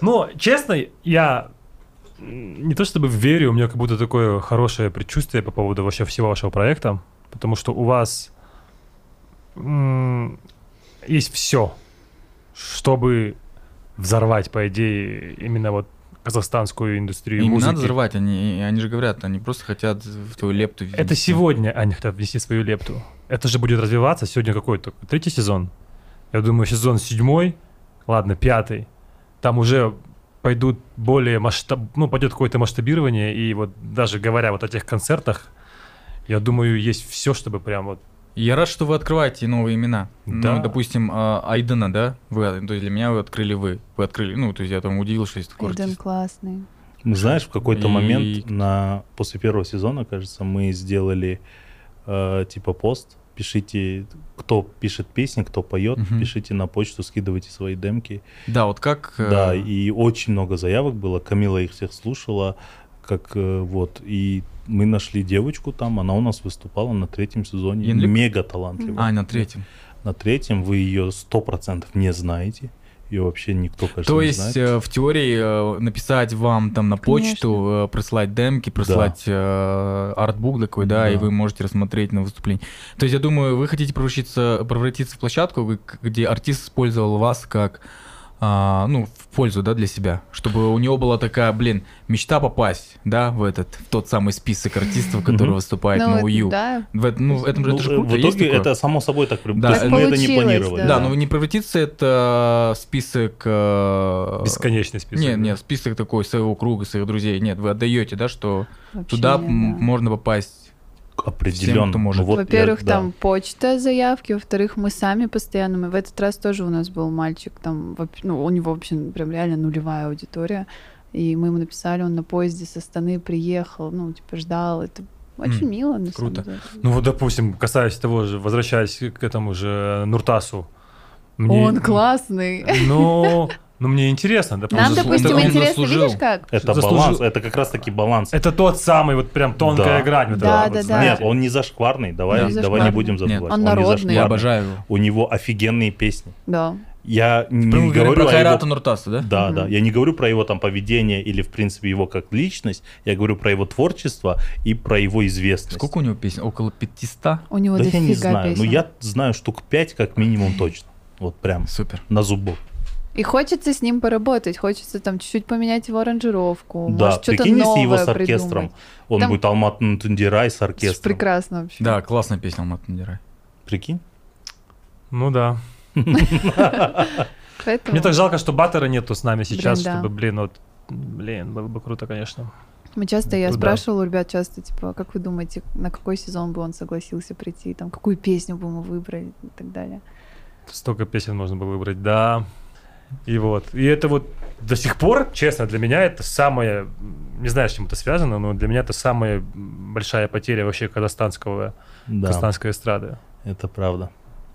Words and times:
Но, 0.02 0.30
честно, 0.38 0.76
я 1.04 1.52
не 2.20 2.76
то 2.76 2.86
чтобы 2.86 3.08
верю, 3.08 3.50
у 3.50 3.54
меня 3.54 3.68
как 3.68 3.78
будто 3.78 3.98
такое 3.98 4.40
хорошее 4.40 4.90
предчувствие 4.90 5.42
по 5.44 5.52
поводу 5.52 5.84
вообще 5.84 6.06
всего 6.06 6.30
вашего 6.30 6.50
проекта, 6.52 7.00
потому 7.32 7.56
что 7.56 7.74
у 7.74 7.84
вас 7.84 8.32
есть 11.08 11.34
все, 11.34 11.74
чтобы 12.54 13.36
взорвать, 13.98 14.52
по 14.52 14.68
идее, 14.68 15.34
именно 15.34 15.72
вот 15.72 15.88
казахстанскую 16.24 16.98
индустрию 16.98 17.44
Им 17.44 17.52
музыки. 17.52 17.68
надо 17.68 17.80
взрывать, 17.80 18.16
они, 18.16 18.62
они 18.62 18.80
же 18.80 18.90
говорят, 18.90 19.24
они 19.24 19.40
просто 19.40 19.66
хотят 19.66 20.06
в 20.06 20.36
твою 20.36 20.54
лепту 20.54 20.86
Это 20.86 21.04
внести. 21.04 21.16
сегодня 21.16 21.72
они 21.72 21.94
хотят 21.94 22.16
внести 22.16 22.40
свою 22.40 22.64
лепту. 22.64 23.02
Это 23.28 23.48
же 23.48 23.60
будет 23.60 23.80
развиваться. 23.80 24.26
Сегодня 24.26 24.54
какой 24.54 24.78
то 24.78 24.94
Третий 25.10 25.30
сезон? 25.30 25.70
Я 26.34 26.42
думаю, 26.42 26.66
сезон 26.66 26.98
седьмой, 27.00 27.58
ладно, 28.08 28.36
пятый. 28.36 28.88
Там 29.42 29.58
уже 29.58 29.94
пойдут 30.42 30.80
более 30.98 31.40
масштаб... 31.40 31.80
Ну, 31.96 32.08
пойдет 32.08 32.32
какое-то 32.32 32.60
масштабирование. 32.60 33.36
И 33.36 33.54
вот 33.54 33.72
даже 33.82 34.20
говоря 34.20 34.52
вот 34.52 34.64
о 34.64 34.68
тех 34.68 34.86
концертах, 34.86 35.50
я 36.28 36.40
думаю, 36.40 36.80
есть 36.80 37.10
все, 37.10 37.34
чтобы 37.34 37.60
прям 37.60 37.86
вот... 37.86 38.00
Я 38.36 38.56
рад, 38.56 38.68
что 38.70 38.86
вы 38.86 38.96
открываете 38.96 39.48
новые 39.48 39.76
имена. 39.76 40.10
Да. 40.26 40.56
Ну, 40.56 40.64
допустим, 40.64 41.10
а, 41.14 41.44
Айдена, 41.46 41.92
да? 41.92 42.16
Вы, 42.30 42.66
то 42.66 42.74
есть 42.74 42.82
для 42.82 42.90
меня 42.90 43.12
вы 43.12 43.20
открыли 43.20 43.54
вы. 43.54 43.80
Вы 43.98 44.04
открыли, 44.06 44.36
ну, 44.36 44.54
то 44.54 44.64
есть 44.64 44.72
я 44.72 44.80
там 44.82 44.98
удивился, 45.00 45.32
что 45.32 45.40
есть 45.40 45.52
такой 45.52 45.72
артист. 45.72 45.98
классный. 45.98 46.64
Ну, 47.04 47.16
Знаешь, 47.16 47.44
в 47.44 47.50
какой-то 47.50 47.88
И- 47.88 47.92
момент 47.92 48.50
на 48.50 49.04
после 49.18 49.40
первого 49.40 49.66
сезона, 49.66 50.06
кажется, 50.06 50.44
мы 50.44 50.72
сделали 50.72 51.40
э, 52.08 52.46
типа 52.50 52.74
пост. 52.74 53.18
Пишите, 53.36 54.06
кто 54.36 54.62
пишет 54.64 55.08
песни, 55.08 55.44
кто 55.44 55.62
поет, 55.64 55.98
Мгм. 55.98 56.20
пишите 56.20 56.54
на 56.54 56.68
почту, 56.68 57.02
скидывайте 57.04 57.50
свои 57.52 57.76
демки. 57.76 58.22
Да, 58.48 58.66
вот 58.66 58.80
как... 58.80 59.14
э, 59.18 59.30
Да, 59.30 59.56
и 59.56 59.90
очень 59.90 60.34
много 60.34 60.58
заявок 60.58 60.96
было. 60.96 61.20
Камила 61.20 61.58
их 61.60 61.72
всех 61.72 61.92
слушала, 61.94 62.56
как 63.06 63.32
э, 63.36 63.60
вот. 63.60 64.02
И 64.04 64.44
мы 64.68 64.86
нашли 64.86 65.24
девочку 65.24 65.72
там, 65.72 66.00
она 66.00 66.14
у 66.14 66.22
нас 66.22 66.44
выступала 66.44 66.92
на 66.94 67.08
третьем 67.08 67.46
сезоне. 67.46 67.88
Янлик? 67.88 68.10
Мега 68.10 68.44
талантливая. 68.44 69.04
А, 69.08 69.12
на 69.12 69.26
третьем. 69.26 69.64
На 70.04 70.14
третьем 70.14 70.64
вы 70.64 70.78
ее 70.78 71.12
сто 71.12 71.42
процентов 71.42 71.94
не 71.96 72.12
знаете. 72.14 72.70
Ее 73.10 73.24
вообще 73.24 73.54
никто, 73.54 73.88
кажется, 73.88 74.14
То 74.14 74.22
не 74.22 74.28
есть 74.28 74.40
знает. 74.40 74.56
э, 74.58 74.80
в 74.80 74.88
теории 74.88 75.38
э, 75.38 75.80
написать 75.80 76.32
вам 76.34 76.72
там 76.72 76.88
на 76.88 76.96
почту, 76.96 77.84
э, 77.86 77.88
прислать 77.92 78.34
демки, 78.34 78.70
прислать 78.70 79.24
э, 79.28 80.14
артбук 80.16 80.62
такой, 80.62 80.86
да, 80.86 81.10
и 81.10 81.16
Да. 81.16 81.20
вы 81.20 81.30
можете 81.32 81.66
рассмотреть 81.66 82.14
на 82.14 82.22
выступлении. 82.22 82.62
То 82.98 83.04
есть 83.04 83.14
я 83.14 83.20
думаю, 83.20 83.58
вы 83.58 83.68
хотите 83.68 83.94
превратиться, 83.94 84.66
превратиться 84.68 85.18
в 85.18 85.20
площадку, 85.20 85.78
где 86.02 86.26
артист 86.26 86.64
использовал 86.64 87.18
вас 87.18 87.46
как 87.46 87.82
а, 88.44 88.88
ну, 88.88 89.06
в 89.06 89.28
пользу, 89.36 89.62
да, 89.62 89.76
для 89.76 89.86
себя, 89.86 90.24
чтобы 90.32 90.74
у 90.74 90.78
него 90.80 90.98
была 90.98 91.20
такая, 91.20 91.54
блин, 91.54 91.84
мечта 92.08 92.40
попасть, 92.40 92.98
да, 93.06 93.30
в 93.30 93.44
этот, 93.44 93.76
в 93.76 93.86
тот 93.86 94.10
самый 94.10 94.34
список 94.34 94.78
артистов, 94.78 95.24
который 95.24 95.54
выступает 95.54 96.02
Ну, 96.02 96.10
на 96.10 96.16
это 96.16 96.26
УЮ. 96.26 96.50
Да, 96.50 96.84
В, 96.92 97.06
эт- 97.06 97.20
ну, 97.20 97.46
это, 97.46 97.60
Ну, 97.60 97.76
это 97.76 97.84
же 97.84 97.92
э, 97.92 97.96
круто, 97.98 98.10
в 98.10 98.20
итоге 98.20 98.48
это 98.48 98.74
само 98.74 99.00
собой 99.00 99.28
так. 99.28 99.42
Да, 99.46 99.74
это 99.76 99.90
мы 99.90 100.02
это 100.02 100.18
не 100.18 100.28
планировали. 100.28 100.82
да. 100.82 100.88
Да, 100.88 101.00
но 101.02 101.14
не 101.14 101.28
превратиться 101.28 101.78
это 101.78 102.74
список... 102.76 103.44
э, 103.46 104.42
Бесконечный 104.44 105.00
список. 105.00 105.24
Нет, 105.24 105.36
да. 105.38 105.42
нет, 105.44 105.60
список 105.60 105.96
такой 105.96 106.26
своего 106.26 106.56
круга, 106.56 106.86
своих 106.86 107.06
друзей. 107.06 107.40
Нет, 107.40 107.60
вы 107.60 107.70
отдаете, 107.70 108.16
да, 108.16 108.28
что 108.28 108.66
вообще 108.94 109.16
туда 109.18 109.34
нет, 109.38 109.42
да. 109.42 109.48
можно 109.52 110.10
попасть. 110.10 110.71
Определенно. 111.28 111.90
кто 111.92 111.98
может. 112.00 112.22
Ну, 112.22 112.26
вот 112.28 112.38
я- 112.38 112.44
Во-первых, 112.44 112.84
да. 112.84 112.94
там 112.98 113.12
почта 113.12 113.80
заявки, 113.80 114.34
во-вторых, 114.34 114.78
мы 114.78 114.90
сами 114.90 115.26
постоянно, 115.28 115.78
мы 115.78 115.90
в 115.90 115.96
этот 115.96 116.20
раз 116.20 116.38
тоже 116.38 116.64
у 116.64 116.70
нас 116.70 116.90
был 116.90 117.10
мальчик, 117.12 117.54
там, 117.62 117.98
ну, 118.24 118.44
у 118.44 118.50
него 118.50 118.74
вообще 118.74 118.96
прям 118.98 119.32
реально 119.32 119.58
нулевая 119.58 120.08
аудитория, 120.08 120.68
и 121.14 121.36
мы 121.36 121.48
ему 121.48 121.58
написали, 121.58 122.04
он 122.04 122.16
на 122.16 122.24
поезде 122.24 122.66
со 122.66 122.80
Астаны 122.80 123.20
приехал, 123.20 123.92
ну, 123.92 124.14
типа, 124.14 124.38
ждал, 124.38 124.82
это 124.82 125.04
очень 125.38 125.66
М, 125.66 125.72
мило, 125.72 125.98
на 125.98 126.12
круто. 126.12 126.44
самом 126.44 126.60
деле. 126.60 126.60
Ну 126.84 126.92
вот, 126.92 127.04
допустим, 127.04 127.54
касаясь 127.54 127.96
того 127.96 128.26
же, 128.26 128.38
возвращаясь 128.40 129.00
к 129.14 129.24
этому 129.24 129.54
же 129.54 130.04
Нуртасу. 130.06 130.68
мне- 131.38 131.66
Он 131.68 131.80
классный. 131.80 132.66
Ну, 132.88 133.50
ну, 133.82 133.88
мне 133.90 134.10
интересно. 134.10 134.56
Нам, 134.58 134.70
допустим, 134.70 134.86
заслужил. 134.96 135.04
допустим, 135.04 135.36
Он 135.36 135.42
интересно, 135.44 135.68
заслужил. 135.68 136.04
видишь 136.06 136.18
как? 136.20 136.48
Это 136.52 136.74
заслужил- 136.74 136.98
баланс, 136.98 137.20
это 137.22 137.42
как 137.42 137.56
раз 137.58 137.70
таки 137.70 137.92
баланс. 137.92 138.30
Это 138.34 138.52
тот 138.52 138.80
самый 138.80 139.16
вот 139.18 139.32
прям 139.32 139.54
тонкая 139.54 139.98
Да. 140.00 140.04
грань. 140.04 140.30
вот 140.30 140.40
Да, 140.40 140.68
да, 140.68 140.74
да. 140.76 140.82
знаете. 140.84 141.12
Нет, 141.12 141.30
он 141.30 141.40
не 141.42 141.50
зашкварный, 141.50 142.14
давай, 142.14 142.46
Не 142.46 142.62
давай 142.62 142.82
не 142.84 142.92
будем 142.92 143.16
Нет, 143.16 143.20
забывать. 143.20 143.54
он 143.54 143.60
не 143.60 143.66
народный. 143.66 143.92
зашкварный. 143.92 144.14
Я 144.16 144.24
обожаю 144.24 144.64
его. 144.64 144.76
У 144.88 144.98
него 144.98 145.32
офигенные 145.34 145.92
песни. 145.92 146.32
Да. 146.48 146.78
Я 147.04 147.48
не 147.50 147.66
Мы 147.66 147.72
говорим 147.72 147.94
говорю 148.04 148.14
про 148.26 148.28
Хайрата 148.32 148.66
его... 148.66 148.76
Нуртаса, 148.76 149.10
да? 149.10 149.22
Да, 149.28 149.46
Мгм. 149.48 149.56
да. 149.56 149.68
Я 149.68 149.82
не 149.82 149.90
говорю 149.90 150.14
про 150.14 150.30
его 150.30 150.44
там 150.44 150.60
поведение 150.60 151.24
или, 151.24 151.42
в 151.42 151.50
принципе, 151.50 151.90
его 151.90 152.06
как 152.06 152.26
личность. 152.32 152.84
Я 153.06 153.16
говорю 153.16 153.36
про 153.38 153.50
его 153.50 153.66
творчество 153.66 154.40
и 154.64 154.76
про 154.76 155.00
его 155.00 155.26
известность. 155.26 155.78
Сколько 155.78 155.98
у 155.98 156.02
него 156.02 156.14
песен? 156.14 156.44
Около 156.44 156.70
500? 156.70 157.40
У 157.50 157.58
него 157.58 157.80
Да 157.80 157.86
я 157.86 158.00
не 158.00 158.14
знаю. 158.14 158.52
песен. 158.52 158.64
Ну, 158.64 158.72
я 158.72 158.86
знаю 159.00 159.34
штук 159.34 159.64
5 159.64 159.96
как 159.96 160.16
минимум 160.18 160.54
точно. 160.54 160.90
Вот 161.18 161.36
прям 161.38 161.68
Супер. 161.68 162.02
на 162.10 162.22
зубок. 162.22 162.58
И 163.14 163.24
хочется 163.24 163.74
с 163.74 163.82
ним 163.82 164.00
поработать, 164.00 164.58
хочется 164.58 165.00
там 165.02 165.20
чуть-чуть 165.20 165.46
поменять 165.46 165.88
его 165.90 166.00
аранжировку, 166.00 166.88
да, 166.92 167.06
может 167.08 167.24
что-то 167.24 167.44
прикинь, 167.44 167.58
новое 167.58 167.76
если 167.76 167.82
его 167.82 167.98
с 167.98 168.08
оркестром. 168.08 168.50
придумать. 168.50 168.72
Он 169.10 169.20
Там- 169.20 169.30
будет 169.30 169.46
Алмат 169.46 169.80
Тундирай 169.80 170.50
с 170.50 170.62
оркестром. 170.62 171.04
Прекрасно 171.12 171.62
вообще. 171.64 171.84
Да, 171.84 172.02
классная 172.02 172.38
песня 172.40 172.62
Алмат 172.62 172.88
Надирай. 172.88 173.18
Прикинь? 173.66 174.00
Ну 175.10 175.30
да. 175.30 175.58
Поэтому... 177.66 177.92
Мне 177.92 178.02
так 178.02 178.14
жалко, 178.14 178.38
что 178.38 178.54
Баттера 178.54 178.86
нету 178.86 179.14
с 179.14 179.24
нами 179.24 179.44
сейчас, 179.44 179.80
Блин, 179.82 179.94
да. 179.94 180.00
чтобы, 180.00 180.16
блин, 180.16 180.40
вот, 180.40 180.60
блин, 180.90 181.54
было 181.54 181.68
бы 181.68 181.80
круто, 181.82 182.08
конечно. 182.08 182.52
Мы 182.96 183.06
часто, 183.06 183.36
я 183.38 183.48
Ну 183.48 183.54
да. 183.54 183.60
спрашивала 183.60 184.02
у 184.02 184.06
ребят 184.06 184.28
часто, 184.30 184.62
типа, 184.62 184.94
как 184.94 185.14
вы 185.14 185.20
думаете, 185.20 185.62
на 185.76 185.92
какой 185.92 186.18
сезон 186.18 186.52
бы 186.54 186.62
он 186.62 186.74
согласился 186.74 187.36
прийти, 187.36 187.74
там, 187.74 187.90
какую 187.90 188.18
песню 188.18 188.56
бы 188.58 188.70
мы 188.70 188.82
выбрали 188.82 189.32
и 189.44 189.48
так 189.56 189.72
далее. 189.72 190.02
Столько 190.72 191.06
песен 191.06 191.38
можно 191.38 191.56
было 191.56 191.70
выбрать, 191.72 192.02
да. 192.02 192.46
И 193.26 193.38
вот. 193.38 193.74
И 193.74 193.84
это 193.86 194.08
вот 194.08 194.28
до 194.62 194.76
сих 194.76 194.96
пор, 194.98 195.30
честно, 195.34 195.66
для 195.66 195.80
меня 195.80 196.02
это 196.04 196.24
самая, 196.24 196.88
не 197.40 197.50
знаю, 197.50 197.68
с 197.70 197.74
чем 197.74 197.86
это 197.86 197.96
связано, 197.96 198.38
но 198.40 198.54
для 198.54 198.68
меня 198.68 198.82
это 198.82 198.94
самая 198.94 199.42
большая 199.54 200.28
потеря 200.28 200.66
вообще 200.66 200.88
казахстанского, 200.88 201.74
Да, 202.08 202.28
казахстанской 202.28 202.72
эстрады. 202.72 203.18
это 203.44 203.68
правда. 203.68 204.12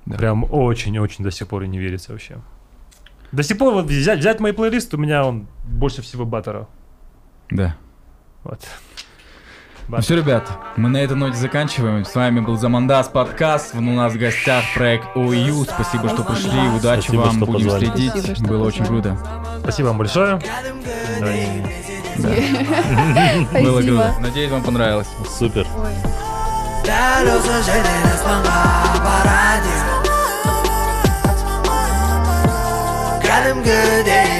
Да. 0.06 0.16
Прям 0.16 0.44
очень-очень 0.50 1.24
до 1.24 1.30
сих 1.32 1.48
пор 1.48 1.64
и 1.64 1.68
не 1.68 1.78
верится 1.78 2.12
вообще. 2.12 2.36
До 3.32 3.42
сих 3.42 3.58
пор 3.58 3.74
вот 3.74 3.86
взять, 3.86 4.20
взять 4.20 4.38
мой 4.38 4.52
плейлист, 4.52 4.94
у 4.94 4.96
меня 4.98 5.24
он 5.24 5.48
больше 5.64 6.00
всего 6.02 6.24
Баттера. 6.24 6.68
Да. 7.50 7.76
Вот. 8.44 8.60
Ну 9.88 10.00
все, 10.00 10.16
ребят, 10.16 10.48
мы 10.76 10.88
на 10.88 10.96
этой 10.96 11.16
ноте 11.16 11.36
заканчиваем. 11.36 12.04
С 12.04 12.12
вами 12.14 12.40
был 12.40 12.56
Замандас 12.56 13.08
подкаст. 13.08 13.72
У 13.74 13.80
нас 13.80 14.12
в 14.12 14.18
гостях 14.18 14.64
проект 14.74 15.16
ОЮ. 15.16 15.64
Спасибо, 15.64 16.08
что 16.08 16.24
пришли. 16.24 16.68
Удачи 16.76 17.02
Спасибо, 17.02 17.20
вам. 17.20 17.36
что 17.36 17.46
Будем 17.46 17.66
позвали. 17.66 17.86
следить. 17.86 18.10
Спасибо, 18.10 18.34
что 18.34 18.44
Было 18.46 18.66
очень 18.66 18.84
круто. 18.84 19.16
Спасибо 19.60 19.86
вам 19.86 19.98
большое. 19.98 20.40
Было 23.52 23.80
Спасибо. 23.80 23.82
круто. 23.82 24.14
Надеюсь, 24.20 24.50
вам 24.50 24.62
понравилось. 24.62 25.08
Супер. 25.38 25.66
Жерден 26.86 28.04
аспанға 28.06 28.58
апарады 28.94 29.74
кәдімгідей 33.26 34.36